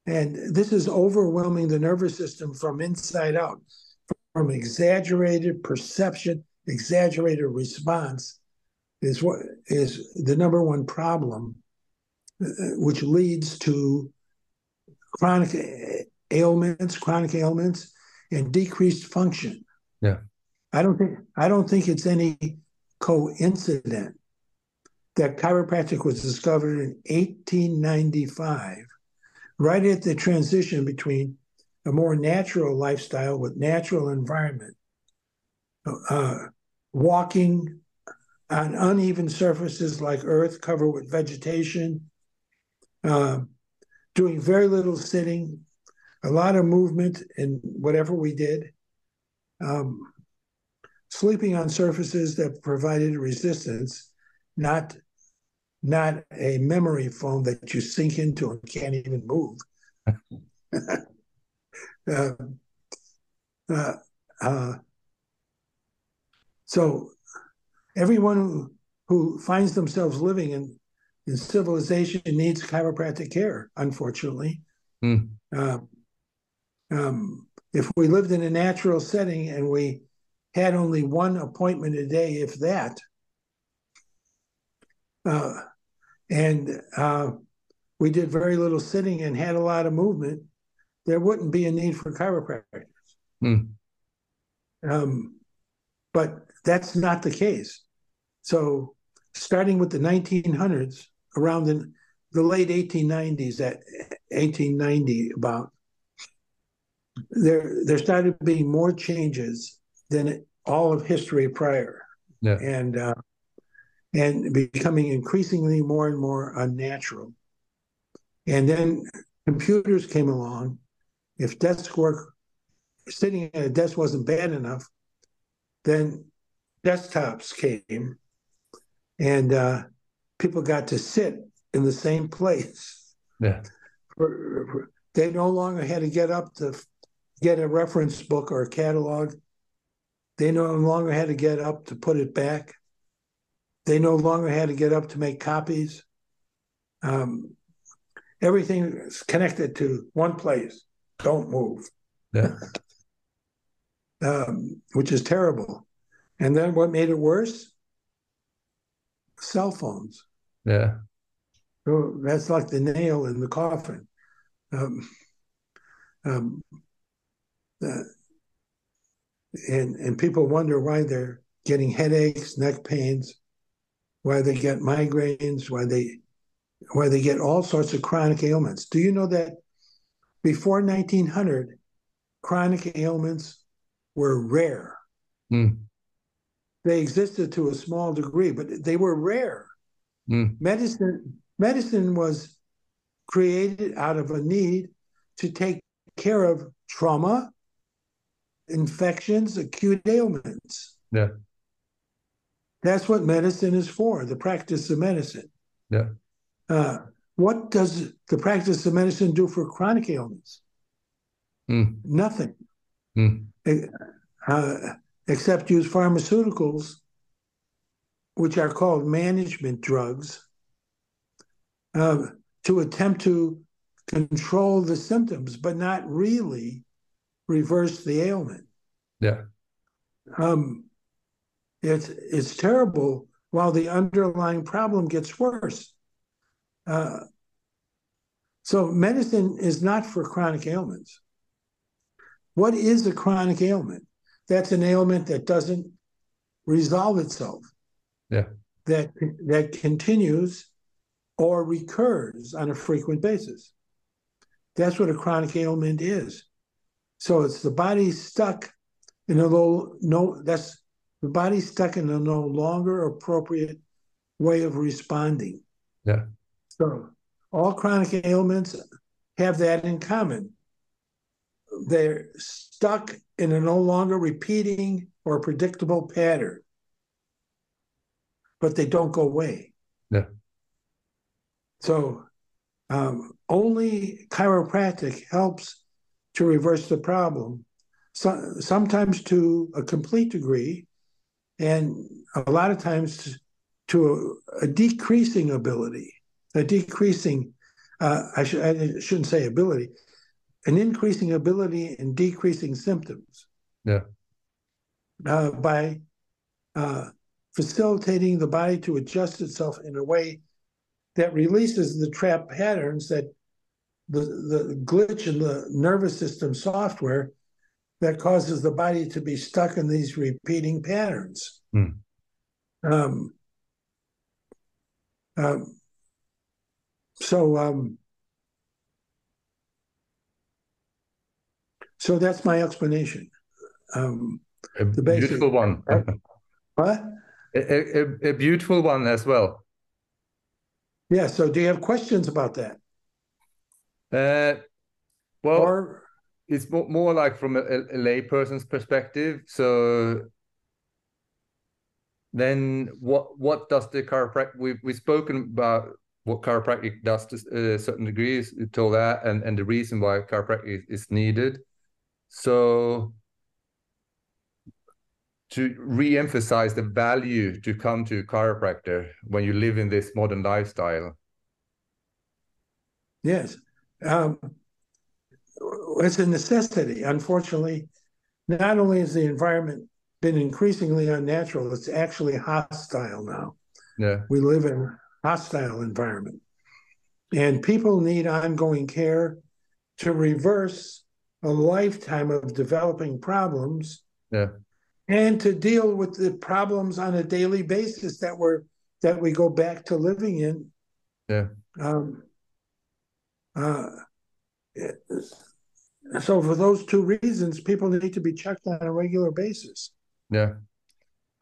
And 0.07 0.55
this 0.55 0.73
is 0.73 0.89
overwhelming 0.89 1.69
the 1.69 1.79
nervous 1.79 2.17
system 2.17 2.55
from 2.55 2.81
inside 2.81 3.37
out, 3.37 3.61
from 4.33 4.51
exaggerated 4.51 5.63
perception, 5.63 6.45
exaggerated 6.67 7.45
response 7.45 8.39
is 9.03 9.23
what 9.23 9.41
is 9.67 10.13
the 10.15 10.37
number 10.37 10.63
one 10.63 10.87
problem, 10.87 11.57
uh, 12.43 12.47
which 12.77 13.03
leads 13.03 13.59
to 13.59 14.13
chronic 15.19 16.09
ailments, 16.31 16.99
chronic 16.99 17.35
ailments, 17.35 17.93
and 18.31 18.53
decreased 18.53 19.13
function. 19.13 19.65
Yeah, 20.01 20.19
I 20.73 20.83
don't 20.83 20.99
think 20.99 21.19
I 21.37 21.49
don't 21.49 21.69
think 21.69 21.89
it's 21.89 22.07
any 22.07 22.59
coincidence 23.01 24.17
that 25.17 25.39
chiropractic 25.39 26.05
was 26.05 26.23
discovered 26.23 26.79
in 26.79 26.91
1895, 27.07 28.87
right 29.59 29.85
at 29.85 30.03
the 30.03 30.15
transition 30.15 30.85
between 30.85 31.37
a 31.87 31.93
more 31.93 32.15
natural 32.15 32.77
lifestyle 32.77 33.39
with 33.39 33.57
natural 33.57 34.11
environment, 34.11 34.77
uh, 36.09 36.37
walking 36.93 37.81
on 38.51 38.75
uneven 38.75 39.29
surfaces 39.29 40.01
like 40.01 40.21
earth 40.25 40.61
covered 40.61 40.91
with 40.91 41.11
vegetation, 41.11 42.11
uh, 43.05 43.41
doing 44.15 44.41
very 44.41 44.67
little 44.67 44.97
sitting, 44.97 45.61
a 46.25 46.31
lot 46.31 46.57
of 46.57 46.65
movement 46.65 47.23
in 47.37 47.61
whatever 47.63 48.15
we 48.15 48.35
did, 48.35 48.73
um, 49.65 50.01
sleeping 51.09 51.55
on 51.55 51.69
surfaces 51.69 52.37
that 52.37 52.63
provided 52.63 53.17
resistance, 53.17 54.11
not 54.57 54.97
not 55.83 56.23
a 56.39 56.59
memory 56.59 57.09
foam 57.09 57.43
that 57.43 57.73
you 57.73 57.81
sink 57.81 58.19
into 58.19 58.51
and 58.51 58.63
can't 58.69 58.95
even 58.95 59.27
move. 59.27 59.59
uh, 62.11 62.33
uh, 63.73 63.93
uh, 64.43 64.75
so 66.65 67.11
everyone 67.97 68.71
who 69.09 69.39
finds 69.39 69.75
themselves 69.75 70.21
living 70.21 70.53
in, 70.53 70.79
in 71.27 71.37
civilization 71.37 72.23
needs 72.27 72.63
chiropractic 72.63 73.33
care, 73.33 73.71
unfortunately. 73.77 74.61
Mm. 75.05 75.31
um, 76.91 77.47
if 77.73 77.91
we 77.97 78.09
lived 78.09 78.33
in 78.33 78.43
a 78.43 78.51
natural 78.51 79.01
setting 79.01 79.49
and 79.49 79.71
we 79.71 80.03
had 80.55 80.75
only 80.75 81.03
one 81.03 81.37
appointment 81.37 81.97
a 81.97 82.07
day, 82.07 82.35
if 82.35 82.59
that, 82.59 82.99
uh, 85.25 85.55
and 86.31 86.83
uh, 86.97 87.31
we 87.99 88.11
did 88.11 88.31
very 88.31 88.57
little 88.57 88.81
sitting 88.81 89.23
and 89.23 89.37
had 89.37 89.55
a 89.55 89.61
lot 89.61 89.87
of 89.87 89.93
movement, 89.93 90.43
there 91.11 91.19
wouldn't 91.19 91.51
be 91.51 91.67
a 91.67 91.73
need 91.73 91.97
for 91.97 92.13
chiropractors. 92.13 92.87
Mm. 93.43 93.71
Um, 94.89 95.41
but 96.15 96.47
that's 96.65 96.95
not 96.95 97.23
the 97.23 97.33
case. 97.33 97.83
So, 98.43 98.95
starting 99.35 99.79
with 99.79 99.91
the 99.91 99.99
1900s, 99.99 101.07
around 101.37 101.65
the, 101.65 101.93
the 102.31 102.43
late 102.43 102.69
1890s, 102.69 103.61
at 103.61 103.79
1890 104.29 105.33
about, 105.37 105.73
there 107.31 107.83
there 107.85 107.99
started 107.99 108.39
being 108.45 108.71
more 108.71 108.93
changes 108.93 109.81
than 110.11 110.47
all 110.65 110.93
of 110.93 111.05
history 111.05 111.49
prior, 111.49 112.03
yeah. 112.41 112.57
and 112.63 112.97
uh, 112.97 113.15
and 114.15 114.55
becoming 114.55 115.09
increasingly 115.09 115.83
more 115.83 116.07
and 116.07 116.19
more 116.19 116.57
unnatural. 116.57 117.33
And 118.47 118.69
then 118.69 119.05
computers 119.45 120.07
came 120.07 120.29
along. 120.29 120.79
If 121.41 121.59
desk 121.59 121.97
work, 121.97 122.35
sitting 123.09 123.51
at 123.55 123.65
a 123.65 123.71
desk 123.71 123.97
wasn't 123.97 124.27
bad 124.27 124.53
enough, 124.53 124.87
then 125.85 126.27
desktops 126.85 127.57
came 127.57 128.19
and 129.19 129.51
uh, 129.51 129.85
people 130.39 130.61
got 130.61 130.89
to 130.89 130.99
sit 130.99 131.39
in 131.73 131.83
the 131.83 131.93
same 131.93 132.29
place. 132.29 133.15
Yeah. 133.41 133.63
They 135.15 135.31
no 135.31 135.49
longer 135.49 135.83
had 135.83 136.03
to 136.03 136.11
get 136.11 136.31
up 136.31 136.53
to 136.57 136.79
get 137.41 137.59
a 137.59 137.67
reference 137.67 138.23
book 138.23 138.53
or 138.53 138.61
a 138.61 138.69
catalog. 138.69 139.33
They 140.37 140.53
no 140.53 140.75
longer 140.75 141.11
had 141.11 141.29
to 141.29 141.35
get 141.35 141.59
up 141.59 141.87
to 141.87 141.97
put 141.97 142.19
it 142.19 142.35
back. 142.35 142.75
They 143.87 143.99
no 143.99 144.17
longer 144.17 144.49
had 144.49 144.69
to 144.69 144.75
get 144.75 144.93
up 144.93 145.09
to 145.11 145.19
make 145.19 145.41
copies. 145.41 146.05
Um, 147.03 147.57
everything 148.43 148.93
is 149.07 149.23
connected 149.23 149.77
to 149.77 150.07
one 150.13 150.35
place. 150.35 150.85
Don't 151.23 151.51
move. 151.51 151.89
Yeah. 152.33 152.55
um, 154.23 154.81
which 154.93 155.13
is 155.13 155.23
terrible. 155.23 155.87
And 156.39 156.57
then 156.57 156.75
what 156.75 156.91
made 156.91 157.09
it 157.09 157.19
worse? 157.19 157.71
cell 159.43 159.71
phones. 159.71 160.25
Yeah. 160.65 160.97
So 161.87 162.19
that's 162.23 162.51
like 162.51 162.69
the 162.69 162.81
nail 162.81 163.27
in 163.27 163.41
the 163.41 163.49
coffin. 163.49 164.07
Um, 164.73 165.09
um, 166.25 166.63
uh, 167.83 168.03
and 169.69 169.97
and 169.97 170.19
people 170.19 170.47
wonder 170.47 170.81
why 170.81 171.03
they're 171.03 171.41
getting 171.65 171.91
headaches, 171.91 172.59
neck 172.59 172.85
pains, 172.85 173.35
why 174.23 174.43
they 174.43 174.55
get 174.55 174.79
migraines, 174.79 175.71
why 175.71 175.87
they 175.87 176.19
why 176.93 177.09
they 177.09 177.21
get 177.21 177.41
all 177.41 177.63
sorts 177.63 177.95
of 177.95 178.03
chronic 178.03 178.43
ailments. 178.45 178.87
Do 178.87 178.99
you 178.99 179.13
know 179.13 179.27
that 179.29 179.55
before 180.43 180.83
1900, 180.83 181.79
chronic 182.43 182.97
ailments 182.97 183.63
were 184.15 184.41
rare? 184.47 184.97
Mm 185.53 185.79
they 186.85 187.01
existed 187.01 187.53
to 187.53 187.69
a 187.69 187.75
small 187.75 188.13
degree, 188.13 188.53
but 188.53 188.85
they 188.85 188.97
were 188.97 189.15
rare. 189.15 189.67
Mm. 190.31 190.57
Medicine 190.61 191.39
medicine 191.59 192.15
was 192.15 192.57
created 193.27 193.97
out 193.97 194.17
of 194.17 194.31
a 194.31 194.41
need 194.41 194.89
to 195.39 195.51
take 195.51 195.83
care 196.17 196.45
of 196.45 196.67
trauma, 196.89 197.51
infections, 198.69 199.59
acute 199.59 200.01
ailments. 200.07 200.97
Yeah. 201.13 201.29
That's 202.83 203.09
what 203.09 203.25
medicine 203.25 203.75
is 203.75 203.89
for, 203.89 204.25
the 204.25 204.37
practice 204.37 204.89
of 204.89 204.99
medicine. 204.99 205.51
Yeah. 205.91 206.09
Uh, 206.69 206.99
what 207.41 207.71
does 207.71 208.13
the 208.29 208.39
practice 208.39 208.87
of 208.87 208.95
medicine 208.95 209.33
do 209.33 209.49
for 209.49 209.69
chronic 209.69 210.09
ailments? 210.11 210.61
Mm. 211.71 211.99
Nothing. 212.05 212.55
Mm. 213.17 213.47
Uh, 214.47 214.77
except 215.29 215.71
use 215.71 215.89
pharmaceuticals, 215.89 216.97
which 218.35 218.59
are 218.59 218.73
called 218.73 219.07
management 219.07 219.81
drugs, 219.81 220.47
uh, 221.95 222.27
to 222.65 222.81
attempt 222.81 223.23
to 223.23 223.61
control 224.07 224.83
the 224.83 224.97
symptoms, 224.97 225.57
but 225.57 225.77
not 225.77 226.09
really 226.09 226.85
reverse 227.49 228.05
the 228.05 228.21
ailment. 228.23 228.67
Yeah. 229.21 229.43
Um, 230.37 230.85
it's 231.83 232.09
it's 232.09 232.57
terrible 232.57 233.29
while 233.51 233.73
the 233.73 233.89
underlying 233.89 234.65
problem 234.65 235.07
gets 235.07 235.39
worse. 235.39 235.93
Uh, 236.87 237.21
so 238.63 238.87
medicine 238.87 239.59
is 239.59 239.83
not 239.83 240.07
for 240.07 240.29
chronic 240.29 240.67
ailments. 240.67 241.21
What 242.55 242.75
is 242.75 243.07
a 243.07 243.13
chronic 243.13 243.63
ailment? 243.63 244.07
that's 244.51 244.73
an 244.73 244.83
ailment 244.83 245.29
that 245.29 245.47
doesn't 245.47 245.87
resolve 246.67 247.19
itself. 247.19 247.65
Yeah. 248.29 248.47
That 248.87 249.13
that 249.47 249.79
continues 249.81 250.69
or 251.39 251.65
recurs 251.65 252.53
on 252.53 252.71
a 252.71 252.75
frequent 252.75 253.23
basis. 253.23 253.73
That's 254.75 254.99
what 254.99 255.09
a 255.09 255.15
chronic 255.15 255.55
ailment 255.55 256.03
is. 256.03 256.45
So 257.19 257.43
it's 257.43 257.63
the 257.63 257.71
body 257.71 258.11
stuck 258.11 258.73
in 259.29 259.39
a 259.39 259.47
low 259.47 259.95
no 260.01 260.43
that's 260.43 260.83
the 261.23 261.29
body 261.29 261.61
stuck 261.61 261.97
in 261.97 262.11
a 262.11 262.19
no 262.19 262.41
longer 262.41 263.05
appropriate 263.05 263.79
way 264.41 264.63
of 264.63 264.77
responding. 264.77 265.61
Yeah. 266.05 266.25
So 266.81 267.11
all 267.53 267.75
chronic 267.75 268.25
ailments 268.25 268.75
have 269.37 269.59
that 269.59 269.85
in 269.85 269.99
common. 269.99 270.53
They're 271.89 272.29
stuck 272.37 273.15
in 273.39 273.53
a 273.53 273.61
no 273.61 273.79
longer 273.79 274.19
repeating 274.19 275.09
or 275.25 275.41
predictable 275.41 276.09
pattern, 276.09 276.61
but 278.61 278.77
they 278.77 278.87
don't 278.87 279.13
go 279.13 279.23
away. 279.23 279.73
Yeah. 280.11 280.27
So 281.81 282.25
um, 282.89 283.33
only 283.49 284.27
chiropractic 284.31 285.25
helps 285.31 285.85
to 286.35 286.45
reverse 286.45 286.89
the 286.89 286.99
problem, 286.99 287.65
so, 288.13 288.55
sometimes 288.59 289.23
to 289.25 289.71
a 289.75 289.83
complete 289.83 290.33
degree, 290.33 290.87
and 291.59 292.09
a 292.35 292.51
lot 292.51 292.71
of 292.71 292.79
times 292.79 293.39
to, 293.89 294.39
a, 294.61 294.65
a, 294.65 294.67
decreasing 294.67 295.51
ability, 295.51 296.13
a 296.55 296.65
decreasing, 296.65 297.53
uh, 298.01 298.25
I, 298.37 298.45
sh- 298.45 298.55
I 298.57 298.99
shouldn't 299.01 299.27
say 299.27 299.47
ability, 299.47 299.91
an 300.67 300.77
increasing 300.77 301.33
ability 301.33 301.97
and 301.99 302.17
decreasing 302.17 302.75
symptoms. 302.75 303.47
Yeah. 303.85 304.01
Uh, 305.25 305.51
by 305.51 306.01
uh, 306.75 307.07
facilitating 307.55 308.39
the 308.39 308.47
body 308.47 308.79
to 308.79 308.97
adjust 308.97 309.41
itself 309.41 309.79
in 309.85 309.97
a 309.97 310.05
way 310.05 310.41
that 311.17 311.33
releases 311.35 311.99
the 311.99 312.11
trap 312.11 312.49
patterns 312.49 313.09
that 313.09 313.25
the, 314.09 314.21
the 314.21 314.81
glitch 314.85 315.27
in 315.27 315.39
the 315.39 315.67
nervous 315.71 316.19
system 316.19 316.55
software 316.55 317.31
that 318.01 318.19
causes 318.19 318.63
the 318.63 318.71
body 318.71 319.07
to 319.07 319.21
be 319.21 319.37
stuck 319.37 319.77
in 319.77 319.87
these 319.87 320.17
repeating 320.17 320.83
patterns. 320.83 321.61
Mm. 321.75 321.97
Um, 322.83 323.35
um, 325.37 325.80
so, 327.21 327.57
um, 327.57 327.99
so 331.99 332.19
that's 332.19 332.45
my 332.45 332.63
explanation. 332.63 333.31
Um, 333.95 334.41
a 334.79 334.85
beautiful 334.85 335.51
one. 335.51 335.83
what? 336.75 337.03
A, 337.55 337.99
a, 337.99 338.31
a 338.31 338.33
beautiful 338.33 338.83
one 338.83 339.07
as 339.07 339.27
well. 339.27 339.65
Yeah. 341.11 341.27
So, 341.27 341.51
do 341.51 341.61
you 341.61 341.67
have 341.67 341.81
questions 341.81 342.29
about 342.29 342.55
that? 342.55 342.77
Uh, 344.13 344.61
well, 345.43 345.59
or, 345.61 346.03
it's 346.49 346.71
more, 346.71 346.89
more 346.89 347.15
like 347.15 347.39
from 347.39 347.57
a, 347.57 347.61
a 347.61 347.97
layperson's 347.97 348.65
perspective. 348.65 349.43
So 349.47 350.23
then 352.33 352.89
what 353.01 353.39
what 353.39 353.69
does 353.69 353.89
the 353.91 354.03
chiropractic 354.03 354.57
we've 354.59 354.79
we've 354.83 354.97
spoken 354.97 355.49
about 355.53 355.89
what 356.25 356.43
chiropractic 356.43 357.03
does 357.03 357.27
to 357.27 357.75
a 357.75 357.79
certain 357.79 358.05
degrees 358.05 358.55
told 358.73 358.95
that 358.95 359.25
and 359.25 359.43
and 359.43 359.59
the 359.59 359.65
reason 359.65 360.01
why 360.01 360.21
chiropractic 360.21 360.67
is, 360.67 360.83
is 360.89 361.11
needed 361.11 361.59
so 362.29 363.13
to 365.51 365.75
re-emphasize 365.79 366.75
the 366.75 366.83
value 366.83 367.61
to 367.61 367.75
come 367.75 368.05
to 368.05 368.21
a 368.21 368.23
chiropractor 368.23 369.09
when 369.25 369.43
you 369.43 369.53
live 369.53 369.79
in 369.79 369.89
this 369.89 370.13
modern 370.15 370.43
lifestyle 370.43 371.17
yes 373.23 373.57
um, 374.05 374.39
it's 375.99 376.19
a 376.19 376.27
necessity. 376.27 377.03
Unfortunately, 377.03 377.89
not 378.49 378.79
only 378.79 379.01
has 379.01 379.15
the 379.15 379.25
environment 379.25 379.89
been 380.21 380.37
increasingly 380.37 381.09
unnatural, 381.09 381.73
it's 381.73 381.89
actually 381.89 382.37
hostile 382.37 383.25
now. 383.25 383.57
Yeah. 383.99 384.21
We 384.29 384.41
live 384.41 384.65
in 384.65 384.97
hostile 385.23 385.83
environment. 385.83 386.41
And 387.35 387.63
people 387.63 388.01
need 388.01 388.27
ongoing 388.27 388.87
care 388.87 389.39
to 389.99 390.13
reverse 390.13 391.05
a 391.43 391.49
lifetime 391.49 392.31
of 392.31 392.55
developing 392.55 393.21
problems. 393.21 394.03
Yeah. 394.31 394.49
And 395.09 395.41
to 395.41 395.53
deal 395.53 395.95
with 395.95 396.17
the 396.17 396.33
problems 396.33 396.99
on 396.99 397.15
a 397.15 397.23
daily 397.23 397.63
basis 397.63 398.19
that 398.21 398.37
we're 398.37 398.63
that 399.03 399.21
we 399.21 399.33
go 399.33 399.49
back 399.49 399.85
to 399.87 399.97
living 399.97 400.39
in. 400.39 400.67
Yeah. 401.29 401.47
Um, 401.81 402.23
uh, 403.57 403.87
so 406.21 406.43
for 406.43 406.55
those 406.55 406.85
two 406.85 407.03
reasons, 407.03 407.61
people 407.61 407.89
need 407.89 408.13
to 408.15 408.21
be 408.21 408.33
checked 408.33 408.67
on 408.67 408.83
a 408.83 408.93
regular 408.93 409.31
basis. 409.31 409.93
Yeah. 410.31 410.55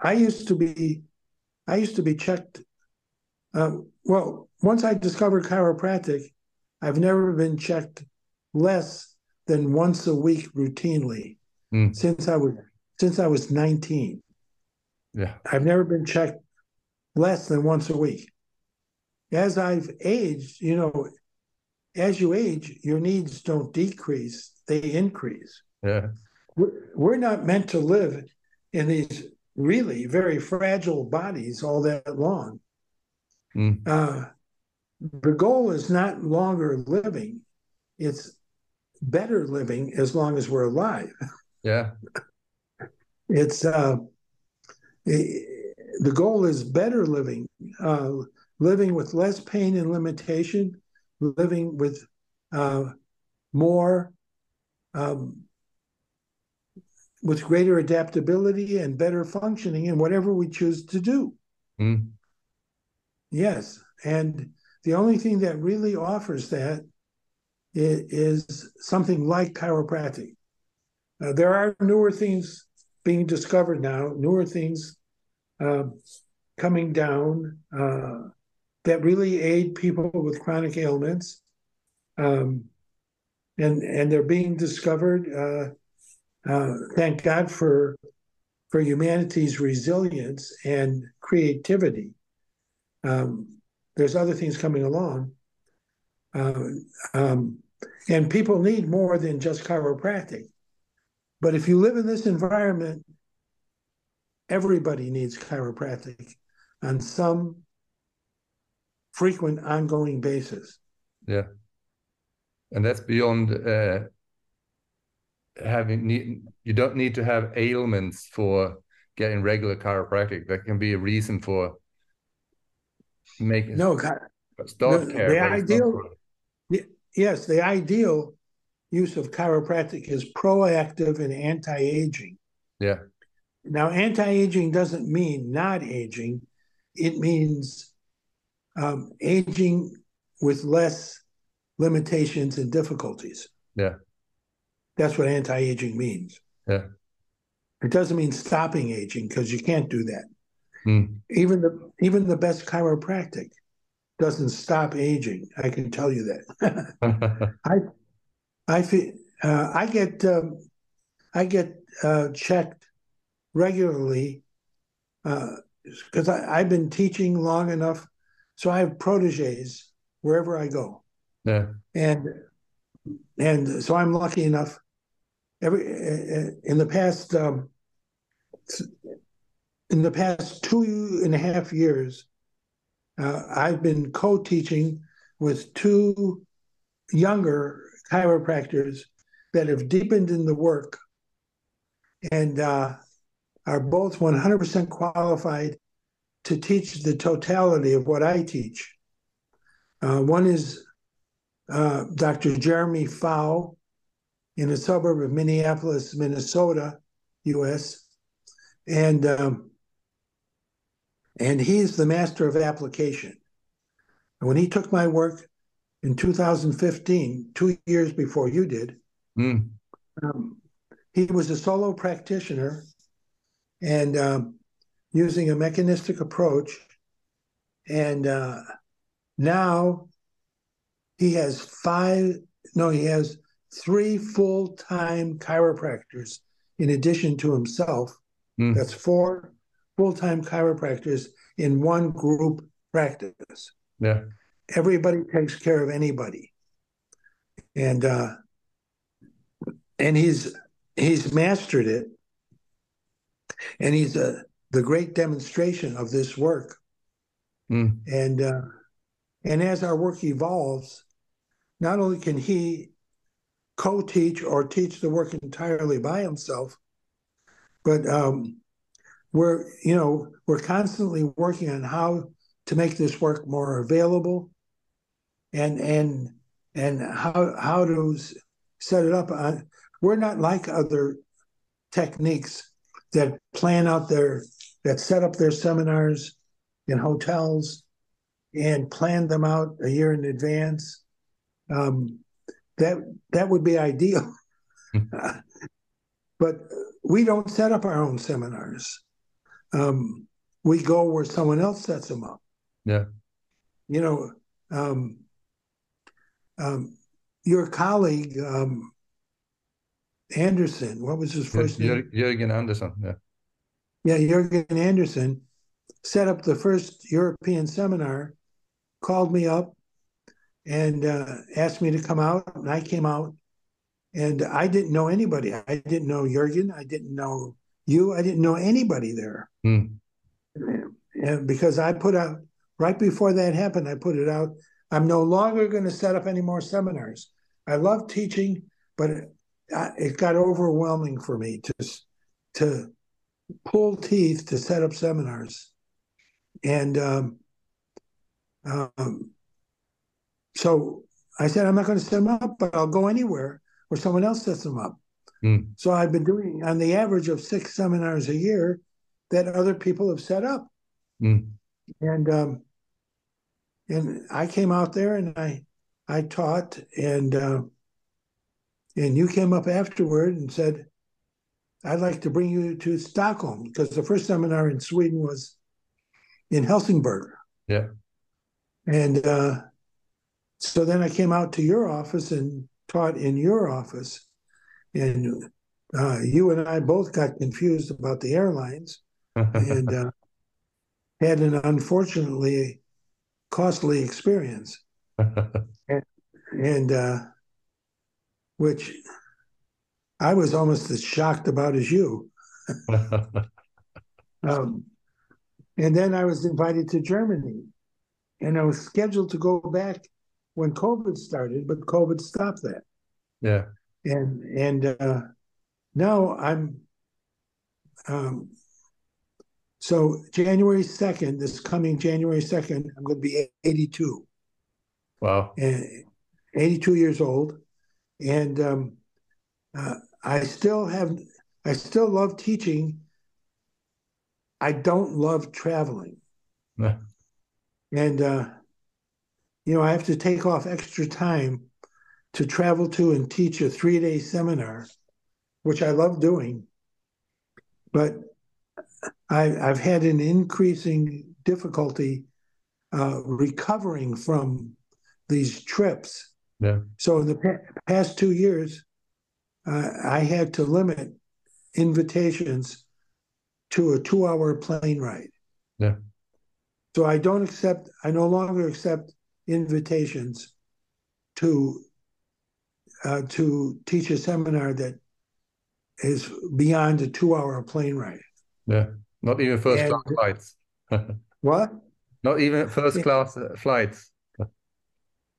I 0.01 0.13
used 0.13 0.49
to 0.49 0.55
be, 0.55 1.03
I 1.67 1.77
used 1.77 1.97
to 1.97 2.03
be 2.03 2.15
checked. 2.15 2.61
Um, 3.59 3.89
well, 4.05 4.49
once 4.63 4.85
I 4.85 4.95
discovered 4.95 5.45
chiropractic, 5.45 6.23
I've 6.81 6.99
never 6.99 7.33
been 7.33 7.59
checked 7.59 8.05
less 8.55 9.17
than 9.49 9.73
once 9.73 10.07
a 10.07 10.15
week 10.15 10.53
routinely 10.53 11.39
mm. 11.75 11.95
since 11.95 12.29
I 12.29 12.37
was 12.37 12.55
since 13.01 13.19
I 13.19 13.27
was 13.27 13.51
19. 13.51 14.23
Yeah. 15.15 15.35
I've 15.51 15.65
never 15.65 15.83
been 15.83 16.05
checked 16.05 16.41
less 17.17 17.49
than 17.49 17.65
once 17.65 17.91
a 17.91 17.97
week. 17.97 18.31
As 19.33 19.59
I've 19.59 19.91
aged, 20.01 20.61
you 20.61 20.77
know, 20.77 21.09
as 21.97 22.21
you 22.21 22.35
age, 22.35 22.79
your 22.83 23.01
needs 23.01 23.43
don't 23.43 23.73
decrease, 23.73 24.53
they 24.69 24.79
increase. 24.93 25.63
Yeah. 25.83 26.09
We're 26.57 27.17
not 27.17 27.47
meant 27.47 27.71
to 27.71 27.79
live 27.79 28.25
in 28.73 28.89
these 28.89 29.25
really 29.57 30.07
very 30.07 30.39
fragile 30.39 31.05
bodies 31.05 31.63
all 31.63 31.83
that 31.83 32.19
long. 32.19 32.61
Mm. 33.57 33.87
Uh, 33.87 34.27
the 35.01 35.33
goal 35.33 35.71
is 35.71 35.91
not 35.91 36.23
longer 36.23 36.77
living, 36.77 37.41
it's 37.99 38.33
better 39.01 39.47
living 39.47 39.95
as 39.95 40.15
long 40.15 40.37
as 40.37 40.49
we're 40.49 40.65
alive. 40.65 41.13
Yeah. 41.63 41.93
It's 43.31 43.63
uh, 43.63 43.97
the 45.05 46.13
goal 46.15 46.45
is 46.45 46.63
better 46.63 47.07
living, 47.07 47.49
uh, 47.81 48.13
living 48.59 48.95
with 48.95 49.15
less 49.15 49.41
pain 49.41 49.77
and 49.77 49.91
limitation, 49.91 50.81
living 51.21 51.77
with 51.77 52.07
uh, 52.53 52.85
more, 53.53 54.13
um, 54.95 55.43
with 57.23 57.45
greater 57.45 57.79
adaptability 57.79 58.79
and 58.79 58.97
better 58.97 59.25
functioning 59.25 59.87
in 59.87 59.99
whatever 59.99 60.33
we 60.33 60.49
choose 60.49 60.85
to 60.87 61.01
do. 61.01 61.35
Mm. 61.81 62.11
Yes. 63.31 63.79
And 64.05 64.51
the 64.85 64.95
only 64.95 65.19
thing 65.19 65.41
that 65.41 65.61
really 65.61 65.97
offers 65.97 66.51
that 66.51 66.85
is, 67.75 68.71
something 68.81 69.27
like 69.27 69.53
chiropractic. 69.53 70.35
Uh, 71.23 71.33
there 71.33 71.55
are 71.55 71.77
newer 71.81 72.11
things 72.11 72.67
being 73.05 73.27
discovered 73.27 73.81
now, 73.81 74.13
newer 74.17 74.45
things 74.45 74.97
uh, 75.61 75.85
coming 76.57 76.93
down. 76.93 77.59
Uh, 77.77 78.29
that 78.85 79.05
really 79.05 79.43
aid 79.43 79.75
people 79.75 80.11
with 80.15 80.41
chronic 80.41 80.77
ailments. 80.77 81.43
Um, 82.17 82.65
and 83.59 83.83
and 83.83 84.11
they're 84.11 84.23
being 84.23 84.57
discovered. 84.57 85.29
Uh, 85.33 86.51
uh, 86.51 86.75
thank 86.95 87.23
God 87.23 87.51
for 87.51 87.97
for 88.71 88.81
humanity's 88.81 89.61
resilience 89.61 90.53
and 90.65 91.05
creativity. 91.21 92.11
Um, 93.05 93.61
there's 93.97 94.17
other 94.17 94.35
things 94.35 94.57
coming 94.57 94.85
along, 94.85 95.33
uh, 96.35 96.55
um, 97.15 97.59
and 98.09 98.31
people 98.31 98.61
need 98.61 98.89
more 98.89 99.19
than 99.19 99.41
just 99.41 99.65
chiropractic. 99.65 100.45
But 101.41 101.55
if 101.55 101.69
you 101.69 101.79
live 101.79 101.97
in 101.97 102.07
this 102.07 102.27
environment, 102.27 103.05
everybody 104.49 105.11
needs 105.11 105.37
chiropractic 105.37 106.35
on 106.83 107.01
some 107.01 107.57
frequent, 109.13 109.61
ongoing 109.61 110.21
basis. 110.21 110.79
Yeah, 111.27 111.45
and 112.73 112.85
that's 112.85 113.01
beyond 113.01 113.53
uh, 113.53 114.01
having 115.65 116.07
need. 116.07 116.43
You 116.65 116.73
don't 116.73 116.97
need 116.97 117.15
to 117.17 117.25
have 117.25 117.53
ailments 117.57 118.29
for 118.33 118.79
getting 119.17 119.43
regular 119.43 119.77
chiropractic. 119.77 120.47
That 120.49 120.65
can 120.65 120.79
be 120.79 120.93
a 120.93 120.99
reason 120.99 121.41
for 121.41 121.75
making 123.41 123.77
no 123.77 123.97
start 124.67 125.07
the, 125.07 125.13
care. 125.13 125.29
The 125.31 125.41
ideal, 125.41 126.01
yes, 127.17 127.47
the 127.47 127.63
ideal 127.63 128.35
use 128.91 129.17
of 129.17 129.31
chiropractic 129.31 130.09
is 130.09 130.33
proactive 130.33 131.19
and 131.19 131.33
anti-aging. 131.33 132.39
Yeah. 132.81 132.97
Now, 133.65 133.91
anti-aging 133.91 134.71
doesn't 134.71 135.09
mean 135.09 135.53
not 135.53 135.83
aging; 135.83 136.43
it 136.95 137.19
means 137.19 137.93
um, 138.81 139.13
aging 139.21 139.95
with 140.41 140.65
less 140.65 141.21
limitations 141.79 142.59
and 142.59 142.71
difficulties. 142.71 143.49
Yeah. 143.77 143.95
That's 144.97 145.17
what 145.17 145.29
anti 145.29 145.57
aging 145.57 145.97
means. 145.97 146.41
Yeah. 146.67 146.87
It 147.83 147.91
doesn't 147.91 148.17
mean 148.17 148.33
stopping 148.33 148.91
aging 148.91 149.29
because 149.29 149.53
you 149.53 149.61
can't 149.61 149.89
do 149.89 150.05
that. 150.05 150.25
Mm. 150.89 151.19
Even 151.31 151.61
the 151.61 151.91
even 152.01 152.27
the 152.27 152.37
best 152.37 152.65
chiropractic 152.65 153.51
doesn't 154.19 154.49
stop 154.49 154.97
aging. 154.97 155.49
I 155.63 155.69
can 155.69 155.91
tell 155.91 156.11
you 156.11 156.25
that. 156.25 156.95
I 157.65 157.77
I 158.67 158.83
feel 158.83 159.13
uh, 159.43 159.71
I 159.75 159.87
get 159.87 160.25
um, 160.25 160.61
I 161.35 161.45
get 161.45 161.77
uh, 162.03 162.29
checked 162.31 162.87
regularly 163.53 164.43
because 165.23 166.29
uh, 166.29 166.47
I've 166.49 166.71
been 166.71 166.89
teaching 166.89 167.39
long 167.39 167.71
enough, 167.71 168.07
so 168.57 168.71
I 168.71 168.79
have 168.79 168.99
proteges 168.99 169.93
wherever 170.23 170.59
I 170.59 170.69
go. 170.69 171.03
Yeah, 171.45 171.67
and 171.95 172.29
and 173.39 173.85
so 173.85 173.95
I'm 173.95 174.15
lucky 174.15 174.45
enough. 174.45 174.79
Every 175.61 175.83
in 176.65 176.79
the 176.79 176.87
past 176.87 177.35
um, 177.35 177.69
in 179.91 180.03
the 180.03 180.11
past 180.11 180.63
two 180.63 181.21
and 181.25 181.35
a 181.35 181.39
half 181.39 181.73
years, 181.73 182.27
uh, 183.19 183.43
I've 183.55 183.83
been 183.83 184.13
co-teaching 184.13 185.03
with 185.39 185.73
two 185.75 186.43
younger 187.13 187.85
chiropractors 188.11 189.01
that 189.55 189.69
have 189.69 189.89
deepened 189.89 190.31
in 190.31 190.45
the 190.45 190.55
work 190.55 190.99
and 192.31 192.61
uh, 192.61 192.95
are 193.67 193.81
both 193.81 194.19
100% 194.19 194.89
qualified 194.89 195.77
to 196.45 196.57
teach 196.57 197.03
the 197.03 197.17
totality 197.17 197.93
of 197.95 198.07
what 198.07 198.23
I 198.23 198.43
teach. 198.43 198.95
Uh, 200.01 200.21
one 200.23 200.47
is 200.47 200.85
uh, 201.71 202.05
Dr. 202.15 202.57
Jeremy 202.57 203.05
Pfau 203.05 203.77
in 204.57 204.71
a 204.71 204.77
suburb 204.77 205.23
of 205.23 205.33
Minneapolis, 205.33 206.17
Minnesota, 206.17 206.99
U.S., 207.45 208.05
and 208.87 209.27
um, 209.27 209.71
and 211.39 211.61
he's 211.61 211.97
the 211.97 212.07
master 212.07 212.49
of 212.49 212.57
application. 212.57 213.37
And 214.41 214.49
when 214.49 214.57
he 214.57 214.69
took 214.69 214.93
my 214.93 215.07
work 215.07 215.49
in 216.03 216.15
2015, 216.15 217.51
two 217.55 217.79
years 217.87 218.13
before 218.13 218.49
you 218.49 218.67
did, 218.67 218.97
mm. 219.39 219.69
um, 220.23 220.57
he 221.13 221.27
was 221.27 221.51
a 221.51 221.57
solo 221.57 221.93
practitioner 221.93 222.85
and 223.83 224.17
um, 224.17 224.55
using 225.13 225.51
a 225.51 225.57
mechanistic 225.57 226.21
approach. 226.21 226.71
And 227.89 228.27
uh, 228.27 228.61
now 229.37 230.09
he 231.17 231.35
has 231.35 231.61
five, 231.61 232.37
no, 232.75 232.91
he 232.91 233.05
has 233.07 233.39
three 233.75 234.19
full 234.19 234.77
time 234.77 235.39
chiropractors 235.39 236.41
in 236.79 236.91
addition 236.91 237.37
to 237.39 237.53
himself. 237.53 238.17
Mm. 238.61 238.75
That's 238.75 238.93
four 238.93 239.53
full 239.99 240.13
time 240.13 240.43
chiropractors 240.43 241.27
in 241.59 241.83
one 241.83 242.13
group 242.13 242.65
practice. 242.93 243.35
Yeah. 243.99 244.23
Everybody 244.75 245.25
takes 245.25 245.57
care 245.57 245.83
of 245.83 245.91
anybody. 245.91 246.53
And 247.75 248.05
uh, 248.05 248.37
and 249.99 250.17
he's 250.17 250.57
he's 250.95 251.33
mastered 251.35 251.87
it 251.87 252.07
and 253.81 253.95
he's 253.95 254.17
a 254.17 254.45
the 254.71 254.83
great 254.83 255.15
demonstration 255.15 255.97
of 255.97 256.11
this 256.11 256.37
work 256.39 256.77
mm. 257.71 257.97
and 258.07 258.41
uh, 258.41 258.63
and 259.45 259.63
as 259.63 259.83
our 259.83 259.97
work 259.97 260.23
evolves 260.23 261.05
not 261.81 261.99
only 261.99 262.19
can 262.19 262.37
he 262.37 262.91
co-teach 263.77 264.43
or 264.43 264.65
teach 264.65 265.01
the 265.01 265.11
work 265.11 265.35
entirely 265.35 265.99
by 265.99 266.21
himself 266.21 266.77
but 267.85 268.07
um, 268.07 268.59
we're 269.33 269.65
you 269.85 269.95
know 269.95 270.29
we're 270.47 270.61
constantly 270.61 271.25
working 271.37 271.71
on 271.71 271.83
how 271.83 272.25
to 272.67 272.77
make 272.77 272.97
this 272.97 273.21
work 273.21 273.47
more 273.47 273.79
available 273.79 274.51
and 275.53 275.79
and 275.79 276.31
and 276.75 277.01
how 277.01 277.55
how 277.59 277.85
to 277.85 278.19
set 278.81 279.05
it 279.05 279.13
up 279.13 279.31
on 279.31 279.67
we're 280.01 280.17
not 280.17 280.39
like 280.39 280.69
other 280.69 281.17
techniques 281.93 282.71
that 283.13 283.39
plan 283.55 283.87
out 283.87 284.09
their 284.09 284.43
that 284.85 285.01
set 285.01 285.23
up 285.23 285.37
their 285.37 285.51
seminars 285.51 286.37
in 286.87 286.99
hotels 286.99 287.85
and 288.55 288.91
plan 288.91 289.29
them 289.29 289.45
out 289.45 289.77
a 289.83 289.89
year 289.89 290.13
in 290.13 290.25
advance. 290.25 291.03
Um, 291.71 292.21
that 292.79 292.97
that 293.33 293.49
would 293.49 293.65
be 293.65 293.79
ideal. 293.79 294.33
but 296.39 296.57
we 297.03 297.25
don't 297.25 297.51
set 297.51 297.73
up 297.73 297.85
our 297.85 298.03
own 298.03 298.19
seminars. 298.19 299.01
Um, 299.73 300.27
we 300.65 300.83
go 300.83 301.05
where 301.05 301.25
someone 301.25 301.61
else 301.61 301.83
sets 301.83 302.09
them 302.09 302.25
up. 302.25 302.41
Yeah. 302.85 303.05
You 303.89 304.01
know, 304.01 304.33
um, 304.71 305.21
um, 306.59 306.97
your 307.45 307.69
colleague 307.69 308.39
um, 308.39 308.93
Anderson. 310.37 311.05
What 311.05 311.19
was 311.19 311.33
his 311.33 311.49
first 311.49 311.79
name? 311.79 312.11
Jürgen 312.13 312.53
Anderson. 312.53 312.93
Yeah. 313.03 313.15
Yeah, 314.05 314.19
Jürgen 314.19 314.77
Anderson 314.77 315.43
set 316.05 316.29
up 316.29 316.43
the 316.43 316.55
first 316.55 317.11
European 317.11 317.67
seminar, 317.67 318.35
called 319.01 319.33
me 319.33 319.47
up, 319.47 319.77
and 320.67 321.05
uh, 321.05 321.37
asked 321.57 321.81
me 321.81 321.91
to 321.91 322.03
come 322.03 322.21
out. 322.21 322.55
And 322.57 322.71
I 322.71 322.81
came 322.81 323.07
out, 323.07 323.35
and 324.15 324.43
I 324.43 324.67
didn't 324.67 324.93
know 324.93 325.09
anybody. 325.09 325.55
I 325.55 325.83
didn't 325.87 326.09
know 326.09 326.25
Jürgen. 326.25 326.75
I 326.75 326.85
didn't 326.85 327.15
know 327.15 327.57
you. 327.89 328.13
I 328.13 328.23
didn't 328.23 328.43
know 328.43 328.55
anybody 328.55 329.13
there. 329.13 329.51
Mm. 329.67 329.97
And 331.15 331.47
because 331.47 331.79
I 331.79 331.93
put 331.93 332.15
out 332.15 332.41
right 332.79 332.99
before 332.99 333.33
that 333.33 333.55
happened, 333.55 333.89
I 333.89 333.95
put 333.95 334.17
it 334.17 334.29
out. 334.29 334.51
I'm 334.91 335.07
no 335.07 335.23
longer 335.23 335.69
going 335.69 335.85
to 335.85 335.91
set 335.91 336.17
up 336.17 336.27
any 336.27 336.41
more 336.41 336.61
seminars. 336.61 337.31
I 337.67 337.77
love 337.77 338.09
teaching, 338.09 338.63
but 338.97 339.11
it 339.71 340.17
got 340.17 340.37
overwhelming 340.37 341.21
for 341.21 341.37
me 341.39 341.61
to 341.61 341.99
to 342.55 342.93
pull 343.65 343.97
teeth 343.97 344.47
to 344.47 344.59
set 344.59 344.83
up 344.83 344.95
seminars, 344.95 345.71
and 346.65 346.97
um, 346.97 347.39
um, 348.65 349.31
so 350.57 351.05
I 351.39 351.47
said 351.47 351.67
I'm 351.67 351.75
not 351.75 351.87
going 351.87 351.99
to 351.99 352.05
set 352.05 352.17
them 352.17 352.29
up, 352.29 352.57
but 352.59 352.75
I'll 352.75 352.87
go 352.87 353.09
anywhere 353.09 353.61
where 353.89 354.01
someone 354.01 354.25
else 354.25 354.43
sets 354.43 354.63
them 354.63 354.79
up. 354.79 354.99
Mm. 355.45 355.69
So 355.77 355.93
I've 355.93 356.13
been 356.13 356.25
doing 356.25 356.63
on 356.65 356.79
the 356.79 356.95
average 356.95 357.29
of 357.29 357.41
six 357.41 357.75
seminars 357.75 358.29
a 358.29 358.35
year 358.35 358.81
that 359.31 359.49
other 359.49 359.75
people 359.75 360.09
have 360.11 360.21
set 360.21 360.45
up, 360.45 360.69
mm. 361.23 361.47
and 362.01 362.29
um, 362.29 362.63
and 363.89 364.27
I 364.31 364.47
came 364.47 364.73
out 364.73 364.93
there 364.93 365.17
and 365.17 365.39
I 365.39 365.65
I 366.09 366.23
taught 366.23 366.79
and. 366.97 367.35
Uh, 367.35 367.63
and 368.99 369.17
you 369.17 369.29
came 369.29 369.53
up 369.53 369.69
afterward 369.69 370.37
and 370.37 370.51
said, 370.51 370.87
I'd 371.85 372.01
like 372.01 372.23
to 372.23 372.31
bring 372.31 372.51
you 372.51 372.75
to 372.77 372.99
Stockholm 372.99 373.63
because 373.63 373.91
the 373.91 374.03
first 374.03 374.27
seminar 374.27 374.69
in 374.69 374.81
Sweden 374.81 375.21
was 375.21 375.57
in 376.51 376.65
Helsingborg. 376.65 377.31
Yeah. 377.69 377.89
And 378.87 379.25
uh, 379.25 379.61
so 380.59 380.85
then 380.85 381.03
I 381.03 381.09
came 381.09 381.33
out 381.33 381.53
to 381.55 381.63
your 381.63 381.89
office 381.89 382.33
and 382.33 382.69
taught 382.89 383.17
in 383.17 383.37
your 383.37 383.69
office. 383.69 384.27
And 384.95 385.51
uh, 385.99 386.21
you 386.23 386.51
and 386.51 386.69
I 386.69 386.81
both 386.81 387.13
got 387.13 387.39
confused 387.39 387.91
about 387.91 388.21
the 388.21 388.35
airlines 388.35 389.01
and 389.37 389.93
uh, 389.95 390.11
had 391.21 391.41
an 391.41 391.55
unfortunately 391.65 392.81
costly 393.51 394.03
experience. 394.03 394.79
and, 395.19 396.03
and 396.53 396.93
uh, 396.93 397.19
which 398.57 398.93
I 400.21 400.35
was 400.35 400.53
almost 400.55 400.91
as 400.91 401.03
shocked 401.03 401.49
about 401.49 401.77
as 401.77 401.91
you. 401.91 402.31
um, 404.43 404.85
and 405.77 405.97
then 405.97 406.15
I 406.15 406.25
was 406.25 406.45
invited 406.45 406.89
to 406.91 407.01
Germany, 407.01 407.63
and 408.41 408.59
I 408.59 408.63
was 408.63 408.81
scheduled 408.81 409.31
to 409.31 409.39
go 409.39 409.61
back 409.61 410.05
when 410.55 410.73
COVID 410.75 411.17
started, 411.17 411.69
but 411.69 411.81
COVID 411.81 412.21
stopped 412.21 412.63
that. 412.63 412.83
Yeah. 413.41 413.67
And 414.05 414.45
and 414.59 414.87
uh, 414.87 415.21
now 415.95 416.37
I'm. 416.37 416.81
Um, 418.07 418.51
so 419.81 420.25
January 420.33 420.83
second, 420.83 421.39
this 421.39 421.61
coming 421.61 421.99
January 421.99 422.41
second, 422.41 422.91
I'm 422.97 423.05
going 423.05 423.19
to 423.19 423.23
be 423.23 423.49
82. 423.65 424.27
Wow. 425.21 425.53
And 425.57 426.05
82 426.57 426.95
years 426.95 427.21
old 427.21 427.59
and 428.21 428.61
um, 428.61 428.97
uh, 429.77 429.95
I 430.23 430.41
still 430.41 430.87
have, 430.87 431.19
I 431.65 431.73
still 431.73 432.09
love 432.09 432.37
teaching. 432.37 433.01
I 434.61 434.73
don't 434.73 435.13
love 435.13 435.53
traveling. 435.53 436.17
And, 437.93 438.21
uh, 438.21 438.49
you 439.65 439.75
know, 439.75 439.83
I 439.83 439.93
have 439.93 440.05
to 440.05 440.17
take 440.17 440.47
off 440.47 440.67
extra 440.67 441.07
time 441.07 441.68
to 442.35 442.47
travel 442.47 442.89
to 442.91 443.13
and 443.13 443.31
teach 443.31 443.61
a 443.61 443.71
three 443.71 443.99
day 444.01 444.19
seminar, 444.19 444.87
which 445.63 445.83
I 445.83 445.91
love 445.91 446.21
doing. 446.21 446.67
But 447.93 448.17
I, 449.31 449.57
I've 449.57 449.81
had 449.81 450.03
an 450.03 450.21
increasing 450.21 451.35
difficulty 451.45 452.25
uh, 452.93 453.23
recovering 453.25 454.17
from 454.17 454.77
these 455.29 455.63
trips. 455.65 456.33
Yeah. 456.61 456.81
So 456.97 457.19
in 457.19 457.27
the 457.27 457.37
pa- 457.37 457.81
past 457.87 458.19
two 458.19 458.33
years, 458.33 458.85
uh, 459.67 459.91
I 460.05 460.21
had 460.21 460.55
to 460.55 460.65
limit 460.65 461.13
invitations 461.75 462.85
to 463.71 463.93
a 463.93 464.01
two-hour 464.01 464.57
plane 464.57 464.99
ride. 464.99 465.31
Yeah. 465.79 465.97
So 466.97 467.05
I 467.05 467.19
don't 467.19 467.43
accept. 467.43 467.91
I 468.03 468.11
no 468.11 468.27
longer 468.27 468.67
accept 468.67 469.13
invitations 469.47 470.55
to 471.37 471.85
uh, 473.05 473.23
to 473.29 473.79
teach 473.87 474.11
a 474.11 474.17
seminar 474.17 474.73
that 474.75 474.99
is 475.99 476.31
beyond 476.57 477.01
a 477.01 477.09
two-hour 477.09 477.63
plane 477.63 477.97
ride. 477.97 478.21
Yeah. 478.67 478.87
Not 479.23 479.41
even 479.41 479.59
first 479.59 479.83
And- 479.83 479.93
class 479.93 480.15
flights. 480.15 480.57
What? 481.41 481.71
Not 482.25 482.41
even 482.41 482.69
first 482.69 483.01
class 483.03 483.37
uh, 483.37 483.51
flights. 483.57 484.11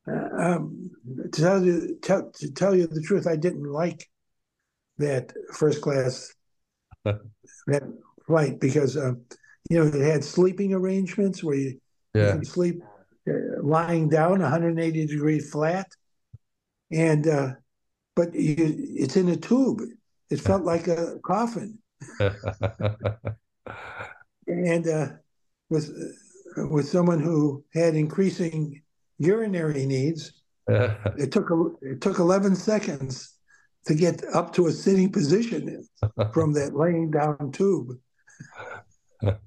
Um, 0.07 0.89
to 1.33 1.41
tell 1.41 1.63
you 1.63 1.97
tell, 2.01 2.31
to 2.31 2.51
tell 2.51 2.73
you 2.73 2.87
the 2.87 3.01
truth, 3.01 3.27
I 3.27 3.35
didn't 3.35 3.69
like 3.69 4.07
that 4.97 5.33
first 5.53 5.81
class 5.81 6.33
that 7.05 7.83
flight 8.25 8.59
because 8.59 8.97
uh, 8.97 9.11
you 9.69 9.77
know 9.77 9.85
it 9.87 10.01
had 10.01 10.23
sleeping 10.23 10.73
arrangements 10.73 11.43
where 11.43 11.55
you, 11.55 11.79
you 12.15 12.27
can 12.31 12.45
sleep 12.45 12.81
uh, 13.29 13.61
lying 13.61 14.09
down 14.09 14.39
180 14.39 15.05
degree 15.05 15.39
flat, 15.39 15.87
and 16.91 17.27
uh, 17.27 17.51
but 18.15 18.33
you, 18.33 18.75
it's 18.95 19.15
in 19.15 19.29
a 19.29 19.37
tube. 19.37 19.81
It 20.29 20.39
felt 20.41 20.63
like 20.63 20.87
a 20.87 21.19
coffin, 21.23 21.79
and 24.47 24.87
uh, 24.87 25.07
with 25.69 25.91
with 26.57 26.87
someone 26.87 27.19
who 27.19 27.63
had 27.73 27.95
increasing 27.95 28.81
urinary 29.17 29.85
needs, 29.85 30.33
it 30.67 31.31
took 31.31 31.49
a, 31.49 31.65
it 31.81 32.01
took 32.01 32.19
11 32.19 32.55
seconds 32.55 33.35
to 33.85 33.95
get 33.95 34.23
up 34.33 34.53
to 34.53 34.67
a 34.67 34.71
sitting 34.71 35.11
position 35.11 35.87
from 36.33 36.53
that 36.53 36.75
laying 36.75 37.11
down 37.11 37.51
tube. 37.51 37.97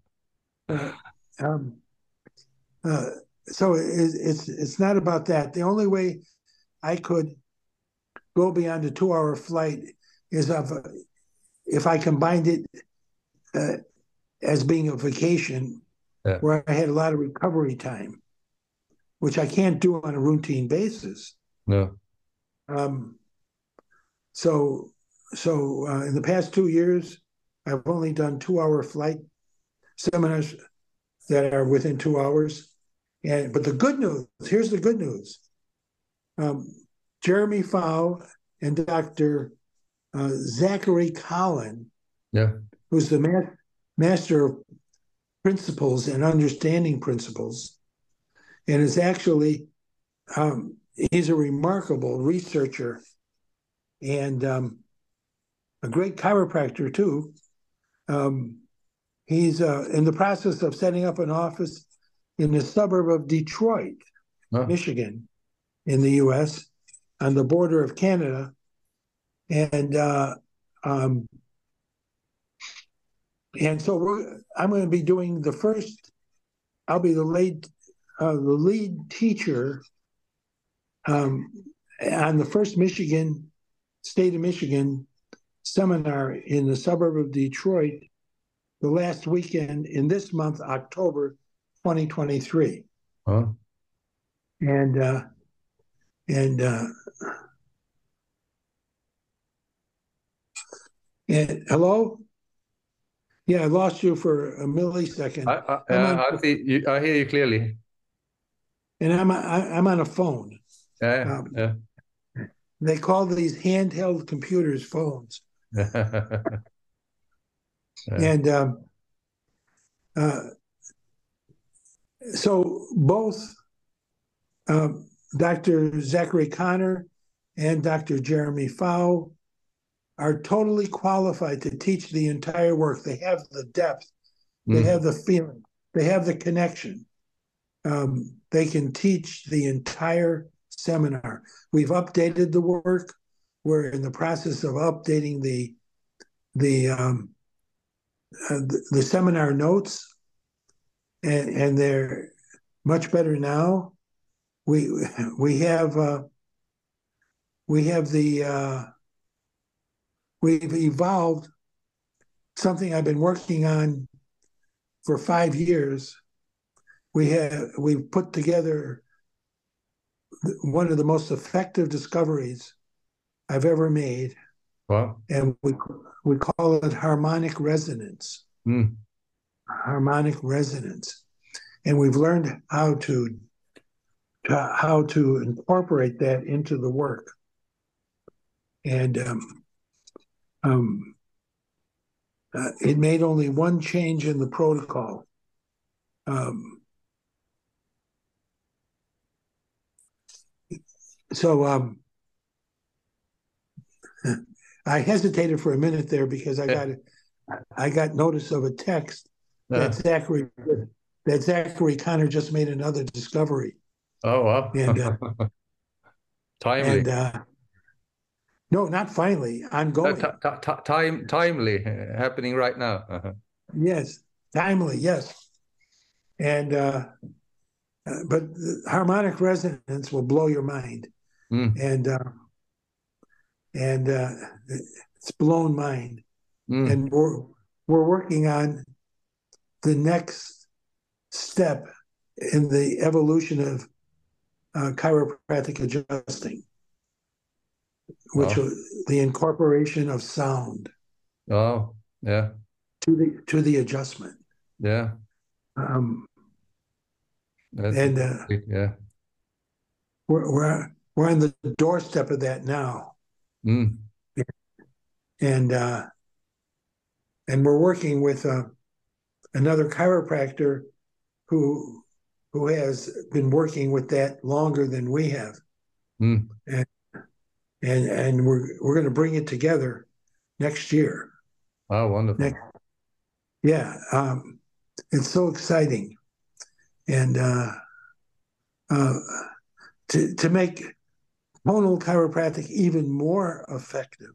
Uh, 0.68 0.92
um, 1.40 1.74
uh, 2.84 3.10
so 3.48 3.74
it, 3.74 3.84
it's 3.84 4.48
it's 4.48 4.78
not 4.78 4.96
about 4.96 5.26
that. 5.26 5.52
The 5.52 5.62
only 5.62 5.86
way 5.86 6.20
I 6.82 6.96
could 6.96 7.34
go 8.36 8.52
beyond 8.52 8.84
a 8.84 8.90
two-hour 8.90 9.36
flight 9.36 9.80
is 10.30 10.50
if, 10.50 10.70
if 11.66 11.86
I 11.86 11.98
combined 11.98 12.48
it 12.48 12.66
uh, 13.54 13.76
as 14.42 14.64
being 14.64 14.88
a 14.88 14.96
vacation, 14.96 15.82
Yeah. 16.24 16.38
where 16.38 16.64
I 16.66 16.72
had 16.72 16.88
a 16.88 16.92
lot 16.92 17.12
of 17.12 17.18
recovery 17.20 17.76
time, 17.76 18.22
which 19.18 19.38
I 19.38 19.46
can't 19.46 19.80
do 19.80 20.00
on 20.02 20.14
a 20.14 20.20
routine 20.20 20.68
basis. 20.68 21.34
no. 21.66 21.96
Um, 22.68 23.18
so, 24.32 24.92
so 25.34 25.86
uh, 25.86 26.04
in 26.06 26.14
the 26.14 26.22
past 26.22 26.54
two 26.54 26.68
years, 26.68 27.20
I've 27.66 27.86
only 27.86 28.12
done 28.12 28.38
two-hour 28.38 28.82
flight 28.82 29.18
seminars 29.98 30.54
that 31.28 31.52
are 31.52 31.64
within 31.64 31.98
two 31.98 32.18
hours. 32.18 32.68
And 33.24 33.52
but 33.52 33.62
the 33.64 33.72
good 33.72 33.98
news 33.98 34.26
here's 34.48 34.70
the 34.70 34.80
good 34.80 34.98
news. 34.98 35.38
Um, 36.42 36.66
Jeremy 37.22 37.62
Pfau 37.62 38.26
and 38.60 38.84
Dr. 38.84 39.52
Uh, 40.12 40.30
Zachary 40.32 41.10
Collin, 41.10 41.86
Yeah. 42.32 42.52
who's 42.90 43.08
the 43.08 43.18
ma- 43.20 43.50
master 43.96 44.46
of 44.46 44.56
principles 45.44 46.08
and 46.08 46.24
understanding 46.24 47.00
principles, 47.00 47.78
and 48.66 48.82
is 48.82 48.98
actually 48.98 49.66
um, 50.36 50.76
he's 51.10 51.28
a 51.28 51.34
remarkable 51.34 52.18
researcher 52.20 53.00
and 54.02 54.44
um, 54.44 54.78
a 55.82 55.88
great 55.88 56.16
chiropractor 56.16 56.92
too. 56.92 57.34
Um, 58.08 58.58
he's 59.26 59.60
uh, 59.60 59.88
in 59.92 60.04
the 60.04 60.12
process 60.12 60.62
of 60.62 60.74
setting 60.74 61.04
up 61.04 61.18
an 61.18 61.30
office 61.30 61.86
in 62.38 62.50
the 62.52 62.60
suburb 62.60 63.08
of 63.10 63.28
Detroit, 63.28 63.94
Oh. 64.54 64.66
Michigan, 64.66 65.28
in 65.86 66.02
the 66.02 66.12
U.S. 66.12 66.66
on 67.20 67.34
the 67.34 67.44
border 67.44 67.82
of 67.82 67.96
Canada, 67.96 68.52
and 69.50 69.94
uh, 69.96 70.34
um, 70.84 71.26
and 73.60 73.80
so 73.80 73.96
we're, 73.96 74.40
I'm 74.56 74.70
going 74.70 74.82
to 74.82 74.88
be 74.88 75.02
doing 75.02 75.42
the 75.42 75.52
first. 75.52 76.10
I'll 76.88 77.00
be 77.00 77.14
the 77.14 77.24
lead, 77.24 77.66
uh, 78.18 78.32
the 78.32 78.38
lead 78.40 79.10
teacher 79.10 79.82
um, 81.06 81.50
on 82.10 82.36
the 82.38 82.44
first 82.44 82.76
Michigan, 82.76 83.50
state 84.02 84.34
of 84.34 84.40
Michigan 84.40 85.06
seminar 85.64 86.32
in 86.32 86.66
the 86.66 86.74
suburb 86.76 87.16
of 87.16 87.30
Detroit, 87.32 88.00
the 88.80 88.90
last 88.90 89.26
weekend 89.28 89.86
in 89.86 90.08
this 90.08 90.32
month, 90.32 90.60
October, 90.60 91.36
2023, 91.84 92.84
Oh. 93.26 93.54
and 94.60 94.98
uh, 94.98 95.22
and 96.32 96.60
uh, 96.62 96.84
and 101.28 101.64
hello. 101.68 102.18
Yeah, 103.46 103.62
I 103.62 103.66
lost 103.66 104.02
you 104.02 104.16
for 104.16 104.54
a 104.56 104.66
millisecond. 104.66 105.46
I, 105.48 105.82
I, 105.92 105.96
on- 105.96 106.20
I, 106.42 106.46
you, 106.46 106.84
I 106.88 107.00
hear 107.00 107.16
you 107.16 107.26
clearly. 107.26 107.76
and 109.00 109.12
I'm 109.12 109.30
I, 109.30 109.76
I'm 109.76 109.86
on 109.86 110.00
a 110.00 110.04
phone. 110.04 110.58
Yeah. 111.00 111.38
Um, 111.38 111.52
yeah. 111.56 111.72
They 112.80 112.98
call 112.98 113.26
these 113.26 113.62
handheld 113.62 114.26
computers 114.26 114.84
phones, 114.84 115.42
Yeah. 115.74 116.42
and 118.18 118.48
um, 118.48 118.84
uh, 120.16 120.40
so 122.34 122.86
both 122.96 123.54
um, 124.68 125.08
Dr. 125.36 126.00
Zachary 126.00 126.48
Connor 126.48 127.06
and 127.56 127.82
Dr. 127.82 128.18
Jeremy 128.18 128.68
Pfau 128.68 129.32
are 130.18 130.40
totally 130.40 130.86
qualified 130.86 131.62
to 131.62 131.76
teach 131.76 132.10
the 132.10 132.28
entire 132.28 132.76
work. 132.76 133.02
They 133.02 133.16
have 133.18 133.42
the 133.50 133.64
depth, 133.64 134.10
they 134.66 134.82
Mm. 134.82 134.84
have 134.84 135.02
the 135.02 135.12
feeling, 135.12 135.64
they 135.94 136.04
have 136.04 136.26
the 136.26 136.34
connection. 136.36 137.06
Um, 137.84 138.36
they 138.50 138.66
can 138.66 138.92
teach 138.92 139.44
the 139.46 139.66
entire 139.66 140.48
seminar. 140.68 141.42
We've 141.72 141.88
updated 141.88 142.52
the 142.52 142.60
work. 142.60 143.14
We're 143.64 143.88
in 143.90 144.02
the 144.02 144.10
process 144.10 144.64
of 144.64 144.74
updating 144.74 145.40
the 145.42 145.74
the 146.54 146.88
um, 146.90 147.30
uh, 148.50 148.60
the, 148.60 148.84
the 148.90 149.02
seminar 149.02 149.52
notes, 149.52 150.14
and 151.22 151.48
and 151.48 151.78
they're 151.78 152.32
much 152.84 153.10
better 153.10 153.36
now. 153.36 153.91
We 154.66 154.90
we 155.38 155.58
have 155.60 155.96
uh, 155.96 156.22
we 157.66 157.84
have 157.84 158.10
the 158.10 158.44
uh, 158.44 158.84
we've 160.40 160.72
evolved 160.72 161.48
something 162.56 162.94
I've 162.94 163.04
been 163.04 163.18
working 163.18 163.64
on 163.64 164.06
for 165.04 165.18
five 165.18 165.54
years. 165.54 166.16
We 167.14 167.30
have 167.30 167.70
we've 167.78 168.10
put 168.10 168.32
together 168.32 169.02
one 170.62 170.90
of 170.90 170.96
the 170.96 171.04
most 171.04 171.30
effective 171.30 171.88
discoveries 171.88 172.74
I've 173.48 173.64
ever 173.64 173.90
made, 173.90 174.34
Wow. 174.88 175.18
and 175.28 175.56
we 175.62 175.74
we 176.24 176.36
call 176.36 176.76
it 176.76 176.92
harmonic 176.92 177.58
resonance. 177.60 178.44
Mm. 178.66 178.94
Harmonic 179.68 180.36
resonance, 180.42 181.24
and 181.84 181.98
we've 181.98 182.16
learned 182.16 182.62
how 182.70 182.94
to, 182.94 183.38
to 184.44 184.74
how 184.76 185.04
to 185.04 185.38
incorporate 185.38 186.18
that 186.20 186.44
into 186.44 186.76
the 186.78 186.90
work. 186.90 187.30
And 188.84 189.16
um, 189.18 189.64
um, 190.64 191.14
uh, 192.54 192.70
it 192.80 192.98
made 192.98 193.22
only 193.22 193.48
one 193.48 193.80
change 193.80 194.26
in 194.26 194.38
the 194.38 194.48
protocol. 194.48 195.26
Um, 196.26 196.82
so 201.32 201.64
um, 201.64 202.00
I 204.86 204.98
hesitated 204.98 205.60
for 205.60 205.72
a 205.72 205.78
minute 205.78 206.10
there 206.10 206.26
because 206.26 206.58
I 206.58 206.66
got 206.66 206.88
I 207.76 207.90
got 207.90 208.14
notice 208.14 208.50
of 208.50 208.64
a 208.64 208.70
text 208.70 209.28
that 209.70 209.94
Zachary 209.94 210.48
that 211.24 211.42
Zachary 211.42 211.96
Connor 211.96 212.28
just 212.28 212.52
made 212.52 212.68
another 212.68 213.04
discovery, 213.04 213.76
Oh 214.24 214.44
wow. 214.44 214.70
And, 214.74 214.98
uh, 214.98 215.16
timely. 216.60 216.98
and 216.98 217.08
uh, 217.08 217.32
no, 218.70 218.86
not 218.86 219.10
finally, 219.10 219.64
ongoing. 219.70 220.16
ti- 220.16 220.22
ti- 220.42 220.48
ti- 220.62 220.82
time 220.84 221.26
timely 221.26 221.84
uh, 221.84 222.16
happening 222.16 222.54
right 222.54 222.76
now. 222.78 223.04
Uh-huh. 223.08 223.32
Yes, 223.74 224.20
timely, 224.54 224.96
yes. 224.98 225.34
And 226.38 226.72
uh, 226.72 227.04
uh, 228.06 228.14
but 228.28 228.54
the 228.54 228.82
harmonic 228.88 229.40
resonance 229.40 230.12
will 230.12 230.22
blow 230.22 230.46
your 230.46 230.62
mind, 230.62 231.08
Mm. 231.52 231.78
and 231.78 232.08
uh, 232.08 232.30
and 233.74 234.08
uh, 234.08 234.30
it's 235.16 235.32
blown 235.32 235.76
mind, 235.76 236.22
Mm. 236.70 236.90
and 236.90 237.10
we're 237.10 237.42
we're 237.86 238.04
working 238.04 238.46
on 238.46 238.84
the 239.82 239.94
next 239.94 240.66
step 241.30 241.86
in 242.52 242.68
the 242.68 243.00
evolution 243.00 243.60
of 243.60 243.86
uh, 244.74 244.90
chiropractic 244.94 245.80
adjusting, 245.80 246.64
which 248.34 248.56
Wow. 248.56 248.64
was 248.64 249.04
the 249.06 249.20
incorporation 249.20 250.08
of 250.10 250.22
sound 250.22 250.90
Oh, 251.50 251.94
yeah, 252.22 252.50
to 253.02 253.16
the 253.16 253.42
to 253.48 253.60
the 253.62 253.76
adjustment. 253.78 254.38
yeah. 254.78 255.12
Um, 255.76 256.26
That's 257.72 257.96
and 257.96 258.18
uh, 258.18 258.46
yeah. 258.68 258.92
we're, 260.28 260.50
we're 260.52 260.92
we're 261.16 261.30
on 261.30 261.38
the 261.40 261.54
doorstep 261.78 262.30
of 262.30 262.40
that 262.40 262.64
now, 262.64 263.16
Mm. 263.66 263.96
and 265.40 265.72
uh, 265.72 266.06
and 267.48 267.64
we're 267.64 267.78
working 267.78 268.22
with 268.22 268.46
uh, 268.46 268.64
another 269.54 269.88
chiropractor 269.88 270.84
who 271.48 272.01
who 272.52 272.66
has 272.68 273.10
been 273.32 273.50
working 273.50 273.90
with 273.90 274.08
that 274.10 274.44
longer 274.44 274.86
than 274.86 275.10
we 275.10 275.30
have, 275.30 275.58
Mm. 276.20 276.48
and 276.66 276.86
and 277.82 278.08
and 278.08 278.46
we're 278.46 278.68
we're 278.80 278.94
going 278.94 279.06
to 279.06 279.10
bring 279.10 279.34
it 279.34 279.46
together 279.46 280.06
next 280.60 280.92
year. 280.92 281.30
Oh, 281.90 282.08
wonderful. 282.08 282.44
Next, 282.44 282.60
yeah, 283.62 283.96
um, 284.12 284.58
it's 285.10 285.28
so 285.28 285.48
exciting, 285.48 286.16
and 287.08 287.36
uh, 287.38 287.72
uh, 288.90 289.18
to 290.08 290.34
to 290.34 290.48
make 290.50 290.84
tonal 291.66 291.98
chiropractic 291.98 292.68
even 292.68 293.10
more 293.10 293.64
effective 293.68 294.34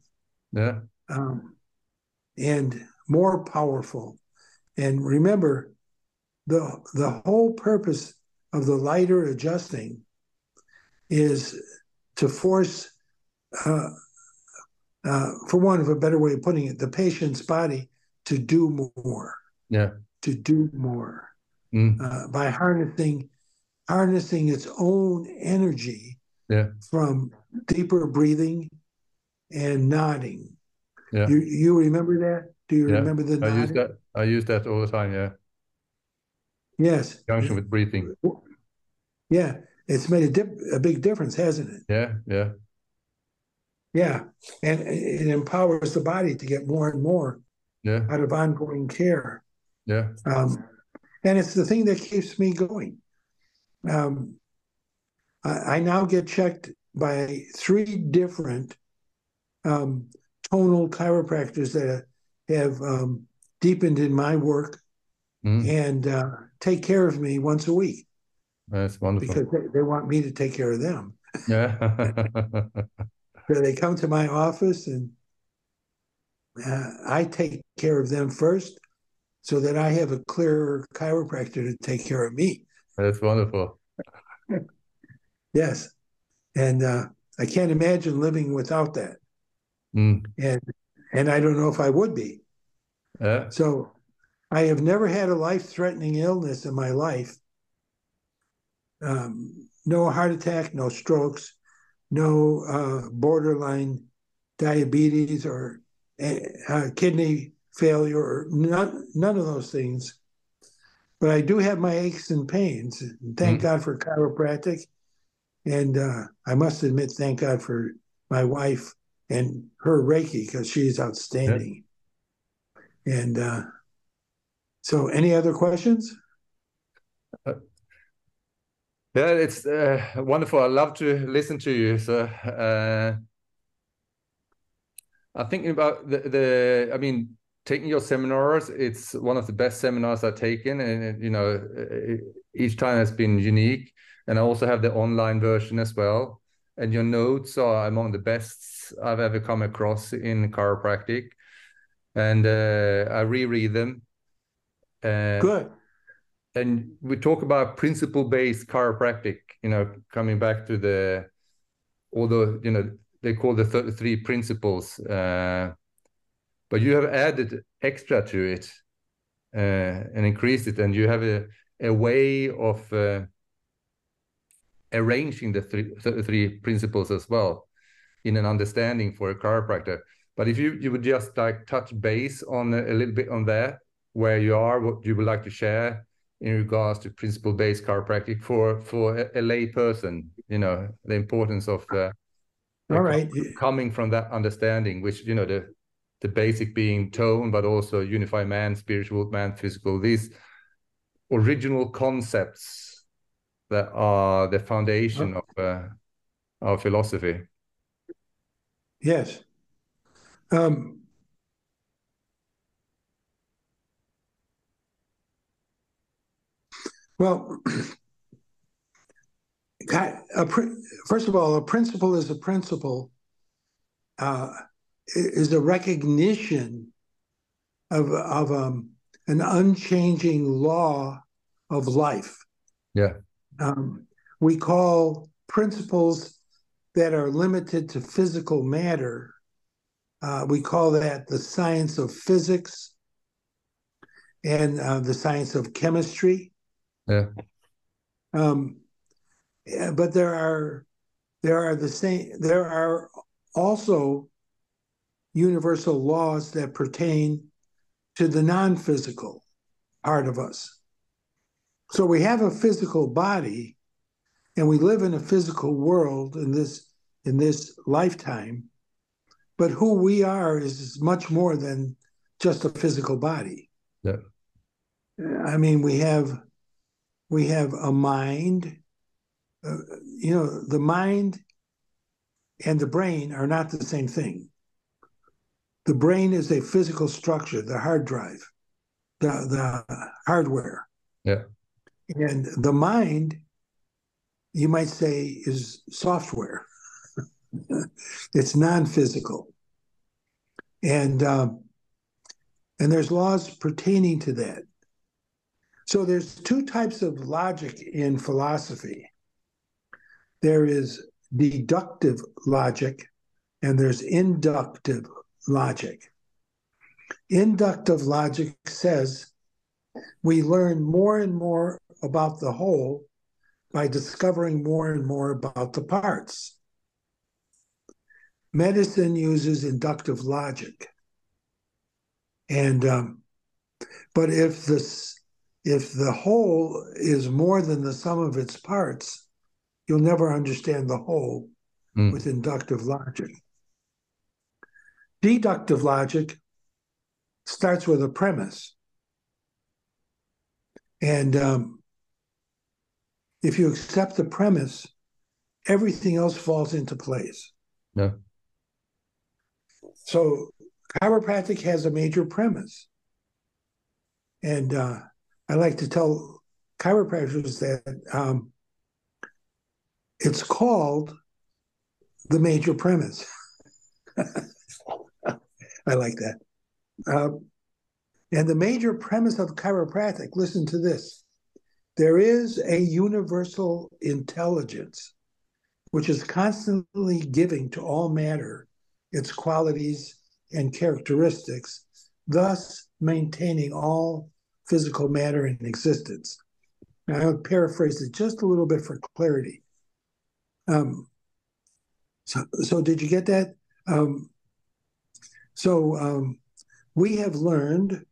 Yeah, 0.52 0.80
um, 1.10 1.56
and 2.38 2.86
more 3.08 3.44
powerful. 3.44 4.18
And 4.76 5.04
remember, 5.06 5.72
the 6.48 6.82
the 6.94 7.22
whole 7.26 7.54
purpose 7.54 8.14
of 8.54 8.66
the 8.66 8.76
lighter 8.76 9.26
adjusting 9.26 10.02
is 11.10 11.62
to 12.16 12.28
force, 12.28 12.90
uh, 13.66 13.90
uh, 15.06 15.32
for 15.48 15.58
one 15.58 15.80
of 15.80 15.90
a 15.90 15.96
better 15.96 16.18
way 16.18 16.34
of 16.34 16.42
putting 16.42 16.66
it, 16.68 16.80
the 16.80 16.88
patient's 16.88 17.42
body 17.42 17.90
to 18.26 18.38
do 18.38 18.92
more, 18.96 19.36
yeah. 19.70 19.92
to 20.24 20.34
do 20.34 20.70
more 20.74 21.24
Mm. 21.74 22.00
uh, 22.00 22.30
by 22.30 22.50
harnessing 22.50 23.30
harnessing 23.90 24.48
its 24.48 24.68
own 24.80 25.28
energy 25.28 26.18
Yeah. 26.50 26.68
from 26.90 27.32
deeper 27.66 28.08
breathing 28.08 28.70
and 29.52 29.90
nodding. 29.90 30.56
Yeah. 31.12 31.28
You 31.28 31.38
you 31.40 31.78
remember 31.80 32.18
that? 32.20 32.54
Do 32.70 32.76
you 32.78 32.88
Yeah. 32.88 33.00
remember 33.00 33.24
the 33.24 33.46
I 33.46 33.62
use 33.62 33.72
that. 33.74 33.92
I 34.16 34.24
use 34.24 34.46
that 34.46 34.66
all 34.66 34.80
the 34.80 34.88
time. 34.88 35.12
Yeah, 35.14 35.32
Yes. 36.78 37.24
junction 37.28 37.56
with 37.56 37.70
breathing. 37.70 38.14
Yeah, 39.30 39.58
it's 39.88 40.10
made 40.10 40.24
a 40.24 40.30
dip, 40.30 40.50
a 40.74 40.80
big 40.80 41.02
difference, 41.02 41.36
hasn't 41.36 41.70
it? 41.70 41.82
Yeah, 41.90 42.14
yeah, 42.28 42.50
Yeah, 43.94 44.24
and 44.64 44.82
it 44.82 45.28
empowers 45.28 45.94
the 45.94 46.02
body 46.02 46.36
to 46.36 46.46
get 46.46 46.68
more 46.68 46.90
and 46.90 47.02
more 47.02 47.42
yeah, 47.84 48.02
out 48.10 48.22
of 48.22 48.32
ongoing 48.32 48.88
care. 48.88 49.44
yeah. 49.86 50.10
Um, 50.26 50.64
and 51.24 51.38
it's 51.38 51.54
the 51.54 51.66
thing 51.66 51.86
that 51.86 52.00
keeps 52.00 52.38
me 52.40 52.54
going. 52.54 52.98
Um, 53.90 54.36
I, 55.44 55.50
I 55.50 55.80
now 55.80 56.06
get 56.06 56.28
checked 56.28 56.72
by 56.94 57.44
three 57.56 57.98
different 57.98 58.76
um, 59.66 60.08
tonal 60.50 60.90
chiropractors 60.90 61.74
that 61.74 62.06
have 62.54 62.82
um, 62.82 63.24
deepened 63.62 64.00
in 64.00 64.14
my 64.14 64.36
work 64.36 64.80
Mm. 65.46 65.68
and 65.70 66.08
uh, 66.08 66.30
take 66.60 66.84
care 66.84 67.08
of 67.08 67.20
me 67.20 67.40
once 67.40 67.68
a 67.68 67.74
week 67.74 68.08
That's 68.70 69.00
wonderful. 69.00 69.34
because 69.36 69.48
they, 69.52 69.68
they 69.74 69.84
want 69.84 70.08
me 70.08 70.22
to 70.22 70.32
take 70.32 70.54
care 70.54 70.72
of 70.72 70.82
them. 70.82 71.14
Yeah, 71.48 71.78
So 73.50 73.62
they 73.62 73.74
come 73.74 73.96
to 73.98 74.08
my 74.08 74.28
office 74.28 74.88
and 74.88 75.12
uh, 76.66 76.90
I 77.08 77.24
take 77.24 77.62
care 77.78 78.00
of 78.00 78.10
them 78.10 78.30
first 78.30 78.80
so 79.42 79.60
that 79.62 79.78
I 79.78 79.90
have 79.92 80.12
a 80.12 80.20
clearer 80.20 80.86
chiropractor 80.94 81.64
to 81.64 81.78
take 81.82 82.06
care 82.06 82.26
of 82.26 82.34
me. 82.34 82.66
that's 82.98 83.22
wonderful. 83.22 83.80
Yes. 85.54 85.90
And 86.56 86.84
uh, 86.84 87.06
I 87.40 87.46
can't 87.46 87.72
imagine 87.72 88.20
living 88.20 88.54
without 88.54 88.96
that. 88.96 89.18
Mm. 89.96 90.26
And 90.38 90.60
and 91.14 91.30
I 91.30 91.40
don't 91.40 91.58
know 91.58 91.70
if 91.70 91.80
I 91.80 91.90
would 91.90 92.14
be. 92.14 92.42
Yeah, 93.22 93.50
So 93.50 93.94
I 94.50 94.62
have 94.62 94.82
never 94.82 95.08
had 95.08 95.30
a 95.30 95.36
life-threatening 95.36 96.16
illness 96.16 96.66
in 96.66 96.74
my 96.74 96.92
life. 96.92 97.36
Um, 99.02 99.70
no 99.86 100.10
heart 100.10 100.32
attack, 100.32 100.74
no 100.74 100.90
strokes, 100.90 101.54
no 102.10 102.64
uh, 102.68 103.10
borderline 103.12 104.06
diabetes 104.58 105.46
or 105.46 105.82
uh, 106.22 106.90
kidney 106.96 107.52
failure, 107.76 108.20
or 108.20 108.48
none, 108.50 109.08
none 109.14 109.38
of 109.38 109.46
those 109.46 109.72
things. 109.72 110.20
But 111.20 111.30
I 111.32 111.42
do 111.42 111.58
have 111.58 111.80
my 111.80 111.98
aches 111.98 112.32
and 112.32 112.48
pains. 112.48 113.02
And 113.02 113.38
thank 113.38 113.60
Mm. 113.60 113.64
God 113.64 113.84
for 113.84 113.98
chiropractic. 113.98 114.82
And 115.66 115.98
uh, 115.98 116.24
I 116.46 116.56
must 116.56 116.84
admit, 116.84 117.12
thank 117.12 117.42
God 117.42 117.62
for 117.62 117.92
my 118.30 118.44
wife 118.44 118.94
and 119.30 119.68
her 119.82 120.02
Reiki 120.02 120.46
because 120.46 120.70
she's 120.70 121.00
outstanding. 121.00 121.84
And 123.06 123.38
uh, 123.38 123.64
so, 124.88 125.08
any 125.08 125.34
other 125.34 125.54
questions? 125.54 126.16
yeah. 127.46 127.54
It's 129.14 129.66
uh, 129.66 130.02
wonderful. 130.18 130.60
I 130.60 130.68
love 130.68 130.94
to 130.96 131.26
listen 131.28 131.60
to 131.60 131.72
you. 131.72 131.98
So, 131.98 132.22
uh, 132.22 133.16
I'm 135.36 135.50
thinking 135.50 135.72
about 135.72 136.10
the, 136.10 136.20
the. 136.20 136.92
I 136.94 136.98
mean, 136.98 137.38
taking 137.66 137.90
your 137.90 138.00
seminars. 138.00 138.70
It's 138.70 139.14
one 139.14 139.36
of 139.36 139.46
the 139.46 139.54
best 139.54 139.82
seminars 139.82 140.24
I've 140.24 140.36
taken, 140.36 140.80
and 140.80 141.04
and, 141.04 141.22
you 141.22 141.32
know, 141.32 141.56
uh, 141.56 142.16
each 142.56 142.78
time 142.78 142.98
has 142.98 143.12
been 143.12 143.40
unique. 143.40 143.92
And 144.28 144.40
I 144.40 144.42
also 144.42 144.66
have 144.68 144.82
the 144.82 144.94
online 144.94 145.42
version 145.42 145.80
as 145.80 145.96
well. 145.96 146.42
And 146.78 146.94
your 146.94 147.04
notes 147.04 147.58
are 147.58 147.88
among 147.88 148.14
the 148.14 148.20
best 148.20 148.94
I've 149.04 149.20
ever 149.20 149.40
come 149.40 149.64
across 149.64 150.14
in 150.14 150.50
chiropractic. 150.52 151.30
And 152.16 152.46
uh, 152.46 153.12
I 153.12 153.22
reread 153.22 153.74
them. 153.74 154.07
Uh, 155.04 155.40
Good. 155.40 155.72
and 156.56 156.92
we 157.02 157.18
talk 157.18 157.44
about 157.44 157.78
principle-based 157.78 158.68
chiropractic, 158.68 159.38
you 159.62 159.70
know, 159.70 159.92
coming 160.12 160.40
back 160.40 160.66
to 160.68 160.78
the, 160.78 161.26
although, 162.16 162.60
you 162.64 162.72
know, 162.72 162.90
they 163.22 163.34
call 163.34 163.56
the 163.56 163.64
th 163.64 163.94
three 163.96 164.18
principles, 164.18 165.00
uh, 165.00 165.74
but 166.70 166.82
you 166.82 166.96
have 166.96 167.06
added 167.06 167.64
extra 167.82 168.26
to 168.26 168.40
it 168.54 168.72
uh, 169.56 170.16
and 170.16 170.26
increased 170.26 170.68
it, 170.68 170.80
and 170.80 170.94
you 170.94 171.08
have 171.08 171.24
a, 171.24 171.46
a 171.80 171.94
way 171.94 172.50
of 172.50 172.92
uh, 172.92 173.22
arranging 174.94 175.52
the 175.52 175.62
three, 175.62 175.94
th 176.04 176.26
three 176.26 176.60
principles 176.60 177.12
as 177.12 177.30
well 177.30 177.68
in 178.24 178.38
an 178.38 178.46
understanding 178.46 179.14
for 179.14 179.30
a 179.30 179.36
chiropractor. 179.36 180.00
But 180.36 180.48
if 180.48 180.58
you, 180.58 180.74
you 180.82 180.92
would 180.92 181.04
just 181.04 181.38
like 181.38 181.66
touch 181.66 181.90
base 182.00 182.44
on 182.44 182.74
a, 182.74 182.82
a 182.82 182.94
little 182.94 183.16
bit 183.16 183.30
on 183.30 183.46
that, 183.46 183.80
where 184.18 184.40
you 184.40 184.56
are, 184.56 184.80
what 184.80 185.06
you 185.06 185.16
would 185.16 185.28
like 185.28 185.44
to 185.44 185.50
share 185.50 186.08
in 186.42 186.58
regards 186.58 186.98
to 186.98 187.12
principle-based 187.12 187.86
chiropractic 187.86 188.42
for 188.42 188.82
for 188.82 189.16
a, 189.16 189.40
a 189.40 189.42
lay 189.42 189.68
person, 189.68 190.32
you 190.48 190.58
know, 190.58 190.90
the 191.06 191.14
importance 191.14 191.68
of 191.68 191.86
the, 191.92 192.12
All 192.90 193.02
right. 193.02 193.30
coming 193.60 193.92
from 193.92 194.10
that 194.10 194.32
understanding, 194.32 195.04
which 195.04 195.24
you 195.24 195.36
know 195.36 195.46
the 195.46 195.72
the 196.22 196.28
basic 196.28 196.74
being 196.74 197.12
tone, 197.12 197.52
but 197.52 197.64
also 197.64 198.00
unify 198.00 198.44
man, 198.44 198.76
spiritual 198.76 199.30
man, 199.30 199.54
physical. 199.54 200.00
These 200.00 200.32
original 201.32 201.90
concepts 201.90 203.06
that 203.70 203.92
are 203.94 204.48
the 204.48 204.58
foundation 204.58 205.36
of 205.36 205.64
uh, 205.64 205.84
our 206.62 206.80
philosophy. 206.80 207.42
Yes. 209.00 209.44
Um, 210.50 210.97
well, 217.20 217.62
a, 219.92 220.46
first 221.08 221.28
of 221.28 221.36
all, 221.36 221.56
a 221.56 221.62
principle 221.62 222.16
is 222.16 222.30
a 222.30 222.36
principle, 222.36 223.12
uh, 224.20 224.52
is 225.16 225.52
a 225.54 225.60
recognition 225.60 226.92
of, 227.92 228.12
of 228.12 228.52
um, 228.52 228.90
an 229.28 229.42
unchanging 229.42 230.46
law 230.46 231.22
of 231.70 231.88
life. 231.88 232.38
Yeah. 232.94 233.14
Um, 233.60 234.08
we 234.40 234.58
call 234.58 235.30
principles 235.48 236.40
that 236.96 237.14
are 237.14 237.30
limited 237.30 237.90
to 237.90 238.02
physical 238.02 238.64
matter, 238.64 239.34
uh, 240.22 240.46
we 240.50 240.62
call 240.62 240.92
that 240.92 241.28
the 241.28 241.38
science 241.38 241.98
of 241.98 242.12
physics 242.12 242.96
and 244.44 244.80
uh, 244.80 245.00
the 245.00 245.14
science 245.14 245.56
of 245.56 245.74
chemistry. 245.74 246.52
Yeah. 247.08 247.28
Um, 248.34 248.82
but 249.94 250.14
there 250.14 250.34
are 250.34 250.86
there 251.44 251.64
are 251.64 251.76
the 251.76 251.90
same 251.90 252.32
there 252.40 252.66
are 252.66 253.10
also 253.56 254.30
universal 255.34 256.04
laws 256.04 256.52
that 256.52 256.74
pertain 256.74 257.44
to 258.16 258.28
the 258.28 258.42
non-physical 258.42 259.44
part 260.04 260.28
of 260.28 260.40
us. 260.40 260.80
So 261.92 262.06
we 262.06 262.22
have 262.22 262.42
a 262.42 262.52
physical 262.52 263.08
body 263.08 263.78
and 264.56 264.68
we 264.68 264.78
live 264.78 265.04
in 265.04 265.14
a 265.14 265.20
physical 265.20 265.76
world 265.76 266.36
in 266.36 266.52
this 266.52 266.92
in 267.26 267.38
this 267.38 267.78
lifetime, 267.86 268.64
but 269.58 269.70
who 269.70 269.96
we 269.96 270.24
are 270.24 270.58
is 270.58 271.00
much 271.02 271.30
more 271.30 271.58
than 271.58 271.96
just 272.40 272.66
a 272.66 272.70
physical 272.70 273.18
body. 273.18 273.70
Yeah. 274.04 274.18
I 275.46 275.58
mean, 275.58 275.82
we 275.82 275.98
have 276.00 276.40
we 277.30 277.48
have 277.48 277.74
a 277.74 277.92
mind. 277.92 278.78
Uh, 279.64 279.78
you 280.04 280.34
know, 280.34 280.64
the 280.68 280.80
mind 280.80 281.40
and 282.66 282.80
the 282.80 282.88
brain 282.88 283.34
are 283.34 283.48
not 283.48 283.70
the 283.70 283.84
same 283.84 284.08
thing. 284.08 284.50
The 285.86 285.94
brain 285.94 286.34
is 286.34 286.52
a 286.52 286.62
physical 286.62 287.08
structure, 287.08 287.62
the 287.62 287.80
hard 287.80 288.06
drive, 288.06 288.46
the 289.20 289.30
the 289.30 290.04
hardware. 290.26 290.88
Yeah. 291.24 291.44
And 292.10 292.46
the 292.46 292.74
mind, 292.74 293.38
you 294.54 294.70
might 294.70 294.88
say, 294.88 295.26
is 295.26 295.82
software. 295.90 296.66
it's 298.34 298.56
non-physical, 298.56 299.48
and 300.84 301.24
um, 301.24 301.64
and 302.80 302.92
there's 302.92 303.12
laws 303.12 303.54
pertaining 303.56 304.20
to 304.20 304.34
that. 304.34 304.64
So 305.88 306.04
there's 306.04 306.36
two 306.36 306.66
types 306.66 307.02
of 307.02 307.28
logic 307.28 307.82
in 307.82 308.18
philosophy. 308.20 309.10
There 310.42 310.66
is 310.66 311.08
deductive 311.34 312.20
logic 312.46 313.08
and 313.62 313.80
there's 313.80 314.02
inductive 314.02 315.06
logic. 315.48 316.12
Inductive 317.30 318.02
logic 318.02 318.54
says 318.66 319.28
we 320.24 320.44
learn 320.44 320.84
more 320.84 321.20
and 321.20 321.34
more 321.34 321.80
about 322.04 322.42
the 322.42 322.52
whole 322.52 323.06
by 323.72 323.88
discovering 323.88 324.64
more 324.64 324.92
and 324.92 325.06
more 325.06 325.32
about 325.32 325.72
the 325.72 325.84
parts. 325.84 326.58
Medicine 328.52 329.16
uses 329.16 329.64
inductive 329.64 330.22
logic. 330.22 330.90
And 332.50 332.84
um, 332.86 333.22
but 334.14 334.30
if 334.30 334.66
this 334.66 335.17
if 335.68 335.92
the 335.92 336.14
whole 336.14 336.82
is 336.96 337.28
more 337.28 337.62
than 337.62 337.82
the 337.82 337.92
sum 337.92 338.20
of 338.20 338.38
its 338.38 338.56
parts, 338.56 339.28
you'll 339.86 340.00
never 340.00 340.34
understand 340.34 340.90
the 340.90 340.98
whole 340.98 341.50
mm. 341.98 342.14
with 342.14 342.26
inductive 342.26 342.84
logic. 342.84 343.32
Deductive 345.22 345.84
logic 345.84 346.40
starts 347.46 347.86
with 347.86 348.02
a 348.02 348.08
premise. 348.08 348.78
And 351.02 351.36
um, 351.36 351.84
if 353.44 353.60
you 353.60 353.70
accept 353.70 354.16
the 354.16 354.24
premise, 354.24 354.88
everything 355.68 356.16
else 356.16 356.38
falls 356.38 356.74
into 356.74 356.96
place. 356.96 357.52
Yeah. 357.94 358.12
So 359.96 360.52
chiropractic 361.02 361.62
has 361.64 361.86
a 361.86 361.92
major 361.92 362.24
premise. 362.24 362.88
And 364.42 364.74
uh, 364.74 365.00
I 365.50 365.56
like 365.56 365.78
to 365.78 365.90
tell 365.90 366.42
chiropractors 366.80 367.60
that 367.60 368.02
um, 368.14 368.52
it's 370.20 370.44
called 370.44 371.16
the 372.30 372.40
major 372.40 372.74
premise. 372.74 373.26
I 374.18 375.94
like 375.94 376.16
that. 376.16 376.40
Um, 377.08 377.46
and 378.32 378.48
the 378.48 378.56
major 378.56 378.94
premise 378.94 379.40
of 379.40 379.56
chiropractic, 379.56 380.30
listen 380.34 380.66
to 380.68 380.80
this 380.80 381.24
there 381.96 382.20
is 382.20 382.60
a 382.60 382.80
universal 382.80 383.92
intelligence 384.02 385.16
which 385.92 386.10
is 386.10 386.24
constantly 386.24 387.20
giving 387.20 387.70
to 387.72 387.82
all 387.82 388.10
matter 388.10 388.68
its 389.12 389.32
qualities 389.32 390.20
and 390.52 390.74
characteristics, 390.74 391.86
thus 392.28 392.88
maintaining 393.00 393.74
all 393.74 394.30
physical 394.68 395.08
matter 395.08 395.48
in 395.48 395.58
existence. 395.62 396.38
Now, 397.08 397.22
I'll 397.22 397.38
paraphrase 397.38 398.02
it 398.02 398.14
just 398.14 398.42
a 398.42 398.46
little 398.46 398.66
bit 398.66 398.82
for 398.82 399.00
clarity. 399.16 399.64
Um, 400.68 401.08
so, 402.26 402.44
so 402.62 402.82
did 402.82 403.02
you 403.02 403.08
get 403.08 403.26
that? 403.28 403.56
Um, 403.88 404.30
so 405.54 405.96
um, 405.96 406.40
we 406.96 407.18
have 407.18 407.36
learned 407.36 408.06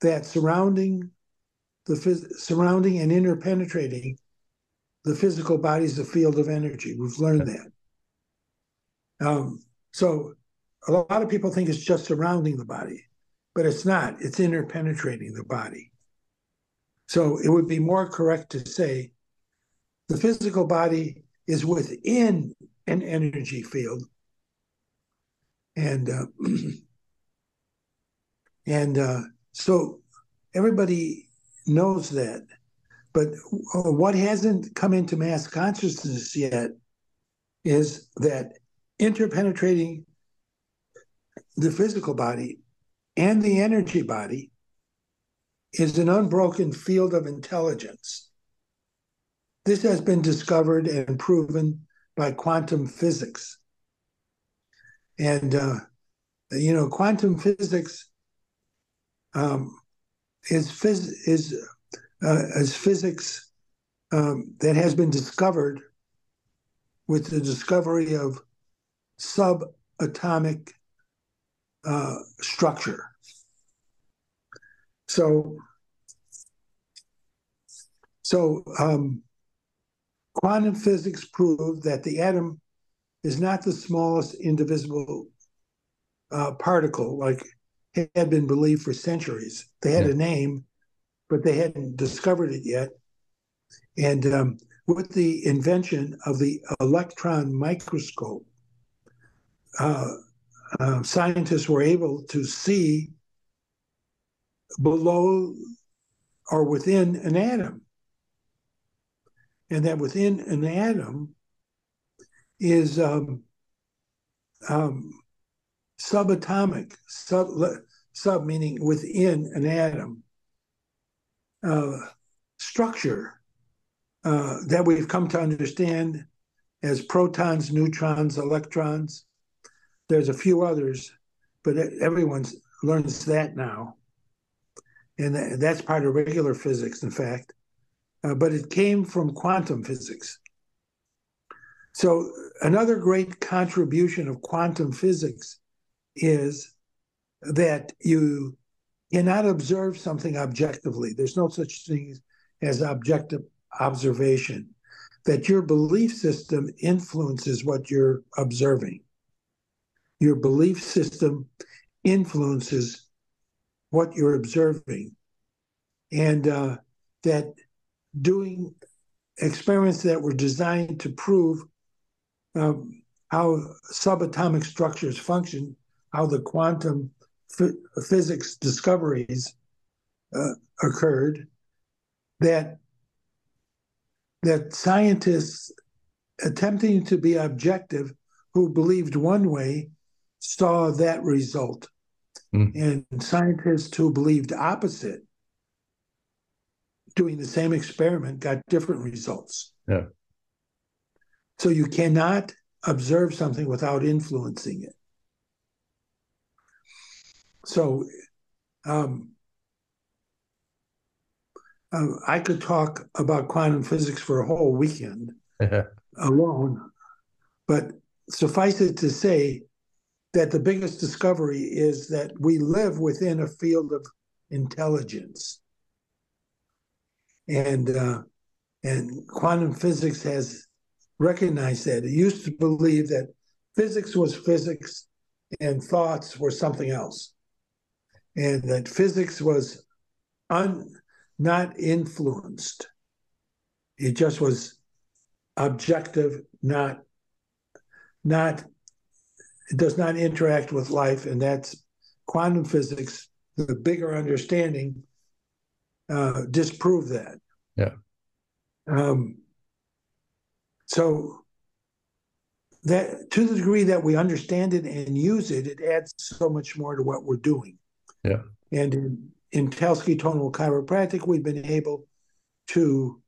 that 0.00 0.24
surrounding 0.24 1.10
the 1.86 1.94
phys- 1.94 2.32
surrounding 2.34 3.00
and 3.00 3.10
interpenetrating 3.10 4.16
the 5.04 5.16
physical 5.16 5.58
body 5.58 5.84
is 5.84 5.98
a 5.98 6.04
field 6.04 6.38
of 6.38 6.48
energy. 6.48 6.96
We've 6.96 7.18
learned 7.18 7.48
that. 7.48 7.72
Um, 9.26 9.60
so 9.92 10.34
a 10.86 10.92
lot 10.92 11.22
of 11.22 11.28
people 11.28 11.50
think 11.50 11.68
it's 11.68 11.84
just 11.84 12.04
surrounding 12.04 12.56
the 12.56 12.64
body 12.64 13.04
but 13.54 13.66
it's 13.66 13.84
not. 13.84 14.16
It's 14.20 14.38
interpenetrating 14.38 15.34
the 15.34 15.44
body. 15.44 15.90
So 17.08 17.38
it 17.38 17.48
would 17.48 17.68
be 17.68 17.78
more 17.78 18.08
correct 18.08 18.50
to 18.52 18.66
say 18.66 19.12
the 20.08 20.16
physical 20.16 20.66
body 20.66 21.24
is 21.46 21.64
within 21.64 22.54
an 22.86 23.02
energy 23.02 23.62
field. 23.62 24.04
And 25.76 26.08
uh, 26.08 26.26
and 28.66 28.98
uh, 28.98 29.20
so 29.52 30.00
everybody 30.54 31.28
knows 31.66 32.10
that. 32.10 32.46
But 33.12 33.28
what 33.74 34.14
hasn't 34.14 34.74
come 34.74 34.94
into 34.94 35.18
mass 35.18 35.46
consciousness 35.46 36.34
yet 36.34 36.70
is 37.64 38.08
that 38.16 38.52
interpenetrating 38.98 40.06
the 41.56 41.70
physical 41.70 42.14
body 42.14 42.61
and 43.16 43.42
the 43.42 43.60
energy 43.60 44.02
body 44.02 44.50
is 45.72 45.98
an 45.98 46.08
unbroken 46.08 46.72
field 46.72 47.14
of 47.14 47.26
intelligence. 47.26 48.30
This 49.64 49.82
has 49.82 50.00
been 50.00 50.22
discovered 50.22 50.86
and 50.88 51.18
proven 51.18 51.86
by 52.16 52.32
quantum 52.32 52.86
physics. 52.86 53.58
And, 55.18 55.54
uh, 55.54 55.76
you 56.50 56.74
know, 56.74 56.88
quantum 56.88 57.38
physics 57.38 58.08
um, 59.34 59.78
is, 60.50 60.68
phys- 60.68 61.12
is, 61.26 61.54
uh, 62.22 62.42
is 62.56 62.74
physics 62.74 63.50
um, 64.10 64.54
that 64.60 64.76
has 64.76 64.94
been 64.94 65.10
discovered 65.10 65.80
with 67.06 67.28
the 67.28 67.40
discovery 67.40 68.14
of 68.14 68.40
subatomic 69.18 70.72
uh, 71.84 72.16
structure. 72.40 73.04
So, 75.08 75.56
so 78.22 78.64
um, 78.78 79.22
quantum 80.34 80.74
physics 80.74 81.24
proved 81.24 81.82
that 81.84 82.02
the 82.02 82.20
atom 82.20 82.60
is 83.22 83.40
not 83.40 83.62
the 83.62 83.72
smallest 83.72 84.34
indivisible 84.34 85.26
uh, 86.30 86.52
particle 86.52 87.18
like 87.18 87.42
had 88.14 88.30
been 88.30 88.46
believed 88.46 88.82
for 88.82 88.92
centuries. 88.92 89.68
They 89.82 89.92
had 89.92 90.06
yeah. 90.06 90.12
a 90.12 90.14
name, 90.14 90.64
but 91.28 91.44
they 91.44 91.56
hadn't 91.56 91.96
discovered 91.96 92.52
it 92.52 92.62
yet. 92.64 92.88
And 93.98 94.24
um, 94.26 94.58
with 94.86 95.10
the 95.10 95.44
invention 95.46 96.16
of 96.26 96.38
the 96.38 96.60
electron 96.80 97.54
microscope, 97.54 98.44
uh, 99.78 100.14
uh, 100.80 101.02
scientists 101.02 101.68
were 101.68 101.82
able 101.82 102.22
to 102.24 102.44
see 102.44 103.10
below 104.80 105.54
or 106.50 106.64
within 106.64 107.16
an 107.16 107.36
atom. 107.36 107.82
And 109.70 109.84
that 109.84 109.98
within 109.98 110.40
an 110.40 110.64
atom 110.64 111.34
is 112.60 112.98
um, 112.98 113.42
um, 114.68 115.12
subatomic, 116.00 116.94
sub, 117.06 117.48
sub 118.12 118.44
meaning 118.44 118.84
within 118.84 119.50
an 119.54 119.66
atom, 119.66 120.22
uh, 121.64 121.98
structure 122.58 123.40
uh, 124.24 124.58
that 124.68 124.84
we've 124.84 125.08
come 125.08 125.28
to 125.28 125.40
understand 125.40 126.24
as 126.82 127.02
protons, 127.02 127.72
neutrons, 127.72 128.38
electrons. 128.38 129.24
There's 130.12 130.28
a 130.28 130.34
few 130.34 130.60
others, 130.60 131.10
but 131.64 131.78
everyone 132.02 132.44
learns 132.82 133.24
that 133.24 133.56
now. 133.56 133.96
And 135.18 135.58
that's 135.58 135.80
part 135.80 136.04
of 136.04 136.14
regular 136.14 136.52
physics, 136.52 137.02
in 137.02 137.10
fact. 137.10 137.54
Uh, 138.22 138.34
but 138.34 138.52
it 138.52 138.68
came 138.68 139.06
from 139.06 139.32
quantum 139.32 139.82
physics. 139.82 140.38
So, 141.94 142.30
another 142.60 142.96
great 142.98 143.40
contribution 143.40 144.28
of 144.28 144.42
quantum 144.42 144.92
physics 144.92 145.60
is 146.14 146.74
that 147.40 147.94
you 148.02 148.58
cannot 149.14 149.46
observe 149.46 149.96
something 149.96 150.36
objectively. 150.36 151.14
There's 151.14 151.38
no 151.38 151.48
such 151.48 151.86
thing 151.86 152.18
as 152.60 152.82
objective 152.82 153.44
observation, 153.80 154.74
that 155.24 155.48
your 155.48 155.62
belief 155.62 156.14
system 156.14 156.68
influences 156.80 157.64
what 157.64 157.90
you're 157.90 158.24
observing. 158.36 159.01
Your 160.22 160.36
belief 160.36 160.80
system 160.80 161.48
influences 162.04 163.08
what 163.90 164.14
you're 164.14 164.36
observing. 164.36 165.16
And 166.12 166.46
uh, 166.46 166.76
that 167.24 167.52
doing 168.20 168.72
experiments 169.38 170.04
that 170.04 170.22
were 170.22 170.32
designed 170.32 171.00
to 171.00 171.08
prove 171.08 171.64
um, 172.54 173.02
how 173.30 173.62
subatomic 173.92 174.64
structures 174.64 175.18
function, 175.18 175.74
how 176.12 176.26
the 176.26 176.38
quantum 176.38 177.10
physics 178.06 178.54
discoveries 178.58 179.56
uh, 180.36 180.52
occurred, 180.84 181.48
that 182.38 182.78
that 184.44 184.72
scientists 184.72 185.72
attempting 186.44 187.04
to 187.06 187.18
be 187.18 187.34
objective 187.34 188.14
who 188.54 188.68
believed 188.68 189.16
one 189.16 189.50
way 189.50 189.90
saw 190.42 190.90
that 190.90 191.22
result. 191.22 191.88
Mm. 192.54 193.04
And 193.12 193.22
scientists 193.22 193.96
who 193.96 194.12
believed 194.12 194.52
opposite, 194.52 195.20
doing 197.14 197.38
the 197.38 197.46
same 197.46 197.72
experiment, 197.72 198.40
got 198.40 198.60
different 198.68 199.02
results. 199.02 199.72
Yeah. 199.88 200.06
So 201.58 201.68
you 201.68 201.86
cannot 201.86 202.52
observe 202.84 203.34
something 203.34 203.68
without 203.68 204.04
influencing 204.04 204.82
it. 204.82 204.94
So 207.64 208.04
um, 208.84 209.30
uh, 211.92 212.06
I 212.26 212.40
could 212.40 212.60
talk 212.60 213.06
about 213.14 213.46
quantum 213.46 213.84
physics 213.84 214.20
for 214.20 214.40
a 214.40 214.46
whole 214.46 214.72
weekend 214.72 215.32
alone, 216.18 216.90
but 217.68 217.92
suffice 218.28 218.80
it 218.80 218.96
to 218.98 219.10
say 219.10 219.62
that 220.32 220.50
the 220.50 220.60
biggest 220.60 221.00
discovery 221.00 221.60
is 221.60 222.08
that 222.08 222.32
we 222.40 222.58
live 222.58 222.98
within 222.98 223.40
a 223.40 223.46
field 223.46 223.92
of 223.92 224.06
intelligence, 224.50 225.60
and 227.48 227.90
uh, 227.90 228.22
and 228.84 229.28
quantum 229.28 229.74
physics 229.74 230.22
has 230.22 230.66
recognized 231.18 231.86
that. 231.86 232.04
It 232.04 232.10
used 232.10 232.44
to 232.46 232.52
believe 232.52 233.08
that 233.08 233.32
physics 233.76 234.16
was 234.16 234.34
physics 234.34 235.06
and 235.60 235.82
thoughts 235.82 236.38
were 236.38 236.50
something 236.50 236.90
else 236.90 237.32
and 238.36 238.62
that 238.64 238.88
physics 238.88 239.40
was 239.40 239.84
un, 240.50 240.88
not 241.38 241.78
influenced. 241.78 242.88
It 243.98 244.12
just 244.12 244.40
was 244.40 244.78
objective, 245.56 246.42
not 246.62 247.00
not 248.24 248.64
it 249.70 249.76
does 249.76 249.98
not 249.98 250.16
interact 250.16 250.72
with 250.72 250.90
life, 250.90 251.26
and 251.26 251.40
that's 251.40 251.82
quantum 252.26 252.64
physics. 252.64 253.28
The 253.56 253.74
bigger 253.74 254.16
understanding 254.16 255.02
uh, 256.08 256.42
disprove 256.50 257.08
that. 257.10 257.38
Yeah. 257.76 257.92
Um, 258.86 259.38
so 260.86 261.44
that 262.84 263.30
to 263.30 263.46
the 263.46 263.54
degree 263.54 263.84
that 263.84 264.02
we 264.02 264.16
understand 264.16 264.74
it 264.74 264.84
and 264.84 265.16
use 265.16 265.50
it, 265.50 265.66
it 265.66 265.80
adds 265.82 266.14
so 266.16 266.48
much 266.48 266.76
more 266.76 266.96
to 266.96 267.02
what 267.02 267.24
we're 267.24 267.36
doing. 267.36 267.78
Yeah. 268.24 268.42
And 268.72 268.94
in, 268.94 269.28
in 269.52 269.70
Talsky 269.70 270.18
tonal 270.18 270.50
chiropractic, 270.50 271.26
we've 271.26 271.44
been 271.44 271.66
able 271.66 272.06
to 272.68 273.20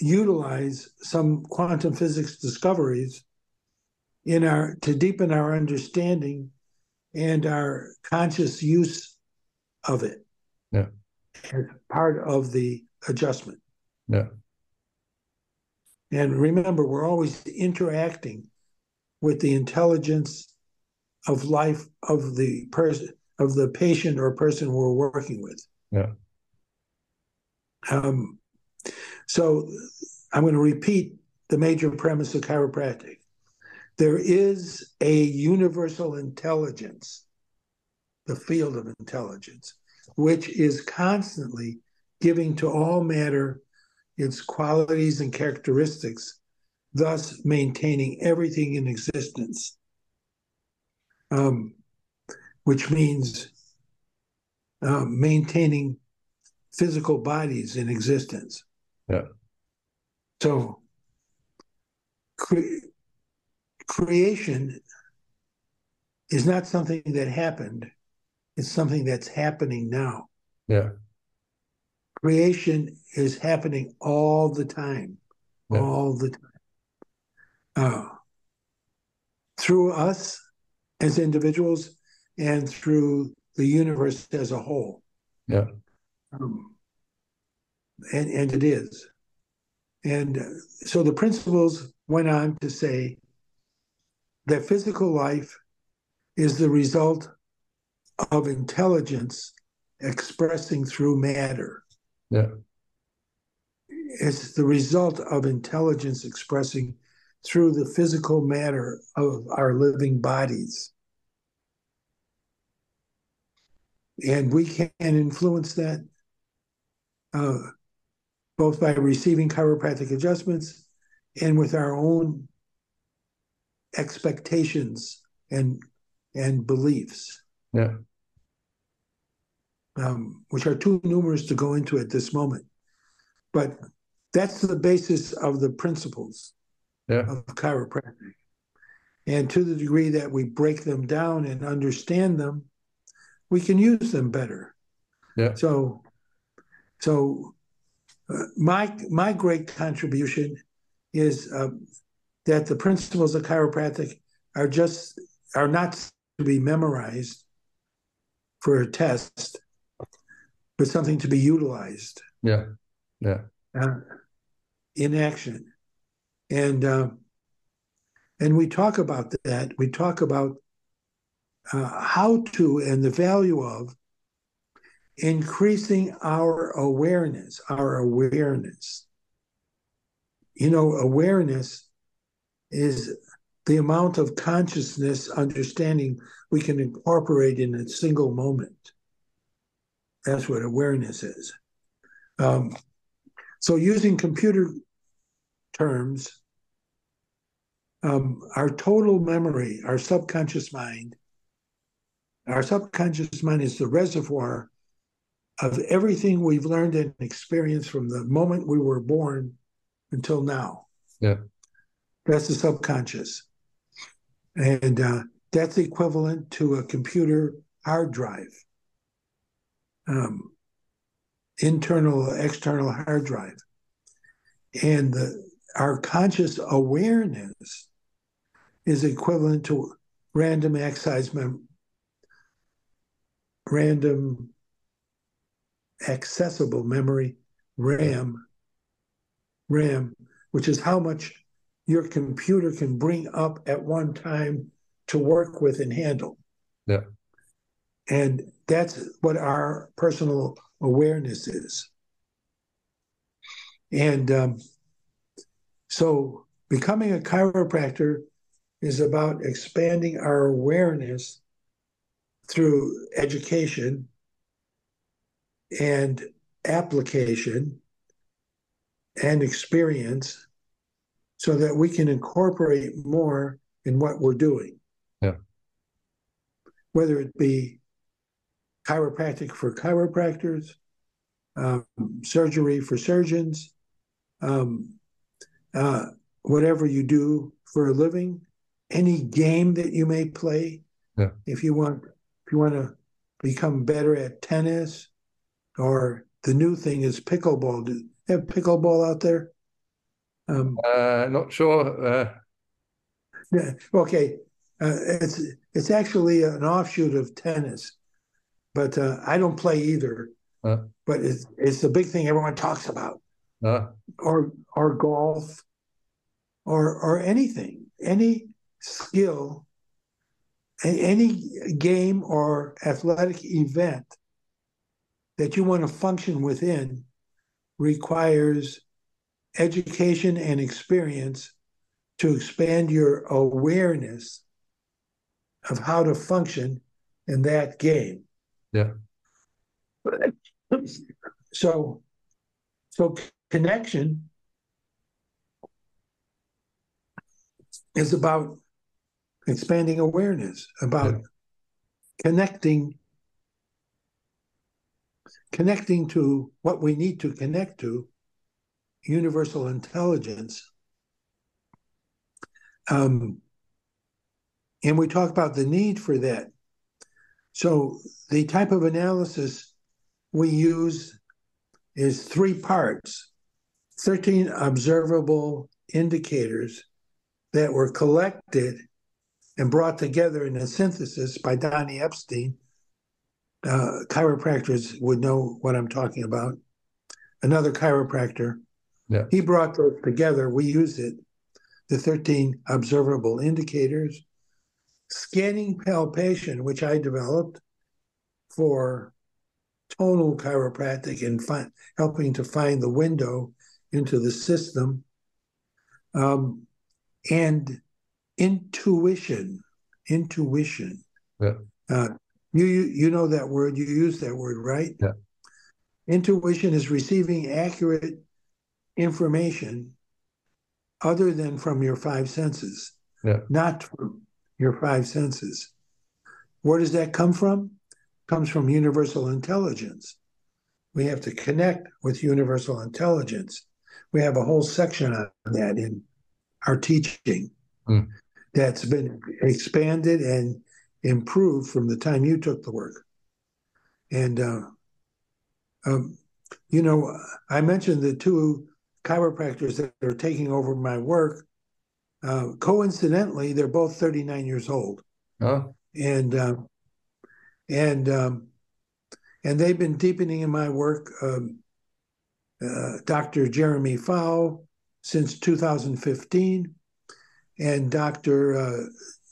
utilize 0.00 0.88
some 0.98 1.42
quantum 1.44 1.94
physics 1.94 2.38
discoveries 2.38 3.24
in 4.24 4.44
our 4.44 4.76
to 4.82 4.94
deepen 4.94 5.32
our 5.32 5.54
understanding 5.54 6.50
and 7.14 7.46
our 7.46 7.90
conscious 8.02 8.62
use 8.62 9.16
of 9.84 10.02
it. 10.02 10.24
Yeah. 10.72 10.86
As 11.52 11.64
part 11.90 12.26
of 12.26 12.52
the 12.52 12.84
adjustment. 13.08 13.60
Yeah. 14.08 14.28
And 16.10 16.36
remember, 16.36 16.86
we're 16.86 17.08
always 17.08 17.44
interacting 17.46 18.48
with 19.20 19.40
the 19.40 19.54
intelligence 19.54 20.54
of 21.26 21.44
life 21.44 21.84
of 22.02 22.36
the 22.36 22.66
person 22.66 23.08
of 23.38 23.54
the 23.54 23.68
patient 23.68 24.18
or 24.18 24.30
person 24.32 24.72
we're 24.72 24.92
working 24.92 25.42
with. 25.42 25.64
Yeah. 25.90 26.12
Um, 27.90 28.38
so 29.26 29.68
I'm 30.32 30.42
going 30.42 30.54
to 30.54 30.60
repeat 30.60 31.16
the 31.48 31.58
major 31.58 31.90
premise 31.90 32.34
of 32.34 32.42
chiropractic. 32.42 33.16
There 33.96 34.18
is 34.18 34.92
a 35.00 35.22
universal 35.22 36.16
intelligence, 36.16 37.24
the 38.26 38.36
field 38.36 38.76
of 38.76 38.92
intelligence, 38.98 39.74
which 40.16 40.48
is 40.48 40.80
constantly 40.80 41.78
giving 42.20 42.56
to 42.56 42.70
all 42.70 43.04
matter 43.04 43.60
its 44.16 44.40
qualities 44.40 45.20
and 45.20 45.32
characteristics, 45.32 46.40
thus 46.92 47.44
maintaining 47.44 48.22
everything 48.22 48.74
in 48.74 48.86
existence. 48.86 49.76
Um, 51.30 51.74
which 52.64 52.90
means 52.90 53.48
uh, 54.82 55.04
maintaining 55.06 55.98
physical 56.72 57.18
bodies 57.18 57.76
in 57.76 57.88
existence. 57.88 58.64
Yeah. 59.08 59.26
So 60.42 60.80
cre- 62.36 62.88
creation 63.86 64.80
is 66.30 66.46
not 66.46 66.66
something 66.66 67.02
that 67.06 67.28
happened, 67.28 67.90
it's 68.56 68.70
something 68.70 69.04
that's 69.04 69.28
happening 69.28 69.90
now. 69.90 70.28
Yeah. 70.68 70.90
Creation 72.20 72.96
is 73.16 73.38
happening 73.38 73.94
all 74.00 74.52
the 74.52 74.64
time, 74.64 75.18
yeah. 75.70 75.80
all 75.80 76.16
the 76.16 76.30
time. 76.30 76.40
Uh, 77.76 78.08
through 79.58 79.92
us 79.92 80.40
as 81.00 81.18
individuals 81.18 81.96
and 82.38 82.68
through 82.68 83.34
the 83.56 83.66
universe 83.66 84.26
as 84.32 84.52
a 84.52 84.58
whole. 84.58 85.02
Yeah. 85.48 85.66
Um, 86.32 86.74
and, 88.12 88.30
and 88.30 88.52
it 88.52 88.64
is. 88.64 89.06
And 90.04 90.38
uh, 90.38 90.44
so 90.68 91.02
the 91.02 91.12
principles 91.12 91.92
went 92.08 92.28
on 92.28 92.56
to 92.60 92.70
say 92.70 93.18
that 94.46 94.64
physical 94.64 95.12
life 95.12 95.58
is 96.36 96.58
the 96.58 96.70
result 96.70 97.28
of 98.30 98.46
intelligence 98.46 99.52
expressing 100.00 100.84
through 100.84 101.20
matter. 101.20 101.82
Yeah. 102.30 102.48
It's 103.88 104.54
the 104.54 104.64
result 104.64 105.20
of 105.20 105.46
intelligence 105.46 106.24
expressing 106.24 106.94
through 107.44 107.72
the 107.72 107.86
physical 107.94 108.42
matter 108.42 109.00
of 109.16 109.46
our 109.56 109.74
living 109.74 110.20
bodies. 110.20 110.94
and 114.26 114.52
we 114.52 114.64
can 114.64 114.90
influence 115.00 115.74
that 115.74 116.06
uh, 117.32 117.58
both 118.56 118.80
by 118.80 118.92
receiving 118.92 119.48
chiropractic 119.48 120.12
adjustments 120.12 120.86
and 121.40 121.58
with 121.58 121.74
our 121.74 121.96
own 121.96 122.46
expectations 123.96 125.22
and 125.50 125.82
and 126.34 126.66
beliefs. 126.66 127.42
Yeah. 127.72 127.94
Um, 129.96 130.44
which 130.50 130.66
are 130.66 130.74
too 130.74 131.00
numerous 131.04 131.46
to 131.46 131.54
go 131.54 131.74
into 131.74 131.98
at 131.98 132.10
this 132.10 132.34
moment. 132.34 132.66
But 133.52 133.78
that's 134.32 134.60
the 134.60 134.74
basis 134.74 135.32
of 135.32 135.60
the 135.60 135.70
principles 135.70 136.52
yeah. 137.08 137.20
of 137.20 137.46
chiropractic. 137.46 138.32
And 139.26 139.48
to 139.50 139.62
the 139.62 139.76
degree 139.76 140.10
that 140.10 140.30
we 140.30 140.44
break 140.44 140.82
them 140.82 141.06
down 141.06 141.46
and 141.46 141.64
understand 141.64 142.38
them, 142.38 142.64
we 143.50 143.60
can 143.60 143.78
use 143.78 144.10
them 144.10 144.30
better. 144.30 144.74
Yeah. 145.36 145.54
So, 145.54 146.02
so 147.00 147.54
my 148.56 148.94
my 149.10 149.32
great 149.32 149.68
contribution 149.68 150.56
is 151.12 151.52
um, 151.52 151.86
that 152.46 152.66
the 152.66 152.76
principles 152.76 153.34
of 153.34 153.42
chiropractic 153.42 154.20
are 154.56 154.68
just 154.68 155.20
are 155.54 155.68
not 155.68 155.92
to 156.38 156.44
be 156.44 156.58
memorized 156.58 157.44
for 158.60 158.80
a 158.80 158.90
test, 158.90 159.58
but 160.78 160.88
something 160.88 161.18
to 161.18 161.28
be 161.28 161.38
utilized. 161.38 162.20
Yeah, 162.42 162.64
yeah. 163.20 163.42
Uh, 163.78 163.96
in 164.96 165.14
action, 165.14 165.72
and 166.50 166.84
uh, 166.84 167.08
and 168.40 168.56
we 168.56 168.68
talk 168.68 168.98
about 168.98 169.34
that. 169.44 169.72
We 169.78 169.90
talk 169.90 170.20
about 170.20 170.56
uh, 171.72 172.00
how 172.00 172.42
to 172.52 172.78
and 172.78 173.02
the 173.02 173.10
value 173.10 173.60
of 173.60 173.94
increasing 175.18 176.14
our 176.22 176.70
awareness, 176.70 177.60
our 177.68 177.98
awareness. 177.98 179.06
You 180.54 180.70
know, 180.70 180.92
awareness 180.92 181.83
is 182.74 183.16
the 183.66 183.76
amount 183.78 184.18
of 184.18 184.36
consciousness, 184.36 185.30
understanding 185.30 186.18
we 186.50 186.60
can 186.60 186.78
incorporate 186.80 187.58
in 187.58 187.74
a 187.74 187.88
single 187.88 188.32
moment. 188.32 188.92
That's 190.24 190.48
what 190.48 190.62
awareness 190.62 191.22
is. 191.22 191.52
Um, 192.38 192.76
so, 193.60 193.76
using 193.76 194.16
computer 194.16 194.70
terms, 195.72 196.40
um, 198.02 198.42
our 198.56 198.68
total 198.68 199.18
memory, 199.18 199.80
our 199.86 199.98
subconscious 199.98 200.72
mind, 200.72 201.16
our 202.46 202.62
subconscious 202.62 203.42
mind 203.42 203.62
is 203.62 203.78
the 203.78 203.86
reservoir 203.86 204.68
of 205.62 205.78
everything 205.88 206.40
we've 206.40 206.66
learned 206.66 206.94
and 206.94 207.14
experienced 207.20 207.88
from 207.88 208.08
the 208.08 208.24
moment 208.24 208.66
we 208.66 208.78
were 208.78 209.00
born 209.00 209.54
until 210.12 210.42
now. 210.42 210.86
Yeah. 211.20 211.36
That's 212.26 212.48
the 212.48 212.54
subconscious. 212.54 213.42
And 214.56 215.00
uh, 215.00 215.22
that's 215.52 215.78
equivalent 215.78 216.50
to 216.52 216.76
a 216.76 216.84
computer 216.84 217.54
hard 217.84 218.12
drive, 218.12 218.64
um, 220.08 220.52
internal, 221.58 222.32
external 222.32 222.92
hard 222.92 223.24
drive. 223.24 223.56
And 224.82 225.12
the, 225.12 225.50
our 225.76 225.98
conscious 225.98 226.58
awareness 226.58 227.88
is 228.86 229.04
equivalent 229.04 229.64
to 229.66 229.94
random 230.32 230.76
access 230.76 231.34
mem- 231.34 231.68
random 233.70 234.50
accessible 236.08 236.84
memory, 236.84 237.36
RAM, 237.76 238.46
RAM, 239.68 240.14
which 240.50 240.68
is 240.68 240.80
how 240.80 240.98
much 240.98 241.43
your 241.86 242.08
computer 242.08 242.72
can 242.72 242.98
bring 242.98 243.28
up 243.34 243.68
at 243.68 243.82
one 243.82 244.14
time 244.14 244.70
to 245.08 245.18
work 245.18 245.60
with 245.60 245.80
and 245.80 245.92
handle. 245.92 246.38
Yeah. 246.86 247.02
And 248.08 248.52
that's 248.66 249.08
what 249.20 249.36
our 249.36 249.90
personal 249.96 250.56
awareness 250.80 251.46
is. 251.46 251.90
And 253.92 254.30
um, 254.30 254.58
so 255.88 256.46
becoming 256.68 257.12
a 257.12 257.18
chiropractor 257.18 258.22
is 258.82 259.00
about 259.00 259.44
expanding 259.44 260.18
our 260.18 260.46
awareness 260.46 261.40
through 262.48 263.08
education 263.16 264.08
and 265.80 266.22
application 266.64 267.80
and 269.22 269.42
experience 269.42 270.46
so 271.44 271.54
that 271.54 271.76
we 271.76 271.90
can 271.90 272.08
incorporate 272.08 273.04
more 273.04 273.58
in 273.84 273.98
what 273.98 274.18
we're 274.18 274.32
doing. 274.32 274.80
Yeah. 275.20 275.34
Whether 276.92 277.20
it 277.20 277.36
be 277.36 277.80
chiropractic 278.88 279.52
for 279.52 279.74
chiropractors, 279.74 280.70
um, 281.54 281.84
surgery 282.22 282.80
for 282.80 282.96
surgeons, 282.96 283.74
um, 284.40 284.94
uh, 285.74 286.06
whatever 286.44 286.86
you 286.86 287.02
do 287.02 287.52
for 287.66 287.88
a 287.88 287.92
living, 287.92 288.40
any 288.90 289.20
game 289.20 289.74
that 289.74 289.92
you 289.92 290.06
may 290.06 290.24
play. 290.24 290.80
Yeah. 291.18 291.32
If 291.44 291.62
you 291.62 291.74
want, 291.74 292.04
if 292.46 292.52
you 292.52 292.58
want 292.58 292.72
to 292.72 292.94
become 293.42 293.84
better 293.84 294.16
at 294.16 294.40
tennis, 294.40 295.08
or 295.76 296.24
the 296.44 296.54
new 296.54 296.74
thing 296.74 297.02
is 297.02 297.20
pickleball. 297.20 297.84
Do 297.84 297.92
you 297.92 298.08
have 298.28 298.46
pickleball 298.46 299.06
out 299.06 299.20
there? 299.20 299.50
Um, 300.48 300.78
uh, 300.84 301.26
not 301.30 301.52
sure. 301.52 302.06
Uh... 302.06 302.34
Yeah. 303.52 303.72
Okay. 303.92 304.36
Uh, 304.80 304.96
it's 305.20 305.40
it's 305.72 305.90
actually 305.90 306.42
an 306.42 306.64
offshoot 306.64 307.14
of 307.14 307.34
tennis, 307.34 307.96
but 308.74 308.98
uh, 308.98 309.18
I 309.26 309.38
don't 309.38 309.56
play 309.56 309.78
either. 309.80 310.30
Uh. 310.62 310.76
But 311.06 311.20
it's 311.20 311.46
it's 311.58 311.84
a 311.84 311.88
big 311.88 312.06
thing 312.06 312.28
everyone 312.28 312.54
talks 312.54 312.88
about. 312.88 313.20
Uh. 313.64 313.86
Or 314.18 314.52
or 314.74 314.94
golf, 314.94 315.62
or 316.64 316.94
or 317.00 317.20
anything, 317.20 317.86
any 318.00 318.48
skill, 318.80 319.64
any 320.84 321.50
game 321.78 322.22
or 322.24 322.74
athletic 322.84 323.44
event 323.44 324.06
that 325.38 325.56
you 325.56 325.64
want 325.64 325.82
to 325.82 325.88
function 325.88 326.42
within 326.42 327.04
requires 327.78 328.80
education 329.58 330.36
and 330.36 330.60
experience 330.60 331.52
to 332.18 332.34
expand 332.34 332.90
your 332.90 333.20
awareness 333.24 334.42
of 335.70 335.78
how 335.78 336.02
to 336.02 336.14
function 336.14 336.80
in 337.26 337.42
that 337.42 337.78
game. 337.78 338.24
Yeah. 338.72 338.92
So, 341.52 342.02
so 342.90 343.16
connection 343.50 344.28
is 347.94 348.12
about 348.12 348.58
expanding 349.46 350.00
awareness, 350.00 350.66
about 350.82 351.14
yeah. 351.14 351.20
connecting 352.24 352.98
connecting 355.52 356.08
to 356.08 356.50
what 356.62 356.82
we 356.82 356.96
need 356.96 357.20
to 357.20 357.32
connect 357.32 357.78
to, 357.78 358.08
universal 359.04 359.68
intelligence. 359.68 360.70
Um, 362.90 363.38
and 364.82 364.98
we 364.98 365.08
talk 365.08 365.30
about 365.30 365.54
the 365.54 365.66
need 365.66 366.00
for 366.00 366.18
that. 366.18 366.48
So 367.52 368.00
the 368.30 368.44
type 368.44 368.72
of 368.72 368.82
analysis 368.82 369.72
we 370.32 370.50
use 370.50 371.18
is 371.94 372.24
three 372.24 372.54
parts 372.54 373.30
13 374.00 374.48
observable 374.48 375.70
indicators 375.92 376.82
that 377.52 377.72
were 377.72 377.92
collected 377.92 378.76
and 379.56 379.70
brought 379.70 379.98
together 379.98 380.44
in 380.44 380.56
a 380.56 380.66
synthesis 380.66 381.38
by 381.38 381.54
Donnie 381.54 382.00
Epstein 382.00 382.56
uh, 383.64 384.00
chiropractors 384.08 385.00
would 385.00 385.20
know 385.20 385.58
what 385.60 385.76
I'm 385.76 385.88
talking 385.88 386.24
about. 386.24 386.54
Another 387.42 387.72
chiropractor, 387.72 388.60
yeah. 389.08 389.24
he 389.30 389.40
brought 389.40 389.76
those 389.76 389.96
together. 390.02 390.48
We 390.48 390.64
used 390.64 390.98
it, 390.98 391.14
the 391.88 391.98
13 391.98 392.60
observable 392.68 393.40
indicators, 393.40 394.24
scanning 395.10 395.78
palpation, 395.78 396.64
which 396.64 396.82
I 396.82 396.98
developed 396.98 397.60
for 398.50 399.12
tonal 399.98 400.36
chiropractic 400.36 401.24
and 401.26 401.42
fi- 401.42 401.68
helping 401.98 402.32
to 402.34 402.44
find 402.44 402.82
the 402.82 402.90
window 402.90 403.52
into 403.92 404.18
the 404.18 404.30
system, 404.30 405.04
um, 406.14 406.66
and 407.30 407.80
intuition. 408.38 409.62
Intuition. 410.08 411.02
Yeah. 411.40 411.54
Uh, 411.88 412.08
you, 412.52 412.66
you 412.66 412.82
you 412.82 413.10
know 413.10 413.26
that 413.28 413.48
word. 413.48 413.76
You 413.76 413.84
use 413.84 414.20
that 414.20 414.34
word, 414.34 414.58
right? 414.58 414.94
Yeah. 415.00 415.12
Intuition 416.06 416.74
is 416.74 416.90
receiving 416.90 417.50
accurate 417.50 418.22
information 418.96 419.94
other 421.02 421.32
than 421.32 421.58
from 421.58 421.82
your 421.82 421.96
five 421.96 422.28
senses. 422.30 422.92
Yeah. 423.22 423.40
Not 423.48 423.82
from 423.82 424.22
your 424.58 424.72
five 424.80 425.06
senses. 425.06 425.70
Where 426.62 426.78
does 426.78 426.92
that 426.92 427.12
come 427.12 427.32
from? 427.32 427.72
It 427.92 428.28
comes 428.28 428.48
from 428.48 428.68
universal 428.68 429.28
intelligence. 429.28 430.16
We 430.94 431.06
have 431.06 431.20
to 431.22 431.34
connect 431.34 431.88
with 432.02 432.22
universal 432.22 432.80
intelligence. 432.80 433.66
We 434.12 434.22
have 434.22 434.36
a 434.36 434.44
whole 434.44 434.62
section 434.62 435.12
on 435.12 435.30
that 435.46 435.76
in 435.76 436.02
our 436.66 436.76
teaching 436.76 437.50
mm. 437.88 438.08
that's 438.54 438.84
been 438.84 439.20
expanded 439.42 440.20
and 440.20 440.60
improved 441.02 441.70
from 441.70 441.88
the 441.88 441.96
time 441.96 442.24
you 442.24 442.38
took 442.38 442.62
the 442.62 442.72
work. 442.72 443.04
And 444.10 444.40
uh, 444.40 444.60
um, 445.84 446.18
you 446.70 446.82
know, 446.82 447.18
I 447.50 447.60
mentioned 447.60 448.02
the 448.02 448.14
two 448.14 448.68
chiropractors 449.04 449.76
that 449.76 449.92
are 450.02 450.14
taking 450.14 450.50
over 450.50 450.74
my 450.74 450.98
work. 450.98 451.46
Uh, 452.22 452.52
coincidentally, 452.58 453.52
they're 453.52 453.68
both 453.68 453.96
39 453.96 454.46
years 454.46 454.68
old. 454.68 455.02
Oh. 455.40 455.74
And 455.94 456.34
uh, 456.34 456.56
and 457.68 458.08
um, 458.08 458.48
and 459.44 459.60
they've 459.60 459.78
been 459.78 459.96
deepening 459.96 460.40
in 460.40 460.50
my 460.50 460.68
work. 460.68 461.12
Um, 461.22 461.58
uh, 462.64 462.98
Dr. 463.04 463.48
Jeremy 463.48 463.96
Pfau 463.96 464.64
since 465.02 465.38
2015, 465.38 466.74
and 467.58 467.90
Dr. 467.90 468.56
Uh, 468.56 468.86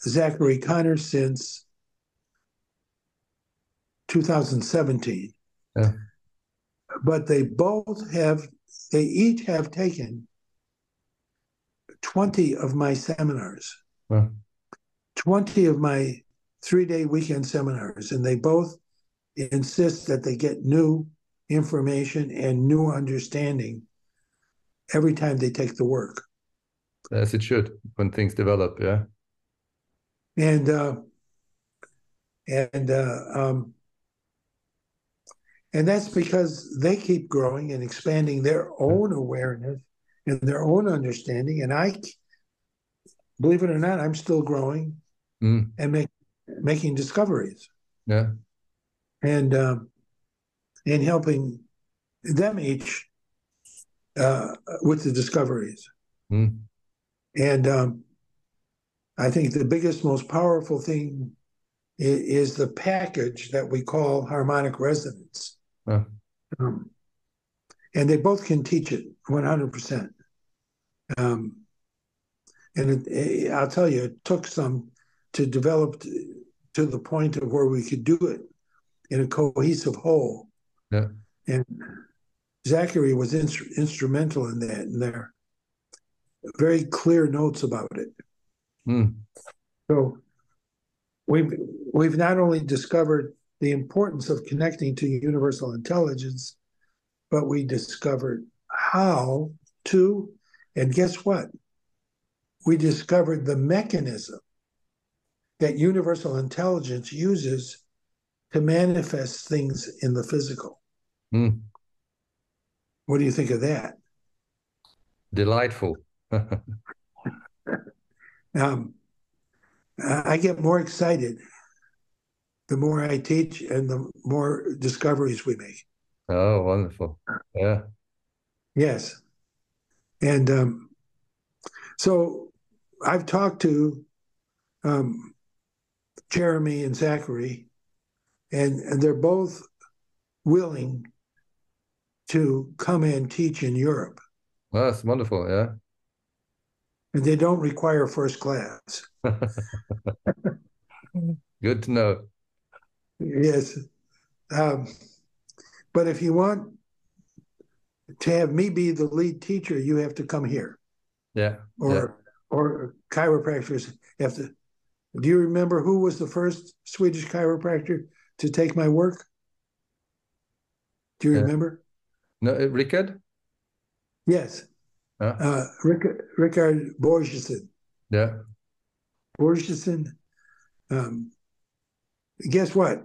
Zachary 0.07 0.59
Connor 0.59 0.97
since 0.97 1.65
2017. 4.09 5.33
Yeah. 5.77 5.93
But 7.03 7.27
they 7.27 7.43
both 7.43 8.13
have, 8.13 8.47
they 8.93 9.03
each 9.03 9.43
have 9.47 9.71
taken 9.71 10.29
20 12.03 12.57
of 12.57 12.75
my 12.75 12.95
seminars, 12.95 13.75
Wow. 14.09 14.31
20 15.17 15.67
of 15.67 15.79
my 15.79 16.21
three 16.63 16.85
day 16.85 17.07
weekend 17.07 17.47
seminars, 17.47 18.13
and 18.13 18.25
they 18.25 18.37
both 18.37 18.77
insist 19.37 20.07
that 20.07 20.23
they 20.23 20.37
get 20.37 20.63
new 20.63 21.07
information 21.49 22.31
and 22.31 22.67
new 22.69 22.91
understanding 22.91 23.83
every 24.95 25.15
time 25.15 25.37
they 25.37 25.51
take 25.51 25.77
the 25.77 25.85
work. 25.85 26.25
As 27.11 27.35
it 27.35 27.43
should 27.43 27.79
when 27.97 28.11
things 28.11 28.35
develop. 28.35 28.79
Yeah. 28.81 29.05
And 30.37 30.69
uh, 30.69 30.97
and 32.49 32.91
uh, 32.91 33.19
um, 33.35 33.75
and 35.73 35.89
that's 35.89 36.09
because 36.09 36.79
they 36.81 36.97
keep 36.97 37.29
growing 37.29 37.73
and 37.73 37.83
expanding 37.83 38.43
their 38.43 38.71
own 38.79 39.13
awareness 39.13 39.81
and 40.27 40.41
their 40.41 40.63
own 40.63 40.89
understanding. 40.89 41.63
And 41.63 41.73
I, 41.73 41.95
believe 43.41 43.63
it 43.63 43.71
or 43.71 43.79
not, 43.79 44.01
I'm 44.01 44.15
still 44.15 44.43
growing 44.43 44.97
Mm. 45.43 45.73
and 45.77 45.91
make, 45.91 46.09
making 46.47 46.95
discoveries 46.95 47.69
Yeah. 48.07 48.31
and 49.23 49.53
um, 49.55 49.91
and 50.87 51.03
helping 51.03 51.65
them 52.23 52.61
each 52.61 53.09
uh, 54.17 54.55
with 54.83 55.03
the 55.03 55.11
discoveries. 55.11 55.89
Mm. 56.31 56.61
And 57.37 57.67
um, 57.67 58.05
I 59.19 59.31
think 59.31 59.53
the 59.53 59.65
biggest, 59.65 60.05
most 60.05 60.29
powerful 60.29 60.81
thing 60.81 61.33
is, 61.99 62.21
is 62.51 62.57
the 62.57 62.69
package 62.69 63.51
that 63.51 63.69
we 63.69 63.83
call 63.83 64.25
harmonic 64.25 64.79
resonance. 64.79 65.59
Yeah. 65.87 66.05
Um, 66.59 66.91
and 67.95 68.09
they 68.09 68.17
both 68.17 68.45
can 68.45 68.63
teach 68.65 68.93
it 68.93 69.07
100%. 69.29 70.11
Um, 71.19 71.57
and 72.77 72.91
it, 72.91 73.07
it- 73.07 73.51
I'll 73.53 73.69
tell 73.69 73.89
you, 73.89 74.05
it 74.05 74.25
took 74.25 74.47
some 74.47 74.91
to 75.35 75.47
develop 75.47 76.01
to, 76.01 76.35
to 76.75 76.87
the 76.87 76.99
point 76.99 77.37
of 77.37 77.51
where 77.53 77.67
we 77.67 77.83
could 77.83 78.05
do 78.05 78.17
it 78.27 78.41
in 79.11 79.21
a 79.21 79.27
cohesive 79.27 79.97
whole. 79.97 80.49
Yeah. 80.91 81.09
And 81.47 81.65
Zachary 82.67 83.15
was 83.15 83.35
instru- 83.35 83.77
instrumental 83.77 84.49
in 84.49 84.59
that, 84.61 84.81
and 84.81 85.03
there 85.03 85.33
very 86.59 86.85
clear 86.85 87.27
notes 87.27 87.63
about 87.63 87.89
it. 87.97 88.09
Mm. 88.89 89.15
So 89.91 90.19
we've 91.27 91.53
we've 91.93 92.17
not 92.17 92.39
only 92.39 92.61
discovered 92.61 93.35
the 93.63 93.71
importance 93.71 94.29
of 94.29 94.45
connecting 94.45 94.97
to 94.97 95.07
universal 95.07 95.73
intelligence, 95.73 96.57
but 97.31 97.49
we 97.49 97.65
discovered 97.65 98.45
how 98.69 99.53
to, 99.85 100.29
and 100.75 100.93
guess 100.93 101.25
what? 101.25 101.47
We 102.67 102.77
discovered 102.77 103.47
the 103.47 103.57
mechanism 103.57 104.41
that 105.61 105.79
universal 105.79 106.39
intelligence 106.39 107.13
uses 107.13 107.79
to 108.53 108.61
manifest 108.61 109.49
things 109.49 109.89
in 110.03 110.13
the 110.13 110.25
physical. 110.25 110.81
Mm. 111.33 111.61
What 113.07 113.19
do 113.19 113.25
you 113.25 113.31
think 113.31 113.51
of 113.51 113.61
that? 113.61 113.95
Delightful. 115.33 115.97
Um, 118.55 118.97
I 119.99 120.33
I 120.33 120.37
get 120.37 120.61
more 120.61 120.79
excited 120.79 121.39
the 122.73 122.77
more 122.79 123.05
I 123.05 123.19
teach 123.19 123.61
and 123.61 123.89
the 123.89 124.11
more 124.25 124.65
discoveries 124.79 125.45
we 125.45 125.57
make. 125.57 125.85
Oh, 126.31 126.63
wonderful. 126.63 127.21
Yeah. 127.55 127.83
Yes. 128.75 129.21
And 130.23 130.49
um, 130.51 130.91
so 131.99 132.51
I've 133.05 133.27
talked 133.27 133.61
to 133.63 134.05
um, 134.85 135.35
Jeremy 136.31 136.85
and 136.85 136.97
Zachary, 136.97 137.67
and, 138.51 138.81
and 138.81 139.03
they're 139.03 139.13
both 139.15 139.63
willing 140.47 141.07
to 142.29 142.73
come 142.79 143.03
and 143.05 143.31
teach 143.31 143.63
in 143.63 143.77
Europe, 143.77 144.19
Well, 144.71 144.85
that's 144.91 145.05
wonderful. 145.05 145.47
Yeah. 145.47 145.73
and 147.13 147.23
they 147.23 147.37
don't 147.37 147.61
require 147.61 148.07
first 148.07 148.41
class. 148.41 149.07
Good 151.63 151.83
to 151.83 151.91
know. 151.91 152.23
Yes. 153.25 153.79
Um, 154.51 154.87
but 155.93 156.09
if 156.09 156.21
you 156.23 156.33
want 156.35 156.73
to 158.21 158.31
have 158.31 158.53
me 158.53 158.69
be 158.71 158.91
the 158.91 159.05
lead 159.07 159.41
teacher, 159.43 159.79
you 159.79 159.97
have 159.97 160.15
to 160.17 160.25
come 160.25 160.45
here. 160.45 160.79
Yeah. 161.35 161.57
or 161.81 162.19
or 162.51 162.95
chiropractors 163.11 163.91
have 164.21 164.35
to. 164.37 164.51
Do 165.19 165.29
you 165.29 165.39
remember 165.39 165.83
who 165.83 166.01
was 166.01 166.19
the 166.19 166.27
first 166.27 166.75
Swedish 166.85 167.25
chiropractor 167.27 168.07
to 168.39 168.51
take 168.51 168.77
my 168.77 168.89
work? 168.89 169.25
Do 171.21 171.29
you 171.29 171.35
Yeah. 171.35 171.41
remember? 171.43 171.83
No, 172.43 172.53
uh, 172.55 172.67
Rickard? 172.69 173.21
Yes, 174.27 174.67
Huh? 175.21 175.37
uh, 175.41 175.65
Rick, 175.85 176.03
Rickard 176.37 176.95
Borgesen. 177.01 177.69
Yeah. 178.11 178.43
Borgesen. 179.39 180.17
Um, 180.91 181.33
guess 182.51 182.75
what? 182.75 183.05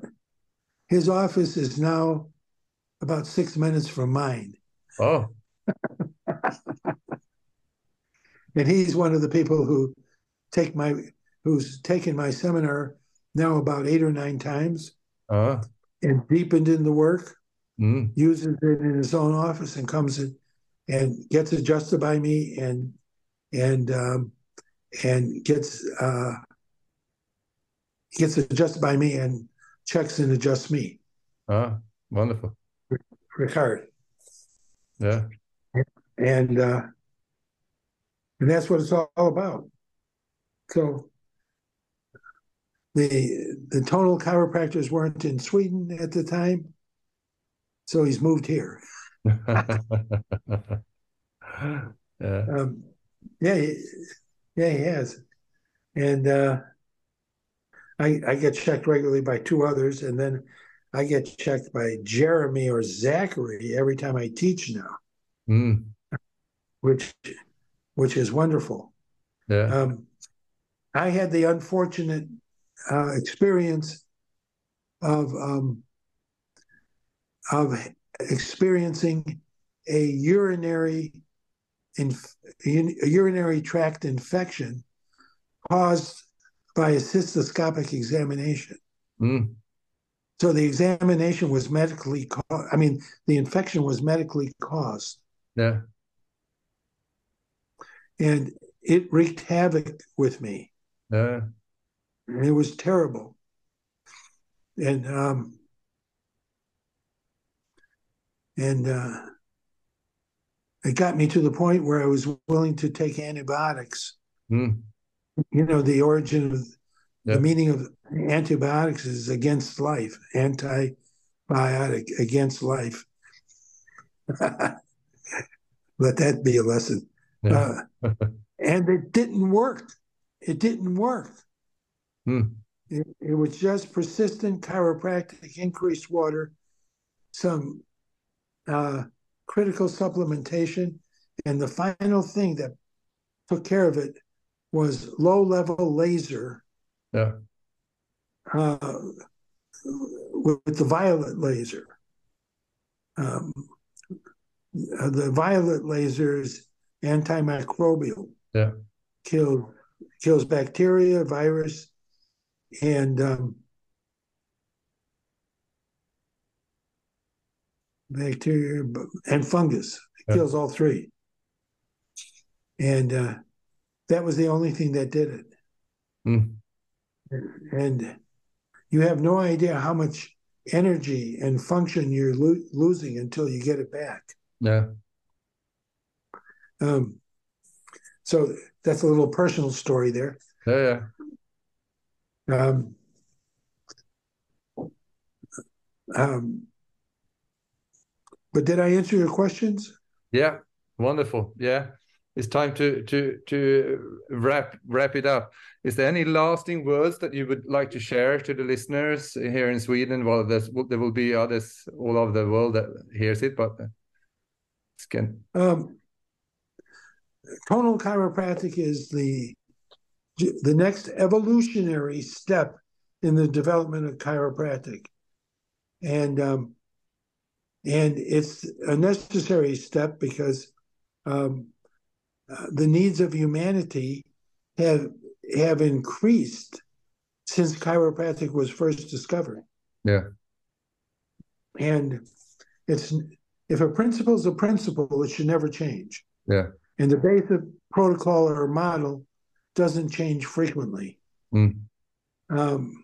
His 0.89 1.09
office 1.09 1.57
is 1.57 1.79
now 1.79 2.27
about 3.01 3.27
six 3.27 3.57
minutes 3.57 3.87
from 3.87 4.11
mine, 4.11 4.53
Oh, 4.99 5.27
and 8.55 8.67
he's 8.67 8.95
one 8.95 9.13
of 9.13 9.21
the 9.21 9.29
people 9.29 9.65
who 9.65 9.93
take 10.51 10.75
my 10.75 10.95
who's 11.43 11.79
taken 11.81 12.15
my 12.15 12.31
seminar 12.31 12.95
now 13.35 13.57
about 13.57 13.87
eight 13.87 14.01
or 14.03 14.11
nine 14.11 14.39
times 14.39 14.93
uh, 15.29 15.57
and 16.01 16.27
deepened 16.27 16.67
in 16.67 16.83
the 16.83 16.91
work. 16.91 17.35
mm, 17.79 18.09
uses 18.15 18.57
it 18.61 18.81
in 18.81 18.95
his 18.95 19.13
own 19.13 19.33
office 19.33 19.75
and 19.75 19.87
comes 19.87 20.19
in 20.19 20.35
and 20.89 21.29
gets 21.29 21.51
adjusted 21.51 21.99
by 21.99 22.17
me 22.17 22.57
and 22.57 22.93
and 23.53 23.91
um, 23.91 24.31
and 25.03 25.43
gets 25.45 25.85
uh, 25.99 26.33
gets 28.15 28.37
adjusted 28.37 28.81
by 28.81 28.97
me 28.97 29.15
and 29.15 29.47
checks 29.85 30.19
and 30.19 30.31
adjusts 30.31 30.71
me, 30.71 30.99
uh, 31.47 31.75
wonderful. 32.09 32.55
Rickard, 33.37 33.87
Yeah. 34.99 35.27
and 36.17 36.59
uh, 36.59 36.81
and 38.39 38.49
that's 38.49 38.69
what 38.69 38.81
it's 38.81 38.91
all 38.91 39.11
about. 39.17 39.69
So 40.71 41.09
the 42.95 43.55
the 43.69 43.81
tonal 43.81 44.19
chiropractors 44.19 44.89
weren't 44.89 45.23
in 45.25 45.39
Sweden 45.39 45.95
at 45.99 46.11
the 46.11 46.23
time, 46.23 46.73
so 47.85 48.03
he's 48.03 48.21
moved 48.21 48.47
here. 48.47 48.81
yeah. 49.25 49.83
Um, 52.19 52.83
yeah, 53.39 53.55
he, 53.55 53.83
yeah, 54.55 54.69
he 54.69 54.83
has, 54.83 55.21
and 55.95 56.27
uh, 56.27 56.61
I 57.99 58.21
I 58.27 58.35
get 58.35 58.53
checked 58.55 58.87
regularly 58.87 59.21
by 59.21 59.39
two 59.39 59.65
others, 59.65 60.03
and 60.03 60.19
then 60.19 60.43
I 60.93 61.03
get 61.03 61.37
checked 61.37 61.73
by 61.73 61.97
Jeremy 62.03 62.69
or 62.69 62.81
Zachary 62.83 63.75
every 63.77 63.95
time 63.95 64.15
I 64.15 64.27
teach 64.29 64.69
now, 64.69 64.97
Mm, 65.49 65.85
which 66.81 67.13
which 67.95 68.17
is 68.17 68.31
wonderful. 68.31 68.93
yeah. 69.47 69.73
Um, 69.73 70.07
I 70.93 71.09
had 71.09 71.31
the 71.31 71.45
unfortunate 71.45 72.27
uh, 72.89 73.13
experience 73.15 74.03
of 75.01 75.33
um, 75.35 75.83
of 77.51 77.73
experiencing 78.19 79.41
a 79.87 80.05
urinary 80.05 81.13
inf- 81.97 82.35
a 82.65 82.69
urinary 83.07 83.61
tract 83.61 84.05
infection 84.05 84.83
caused 85.71 86.23
by 86.77 86.91
a 86.91 86.97
cystoscopic 86.97 87.91
examination. 87.91 88.77
Mm, 89.19 89.55
so 90.39 90.53
the 90.53 90.63
examination 90.63 91.49
was 91.49 91.71
medically 91.71 92.25
caused. 92.25 92.67
I 92.71 92.75
mean, 92.75 93.01
the 93.25 93.37
infection 93.37 93.83
was 93.83 94.03
medically 94.03 94.53
caused. 94.61 95.17
Yeah. 95.55 95.81
And 98.19 98.51
it 98.83 99.11
wreaked 99.11 99.41
havoc 99.41 99.99
with 100.15 100.39
me. 100.39 100.71
Yeah. 101.11 101.41
It 102.27 102.51
was 102.51 102.75
terrible. 102.75 103.35
And 104.77 105.07
um 105.07 105.59
and 108.55 108.87
uh 108.87 109.25
it 110.83 110.95
got 110.95 111.17
me 111.17 111.27
to 111.27 111.41
the 111.41 111.51
point 111.51 111.83
where 111.83 112.03
I 112.03 112.05
was 112.05 112.27
willing 112.47 112.75
to 112.77 112.89
take 112.89 113.17
antibiotics. 113.17 114.17
Mm. 114.51 114.81
You 115.51 115.65
know, 115.65 115.81
the 115.81 116.01
origin 116.01 116.51
of 116.51 116.67
Yeah. 117.25 117.35
the 117.35 117.41
meaning 117.41 117.69
of 117.69 117.89
antibiotics 118.11 119.05
is 119.05 119.29
against 119.29 119.79
life, 119.79 120.17
antibiotic 120.33 122.05
against 122.19 122.63
life. 122.63 123.05
Let 125.99 126.17
that 126.17 126.41
be 126.43 126.57
a 126.57 126.63
lesson. 126.63 127.07
Yeah. 127.43 127.81
Uh, 128.03 128.13
and 128.59 128.89
it 128.89 129.11
didn't 129.11 129.49
work. 129.49 129.91
It 130.41 130.59
didn't 130.59 130.95
work. 130.95 131.31
Mm. 132.27 132.55
It, 132.89 133.07
it 133.19 133.33
was 133.33 133.57
just 133.57 133.91
persistent 133.91 134.61
chiropractic, 134.61 135.57
increased 135.57 136.09
water, 136.09 136.53
some 137.31 137.83
uh, 138.67 139.03
critical 139.45 139.87
supplementation, 139.87 140.95
and 141.45 141.59
the 141.61 141.67
final 141.67 142.21
thing 142.21 142.55
that 142.55 142.71
took 143.49 143.63
care 143.65 143.87
of 143.87 143.97
it 143.97 144.17
was 144.71 145.09
low 145.17 145.41
level 145.43 145.95
laser 145.95 146.63
Yeah. 147.13 147.33
uh, 148.53 148.77
with, 149.83 150.59
with 150.65 150.77
the 150.77 150.83
violet 150.85 151.37
laser. 151.37 151.87
Um, 153.17 153.53
uh, 154.99 155.09
the 155.09 155.31
violet 155.31 155.85
laser 155.85 156.39
is 156.39 156.67
antimicrobial. 157.03 158.29
Yeah. 158.53 158.71
Kill, 159.25 159.73
kills 160.21 160.45
bacteria, 160.45 161.23
virus, 161.23 161.87
and 162.81 163.19
um, 163.21 163.55
bacteria 168.09 168.83
and 169.25 169.45
fungus. 169.47 169.95
It 169.95 170.25
Yeah. 170.29 170.35
kills 170.35 170.53
all 170.53 170.69
three. 170.69 171.11
And 172.79 173.11
uh, 173.13 173.35
that 174.09 174.23
was 174.23 174.37
the 174.37 174.47
only 174.47 174.71
thing 174.71 174.93
that 174.93 175.11
did 175.11 175.29
it. 175.29 175.45
Mm. 176.27 176.55
And 177.71 178.19
you 178.89 179.01
have 179.01 179.21
no 179.21 179.37
idea 179.37 179.79
how 179.79 179.93
much 179.93 180.35
energy 180.71 181.39
and 181.41 181.61
function 181.61 182.11
you're 182.11 182.35
lo- 182.35 182.63
losing 182.73 183.19
until 183.19 183.49
you 183.49 183.61
get 183.61 183.79
it 183.79 183.91
back. 183.91 184.23
Yeah. 184.59 184.87
Um, 186.79 187.19
so 188.23 188.53
that's 188.83 189.03
a 189.03 189.07
little 189.07 189.27
personal 189.27 189.71
story 189.71 190.11
there. 190.11 190.37
Yeah. 190.65 191.01
Yeah. 192.47 192.55
Um, 192.55 192.95
um, 196.15 196.67
but 198.53 198.65
did 198.65 198.79
I 198.79 198.89
answer 198.89 199.17
your 199.17 199.29
questions? 199.29 199.93
Yeah, 200.31 200.57
wonderful. 200.97 201.53
Yeah, 201.57 201.87
it's 202.37 202.47
time 202.47 202.71
to 202.75 203.01
to 203.03 203.39
to 203.47 204.19
wrap 204.29 204.77
wrap 204.87 205.15
it 205.15 205.25
up. 205.25 205.51
Is 205.83 205.95
there 205.95 206.07
any 206.07 206.23
lasting 206.23 206.85
words 206.85 207.17
that 207.17 207.33
you 207.33 207.47
would 207.47 207.63
like 207.65 207.89
to 207.91 207.99
share 207.99 208.39
to 208.39 208.53
the 208.53 208.63
listeners 208.63 209.33
here 209.33 209.71
in 209.71 209.79
Sweden? 209.79 210.23
Well, 210.23 210.45
there 210.45 210.99
will 210.99 211.11
be 211.11 211.33
others 211.33 211.83
all 211.97 212.15
over 212.15 212.31
the 212.31 212.47
world 212.47 212.75
that 212.75 212.85
hears 213.11 213.41
it, 213.41 213.57
but 213.57 213.71
it's 214.95 215.07
can 215.07 215.43
Um, 215.55 215.97
tonal 217.67 217.97
chiropractic 217.97 218.77
is 218.77 219.09
the 219.09 219.55
the 220.37 220.75
next 220.75 221.09
evolutionary 221.09 222.21
step 222.21 222.77
in 223.23 223.33
the 223.33 223.47
development 223.47 224.05
of 224.05 224.19
chiropractic, 224.19 225.05
and 226.03 226.39
um, 226.39 226.75
and 227.83 228.19
it's 228.19 228.63
a 228.87 228.95
necessary 228.95 229.75
step 229.75 230.19
because 230.19 230.71
um, 231.25 231.69
uh, 232.49 232.67
the 232.71 232.87
needs 232.87 233.19
of 233.19 233.33
humanity 233.33 234.25
have 234.77 235.07
have 235.55 235.81
increased 235.81 236.81
since 237.45 237.75
chiropractic 237.75 238.51
was 238.51 238.69
first 238.69 239.09
discovered. 239.09 239.63
Yeah. 240.03 240.23
And 241.79 242.27
it's 242.87 243.13
if 243.69 243.81
a 243.81 243.89
principle 243.89 244.35
is 244.35 244.45
a 244.45 244.51
principle, 244.51 245.23
it 245.23 245.29
should 245.29 245.47
never 245.47 245.67
change. 245.67 246.23
Yeah. 246.47 246.67
And 246.99 247.11
the 247.11 247.17
basic 247.17 247.61
protocol 247.91 248.49
or 248.49 248.67
model 248.67 249.25
doesn't 249.75 250.09
change 250.09 250.45
frequently. 250.45 251.19
Mm. 251.53 251.81
Um, 252.49 253.03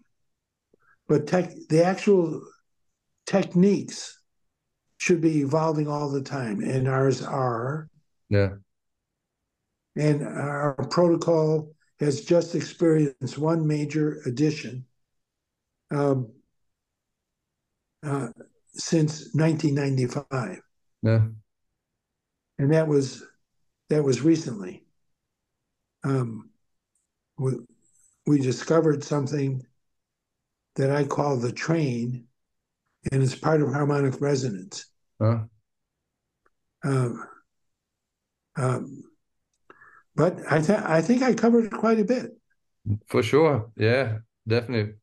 but 1.07 1.27
tech, 1.27 1.51
the 1.69 1.83
actual 1.83 2.41
techniques 3.25 4.19
should 4.97 5.21
be 5.21 5.41
evolving 5.41 5.87
all 5.87 6.09
the 6.09 6.21
time, 6.21 6.61
and 6.61 6.87
ours 6.87 7.21
are. 7.21 7.89
Yeah. 8.29 8.55
And 9.95 10.23
our 10.27 10.75
protocol 10.89 11.71
has 11.99 12.21
just 12.21 12.55
experienced 12.55 13.37
one 13.37 13.67
major 13.67 14.21
addition 14.25 14.85
um, 15.91 16.31
uh, 18.03 18.29
since 18.73 19.33
1995, 19.35 20.59
Yeah. 21.03 21.27
and 22.57 22.73
that 22.73 22.87
was 22.87 23.23
that 23.89 24.03
was 24.03 24.21
recently. 24.21 24.83
Um, 26.03 26.49
we 27.37 27.53
we 28.25 28.39
discovered 28.39 29.03
something 29.03 29.63
that 30.75 30.89
I 30.89 31.03
call 31.03 31.37
the 31.37 31.51
train, 31.51 32.25
and 33.11 33.21
it's 33.21 33.35
part 33.35 33.61
of 33.61 33.71
harmonic 33.71 34.19
resonance. 34.19 34.87
Huh? 35.21 35.43
Um, 36.83 37.27
um, 38.55 39.03
but 40.15 40.39
I 40.49 40.61
think 40.61 40.81
I 40.81 41.01
think 41.01 41.23
I 41.23 41.33
covered 41.33 41.71
quite 41.71 41.99
a 41.99 42.05
bit. 42.05 42.31
For 43.07 43.23
sure. 43.23 43.71
Yeah, 43.77 44.19
definitely. 44.47 44.95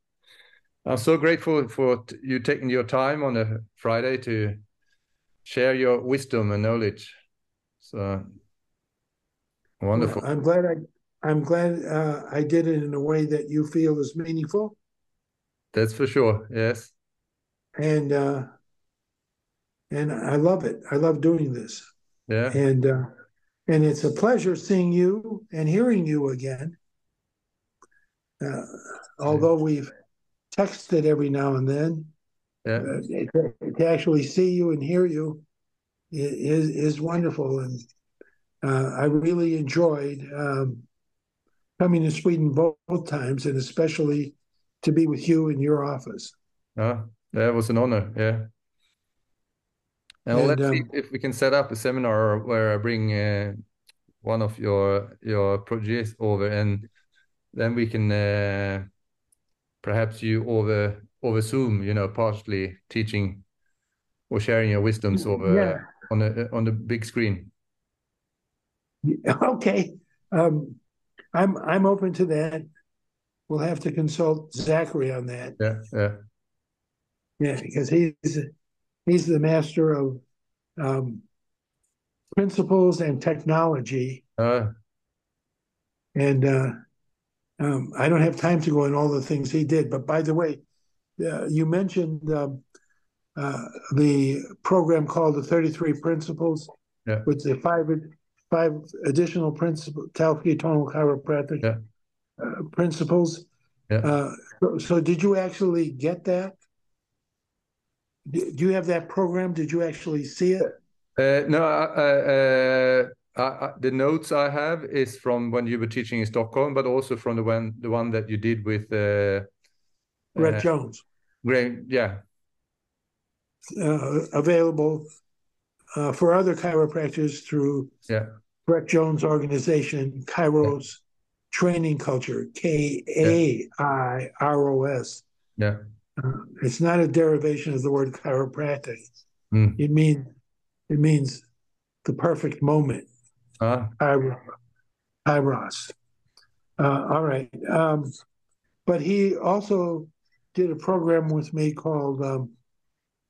I'm 0.86 0.96
so 0.98 1.16
grateful 1.16 1.68
for 1.68 2.04
t- 2.04 2.16
you 2.22 2.38
taking 2.38 2.70
your 2.70 2.84
time 2.84 3.22
on 3.22 3.36
a 3.36 3.58
Friday 3.76 4.16
to 4.18 4.56
share 5.44 5.74
your 5.74 6.00
wisdom 6.00 6.52
and 6.52 6.62
knowledge. 6.62 7.14
So 7.80 8.24
wonderful. 9.80 10.24
I'm 10.24 10.42
glad 10.42 10.64
I 10.66 10.74
I'm 11.22 11.42
glad 11.42 11.84
uh, 11.84 12.22
I 12.32 12.42
did 12.42 12.66
it 12.66 12.82
in 12.82 12.94
a 12.94 13.00
way 13.00 13.26
that 13.26 13.48
you 13.50 13.66
feel 13.66 13.98
is 13.98 14.16
meaningful, 14.16 14.76
That's 15.72 15.92
for 15.92 16.06
sure. 16.06 16.48
Yes. 16.50 16.92
and 17.78 18.12
uh, 18.12 18.44
and 19.90 20.12
I 20.12 20.36
love 20.36 20.64
it. 20.64 20.80
I 20.90 20.96
love 20.96 21.20
doing 21.20 21.52
this, 21.52 21.84
Yeah. 22.28 22.50
and 22.54 22.86
uh, 22.86 23.02
and 23.70 23.84
it's 23.84 24.02
a 24.02 24.10
pleasure 24.10 24.56
seeing 24.56 24.92
you 24.92 25.47
and 25.52 25.68
hearing 25.68 26.05
you 26.05 26.30
again. 26.30 26.76
Uh, 28.44 28.62
although 29.20 29.55
we've 29.55 29.90
texted 30.56 31.05
every 31.05 31.30
now 31.30 31.55
and 31.55 31.68
then, 31.68 32.06
Yeah. 32.66 32.82
uh, 32.82 33.01
to, 33.32 33.72
to 33.78 33.86
actually 33.86 34.24
see 34.24 34.51
you 34.51 34.72
and 34.72 34.82
hear 34.82 35.06
you 35.06 35.42
is 36.10 36.68
is 36.70 37.01
wonderful, 37.01 37.60
and 37.60 37.80
uh, 38.64 38.97
I 38.98 39.05
really 39.05 39.56
enjoyed 39.56 40.20
um, 40.34 40.82
coming 41.78 42.02
to 42.02 42.10
Sweden 42.10 42.51
both, 42.52 42.76
both 42.88 43.09
times, 43.09 43.47
and 43.47 43.56
especially 43.56 44.34
to 44.82 44.90
be 44.90 45.06
with 45.06 45.28
you 45.28 45.51
in 45.51 45.60
your 45.60 45.84
office. 45.84 46.32
Yeah. 46.76 47.02
That 47.32 47.55
was 47.55 47.70
an 47.70 47.78
honor. 47.78 48.10
Yeah. 48.16 48.47
And 50.26 50.38
And, 50.38 50.48
let's 50.48 50.68
see 50.68 50.82
um, 50.82 50.90
if 50.92 51.10
we 51.10 51.18
can 51.18 51.32
set 51.32 51.55
up 51.55 51.70
a 51.72 51.76
seminar 51.76 52.38
where 52.38 52.74
I 52.74 52.76
bring 52.76 53.12
uh, 53.12 53.55
one 54.22 54.42
of 54.42 54.59
your 54.59 55.16
your 55.22 55.59
projects 55.59 56.14
over, 56.18 56.47
and 56.47 56.88
then 57.55 57.74
we 57.74 57.86
can 57.86 58.12
uh, 58.12 58.84
perhaps 59.82 60.22
you 60.22 60.48
over 60.48 61.02
over 61.22 61.40
Zoom, 61.40 61.82
you 61.82 61.94
know, 61.94 62.09
partially 62.09 62.78
teaching 62.88 63.44
or 64.30 64.40
sharing 64.40 64.70
your 64.70 64.80
wisdoms 64.82 65.26
over 65.26 65.55
Yeah. 65.56 65.78
on 66.10 66.22
a 66.22 66.48
on 66.52 66.64
the 66.64 66.72
big 66.72 67.05
screen. 67.05 67.51
Okay, 69.42 69.94
um, 70.30 70.76
I'm 71.32 71.56
I'm 71.56 71.86
open 71.86 72.12
to 72.14 72.26
that. 72.26 72.66
We'll 73.48 73.60
have 73.60 73.80
to 73.80 73.92
consult 73.92 74.52
Zachary 74.55 75.10
on 75.12 75.26
that. 75.26 75.55
Yeah, 75.60 75.74
yeah, 75.92 76.16
Yeah, 77.38 77.60
because 77.60 77.88
he's 77.88 78.38
he's 79.10 79.26
the 79.26 79.38
master 79.40 79.92
of 79.92 80.20
um, 80.80 81.22
principles 82.36 83.00
and 83.00 83.20
technology, 83.20 84.24
uh, 84.38 84.68
and 86.14 86.44
uh, 86.44 86.70
um, 87.58 87.92
I 87.98 88.08
don't 88.08 88.22
have 88.22 88.36
time 88.36 88.60
to 88.62 88.70
go 88.70 88.84
in 88.84 88.94
all 88.94 89.08
the 89.08 89.20
things 89.20 89.50
he 89.50 89.64
did. 89.64 89.90
But 89.90 90.06
by 90.06 90.22
the 90.22 90.34
way, 90.34 90.60
uh, 91.24 91.46
you 91.48 91.66
mentioned 91.66 92.32
um, 92.32 92.62
uh, 93.36 93.64
the 93.96 94.42
program 94.62 95.06
called 95.06 95.34
the 95.36 95.42
33 95.42 96.00
Principles, 96.00 96.68
Yeah. 97.06 97.20
with 97.26 97.42
the 97.42 97.56
five 97.56 97.86
five 98.50 98.72
additional 99.06 99.52
principle 99.52 100.08
Talsky 100.12 100.58
tonal 100.58 100.86
chiropractic 100.86 101.62
Yeah. 101.62 101.78
uh, 102.42 102.62
principles. 102.72 103.44
Yeah. 103.90 103.98
Uh, 103.98 104.32
so, 104.60 104.78
so 104.78 105.00
did 105.00 105.22
you 105.22 105.36
actually 105.36 105.90
get 105.90 106.24
that? 106.24 106.54
Do 108.31 108.65
you 108.65 108.73
have 108.73 108.86
that 108.86 109.09
program? 109.09 109.52
Did 109.52 109.73
you 109.73 109.82
actually 109.82 110.24
see 110.24 110.52
it? 110.52 110.73
Uh, 111.19 111.43
no, 111.48 111.62
I- 111.65 111.93
I- 112.07 112.20
uh, 112.36 113.09
I- 113.36 113.66
I- 113.66 113.74
the 113.81 113.90
notes 113.90 114.32
I 114.32 114.48
have 114.48 114.85
is 114.85 115.16
from 115.19 115.51
when 115.51 115.66
you 115.66 115.78
were 115.78 115.86
teaching 115.86 116.20
in 116.20 116.27
Stockholm, 116.27 116.74
but 116.74 116.86
also 116.86 117.16
from 117.16 117.36
the 117.36 117.43
one 117.43 117.74
the 117.81 117.90
one 117.90 118.11
that 118.12 118.28
you 118.28 118.36
did 118.36 118.65
with 118.65 118.85
uh, 118.93 119.44
Brett 120.35 120.55
uh, 120.55 120.61
Jones, 120.61 121.02
Graham. 121.44 121.86
Yeah, 121.89 122.19
uh, 123.81 124.27
available 124.32 125.07
uh, 125.97 126.12
for 126.12 126.35
other 126.35 126.55
chiropractors 126.55 127.44
through 127.44 127.90
yeah, 128.09 128.27
Brett 128.66 128.86
Jones 128.86 129.24
organization, 129.24 130.23
Kairos 130.27 130.98
Training 131.52 131.98
Culture, 131.98 132.47
K 132.55 133.02
A 133.16 133.69
I 133.82 134.31
R 134.40 134.69
O 134.70 134.85
S. 134.85 135.23
yeah. 135.57 135.77
Uh, 136.22 136.32
it's 136.62 136.80
not 136.80 137.01
a 137.01 137.09
derivation 137.09 137.72
of 137.74 137.82
the 137.82 137.90
word 137.90 138.12
chiropractic. 138.12 138.98
Mm. 139.55 139.74
It 139.78 139.90
means 139.90 140.26
it 140.88 140.98
means 140.98 141.42
the 142.05 142.12
perfect 142.12 142.62
moment. 142.62 143.06
Kairos. 143.60 144.38
Kairos. 145.26 145.90
Uh, 146.78 147.06
all 147.12 147.22
right. 147.22 147.51
Um, 147.68 148.10
but 148.86 149.01
he 149.01 149.36
also 149.36 150.09
did 150.55 150.70
a 150.70 150.76
program 150.76 151.28
with 151.28 151.52
me 151.55 151.72
called 151.72 152.22
um, 152.22 152.51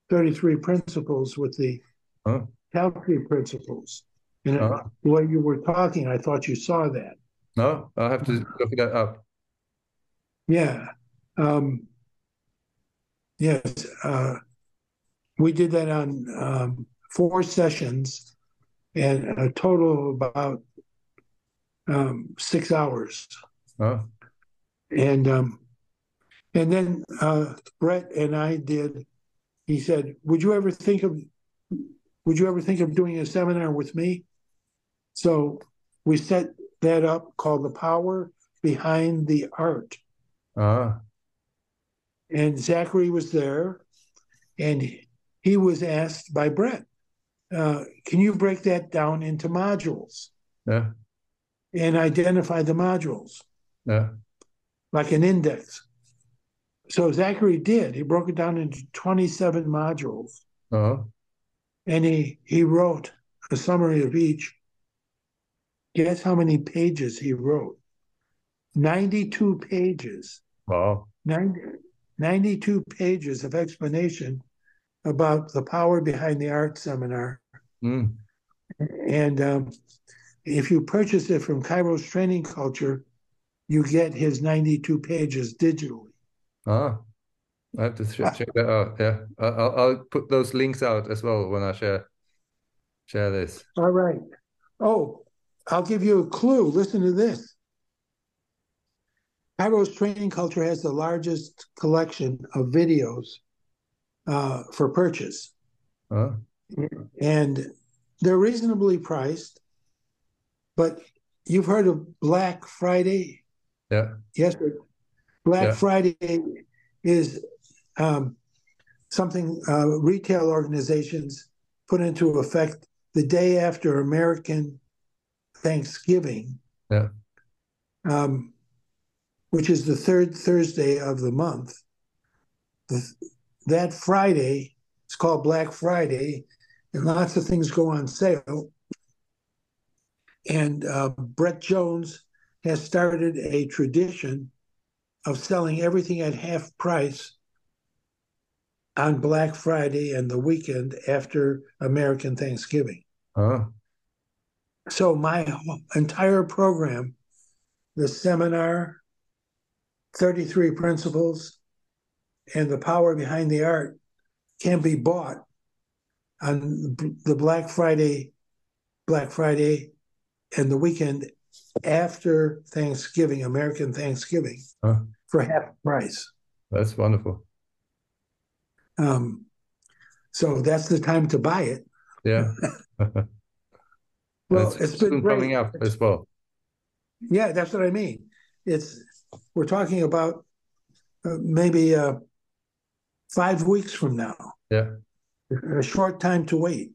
33 0.08 0.56
Principles 0.56 1.36
with 1.36 1.56
the 1.58 1.80
Oh. 2.26 2.48
Calgary 2.72 3.26
Principles. 3.26 4.04
And 4.44 4.58
Oh. 4.58 4.90
while 5.02 5.24
you 5.24 5.40
were 5.40 5.58
talking, 5.58 6.06
I 6.06 6.16
thought 6.18 6.46
you 6.48 6.54
saw 6.54 6.88
that. 6.90 7.14
no, 7.56 7.90
I'll 7.96 8.10
have 8.10 8.24
to 8.26 8.32
look 8.58 8.70
that 8.76 8.92
up. 8.92 9.24
Yeah. 10.48 10.88
Um, 11.36 11.86
yes. 13.40 13.86
Uh, 14.04 14.36
we 15.38 15.52
did 15.52 15.72
that 15.72 15.88
on 15.88 16.26
um, 16.38 16.86
four 17.10 17.42
sessions 17.42 18.36
and 18.94 19.38
a 19.38 19.50
total 19.50 20.10
of 20.10 20.14
about 20.16 20.62
um, 21.88 22.34
six 22.38 22.70
hours. 22.70 23.26
Oh, 23.80 24.04
And 24.96 25.26
um, 25.26 25.60
and 26.54 26.72
then 26.72 27.04
uh, 27.20 27.54
Brett 27.80 28.12
and 28.12 28.36
I 28.36 28.56
did. 28.56 29.06
He 29.66 29.80
said, 29.80 30.16
"Would 30.24 30.42
you 30.42 30.52
ever 30.52 30.70
think 30.70 31.02
of 31.02 31.20
Would 32.24 32.38
you 32.38 32.46
ever 32.46 32.60
think 32.60 32.80
of 32.80 32.94
doing 32.94 33.18
a 33.18 33.26
seminar 33.26 33.70
with 33.70 33.94
me?" 33.94 34.24
So 35.14 35.60
we 36.04 36.16
set 36.16 36.50
that 36.82 37.04
up 37.04 37.36
called 37.36 37.64
"The 37.64 37.70
Power 37.70 38.30
Behind 38.62 39.26
the 39.26 39.46
Art." 39.56 39.96
ah, 40.56 41.00
and 42.32 42.58
Zachary 42.58 43.10
was 43.10 43.32
there, 43.32 43.80
and 44.58 44.82
he 45.42 45.56
was 45.56 45.82
asked 45.82 46.32
by 46.34 46.48
Brett, 46.48 46.84
uh, 47.54 47.84
"Can 48.06 48.20
you 48.20 48.34
break 48.34 48.62
that 48.62 48.90
down 48.90 49.22
into 49.22 49.48
modules 49.48 50.28
yeah, 50.66 50.90
and 51.74 51.96
identify 51.96 52.62
the 52.62 52.72
modules 52.74 53.42
yeah. 53.86 54.10
like 54.92 55.12
an 55.12 55.24
index?" 55.24 55.86
So 56.90 57.12
Zachary 57.12 57.58
did. 57.58 57.94
He 57.94 58.02
broke 58.02 58.28
it 58.28 58.34
down 58.34 58.58
into 58.58 58.82
twenty-seven 58.92 59.64
modules, 59.64 60.40
Oh, 60.72 61.06
and 61.86 62.04
he 62.04 62.38
he 62.44 62.62
wrote 62.64 63.12
a 63.50 63.56
summary 63.56 64.02
of 64.02 64.14
each. 64.14 64.54
Guess 65.94 66.22
how 66.22 66.34
many 66.36 66.58
pages 66.58 67.18
he 67.18 67.32
wrote? 67.32 67.76
Ninety-two 68.76 69.58
pages. 69.68 70.40
wow. 70.68 71.06
90, 71.24 71.60
92 72.20 72.84
pages 72.90 73.42
of 73.44 73.54
explanation 73.54 74.42
about 75.04 75.52
the 75.52 75.62
power 75.62 76.00
behind 76.00 76.40
the 76.40 76.50
art 76.50 76.76
seminar. 76.76 77.40
Mm. 77.82 78.14
And 79.08 79.40
um, 79.40 79.72
if 80.44 80.70
you 80.70 80.82
purchase 80.82 81.30
it 81.30 81.40
from 81.40 81.62
Kairos 81.62 82.08
Training 82.08 82.44
Culture, 82.44 83.04
you 83.68 83.82
get 83.84 84.12
his 84.12 84.42
92 84.42 85.00
pages 85.00 85.56
digitally. 85.56 86.08
Ah, 86.66 86.98
I 87.78 87.84
have 87.84 87.94
to 87.96 88.04
ch 88.04 88.16
check 88.36 88.48
that 88.54 88.68
out. 88.68 88.96
Yeah, 89.00 89.20
I'll 89.38 89.74
I'll 89.76 90.04
put 90.10 90.28
those 90.28 90.52
links 90.52 90.82
out 90.82 91.10
as 91.10 91.22
well 91.22 91.48
when 91.48 91.62
I 91.62 91.72
share 91.72 92.08
share 93.06 93.30
this. 93.30 93.64
All 93.78 93.90
right. 93.90 94.20
Oh, 94.78 95.24
I'll 95.68 95.82
give 95.82 96.02
you 96.02 96.20
a 96.20 96.26
clue. 96.26 96.64
Listen 96.64 97.00
to 97.02 97.12
this. 97.12 97.49
Kairos 99.60 99.94
Training 99.94 100.30
Culture 100.30 100.64
has 100.64 100.80
the 100.82 100.90
largest 100.90 101.66
collection 101.78 102.40
of 102.54 102.68
videos 102.68 103.26
uh, 104.26 104.62
for 104.72 104.88
purchase. 104.88 105.52
Ah, 106.10 106.36
and 107.20 107.66
they're 108.22 108.38
reasonably 108.38 108.96
priced. 108.96 109.60
But 110.76 111.00
you've 111.44 111.66
heard 111.66 111.86
of 111.86 112.18
Black 112.20 112.64
Friday? 112.64 113.42
yeah, 113.90 114.14
Yes, 114.34 114.56
Black 115.44 115.68
Yeah. 115.68 115.74
Friday 115.74 116.16
is 117.02 117.44
um, 117.98 118.36
something 119.10 119.60
uh, 119.68 119.88
retail 119.98 120.48
organizations 120.48 121.50
put 121.86 122.00
into 122.00 122.38
effect 122.38 122.86
the 123.12 123.26
day 123.26 123.58
after 123.58 124.00
American 124.00 124.80
Thanksgiving, 125.56 126.58
Yeah. 126.90 127.08
um, 128.08 128.54
which 129.50 129.68
is 129.68 129.84
the 129.84 129.96
third 129.96 130.34
Thursday 130.34 130.98
of 130.98 131.20
the 131.20 131.32
month. 131.32 131.74
That 133.66 133.92
Friday, 133.92 134.76
it's 135.06 135.16
called 135.16 135.44
Black 135.44 135.72
Friday, 135.72 136.44
and 136.92 137.04
lots 137.04 137.36
of 137.36 137.44
things 137.44 137.70
go 137.70 137.90
on 137.90 138.08
sale. 138.08 138.70
And 140.48 140.84
uh, 140.84 141.10
Brett 141.10 141.60
Jones 141.60 142.24
has 142.64 142.82
started 142.82 143.36
a 143.36 143.66
tradition 143.66 144.50
of 145.26 145.38
selling 145.38 145.80
everything 145.82 146.20
at 146.20 146.34
half 146.34 146.76
price 146.78 147.36
on 148.96 149.20
Black 149.20 149.54
Friday 149.54 150.12
and 150.12 150.30
the 150.30 150.38
weekend 150.38 150.96
after 151.06 151.62
American 151.80 152.36
Thanksgiving. 152.36 153.04
ah, 153.36 153.68
So 154.88 155.14
my 155.14 155.46
entire 155.94 156.42
program, 156.42 157.14
the 157.96 158.08
seminar, 158.08 158.99
33 160.16 160.72
principles, 160.72 161.58
and 162.54 162.68
the 162.68 162.78
power 162.78 163.14
behind 163.14 163.50
the 163.50 163.64
art 163.64 163.98
can 164.60 164.80
be 164.80 164.96
bought 164.96 165.38
on 166.42 166.96
the 167.24 167.34
Black 167.36 167.68
Friday, 167.68 168.32
Black 169.06 169.30
Friday, 169.30 169.92
and 170.56 170.70
the 170.70 170.76
weekend 170.76 171.30
after 171.84 172.62
Thanksgiving, 172.68 173.44
American 173.44 173.92
Thanksgiving, 173.92 174.60
ah. 174.82 175.00
for 175.28 175.42
half 175.42 175.70
price. 175.82 176.30
That's 176.70 176.96
wonderful. 176.96 177.44
Um, 178.98 179.46
so 180.32 180.60
that's 180.60 180.88
the 180.88 180.98
time 180.98 181.28
to 181.28 181.38
buy 181.38 181.62
it. 181.62 181.86
Yeah. 182.24 182.52
Well, 184.50 184.70
That's 184.70 184.94
it's 184.94 185.02
been 185.02 185.22
coming 185.22 185.54
up 185.54 185.76
as 185.80 185.98
well. 185.98 186.26
Yeah, 187.20 187.52
that's 187.52 187.72
what 187.72 187.84
I 187.84 187.90
mean. 187.90 188.26
It's 188.66 189.00
we're 189.54 189.66
talking 189.66 190.02
about 190.02 190.44
uh, 191.24 191.36
maybe 191.40 191.94
uh, 191.94 192.14
five 193.34 193.62
weeks 193.64 193.92
from 193.92 194.16
now. 194.16 194.36
Yeah. 194.70 194.90
a 195.78 195.82
short 195.82 196.20
time 196.20 196.46
to 196.46 196.56
wait, 196.56 196.92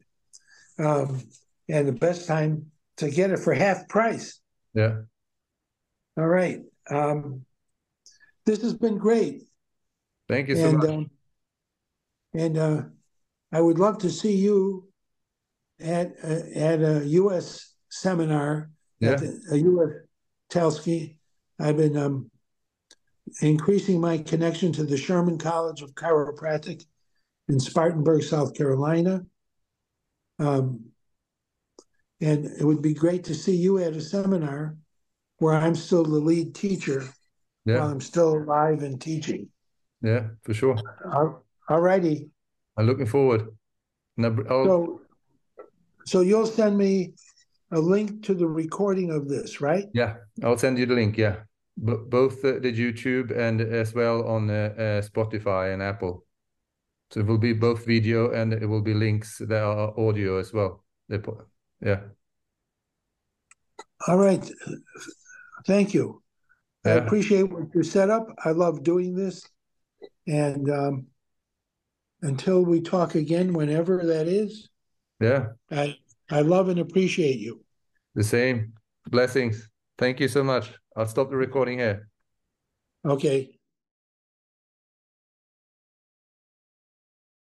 um, 0.78 1.22
and 1.68 1.86
the 1.86 1.92
best 1.92 2.26
time 2.26 2.70
to 2.96 3.10
get 3.10 3.30
it 3.30 3.38
for 3.38 3.52
half 3.54 3.86
price. 3.88 4.40
Yeah. 4.74 5.02
All 6.18 6.26
right, 6.26 6.60
um, 6.90 7.44
this 8.46 8.62
has 8.62 8.72
been 8.74 8.96
great, 8.96 9.42
Thank 10.28 10.48
you 10.48 10.56
so 10.56 10.68
and 10.70 10.78
much. 10.78 10.88
um, 10.88 11.10
and 12.34 12.56
uh, 12.58 12.82
I 13.52 13.60
would 13.60 13.78
love 13.78 13.98
to 13.98 14.10
see 14.10 14.34
you 14.36 14.88
at 15.78 16.12
uh, 16.24 16.58
at 16.58 16.80
a 16.82 17.04
U.S. 17.06 17.74
seminar 17.90 18.70
Yeah. 19.00 19.10
at 19.12 19.18
the, 19.20 19.40
a 19.52 19.56
U.S. 19.56 19.90
Talsky. 20.50 21.15
I've 21.58 21.76
been 21.76 21.96
um, 21.96 22.30
increasing 23.40 24.00
my 24.00 24.18
connection 24.18 24.72
to 24.72 24.84
the 24.84 24.96
Sherman 24.96 25.38
College 25.38 25.82
of 25.82 25.94
Chiropractic 25.94 26.84
in 27.48 27.58
Spartanburg, 27.60 28.22
South 28.22 28.54
Carolina. 28.54 29.24
Um, 30.38 30.86
and 32.20 32.46
it 32.46 32.64
would 32.64 32.82
be 32.82 32.94
great 32.94 33.24
to 33.24 33.34
see 33.34 33.56
you 33.56 33.78
at 33.78 33.94
a 33.94 34.00
seminar 34.00 34.76
where 35.38 35.54
I'm 35.54 35.74
still 35.74 36.04
the 36.04 36.18
lead 36.18 36.54
teacher 36.54 37.08
while 37.64 37.90
I'm 37.90 38.00
still 38.00 38.36
alive 38.36 38.82
and 38.82 39.00
teaching. 39.00 39.48
Yeah, 40.02 40.28
for 40.42 40.54
sure. 40.54 40.76
All, 41.12 41.44
all 41.68 41.80
righty. 41.80 42.30
I'm 42.76 42.86
looking 42.86 43.06
forward. 43.06 43.48
So, 44.18 45.00
so 46.06 46.20
you'll 46.20 46.46
send 46.46 46.78
me 46.78 47.14
a 47.72 47.80
link 47.80 48.22
to 48.24 48.34
the 48.34 48.46
recording 48.46 49.10
of 49.10 49.28
this, 49.28 49.60
right? 49.60 49.86
Yeah, 49.92 50.16
I'll 50.42 50.58
send 50.58 50.78
you 50.78 50.86
the 50.86 50.94
link. 50.94 51.18
Yeah, 51.18 51.36
B 51.82 51.94
both 52.08 52.44
uh, 52.44 52.58
the 52.60 52.72
YouTube 52.72 53.36
and 53.36 53.60
as 53.60 53.94
well 53.94 54.26
on 54.26 54.50
uh, 54.50 54.74
uh, 54.76 55.02
Spotify 55.02 55.72
and 55.72 55.82
Apple. 55.82 56.24
So 57.10 57.20
it 57.20 57.26
will 57.26 57.38
be 57.38 57.52
both 57.52 57.86
video 57.86 58.32
and 58.32 58.52
it 58.52 58.66
will 58.66 58.82
be 58.82 58.94
links 58.94 59.38
that 59.38 59.62
are 59.62 59.98
audio 59.98 60.38
as 60.38 60.52
well. 60.52 60.84
Yeah. 61.80 62.00
All 64.08 64.18
right. 64.18 64.50
Thank 65.66 65.94
you. 65.94 66.22
Yeah. 66.84 66.92
I 66.92 66.94
appreciate 66.96 67.44
what 67.44 67.74
you 67.74 67.82
set 67.82 68.10
up. 68.10 68.26
I 68.44 68.50
love 68.50 68.82
doing 68.82 69.14
this. 69.14 69.44
And 70.26 70.68
um, 70.70 71.06
until 72.22 72.64
we 72.64 72.80
talk 72.80 73.14
again, 73.14 73.52
whenever 73.52 74.04
that 74.04 74.26
is, 74.26 74.68
yeah, 75.20 75.46
I, 75.70 75.96
I 76.30 76.40
love 76.40 76.68
and 76.68 76.80
appreciate 76.80 77.38
you. 77.38 77.64
The 78.14 78.24
same. 78.24 78.72
Blessings. 79.10 79.68
Thank 79.98 80.20
you 80.20 80.28
so 80.28 80.42
much. 80.42 80.72
I'll 80.96 81.06
stop 81.06 81.30
the 81.30 81.36
recording 81.36 81.78
here. 81.78 82.08
Okay. 83.04 83.55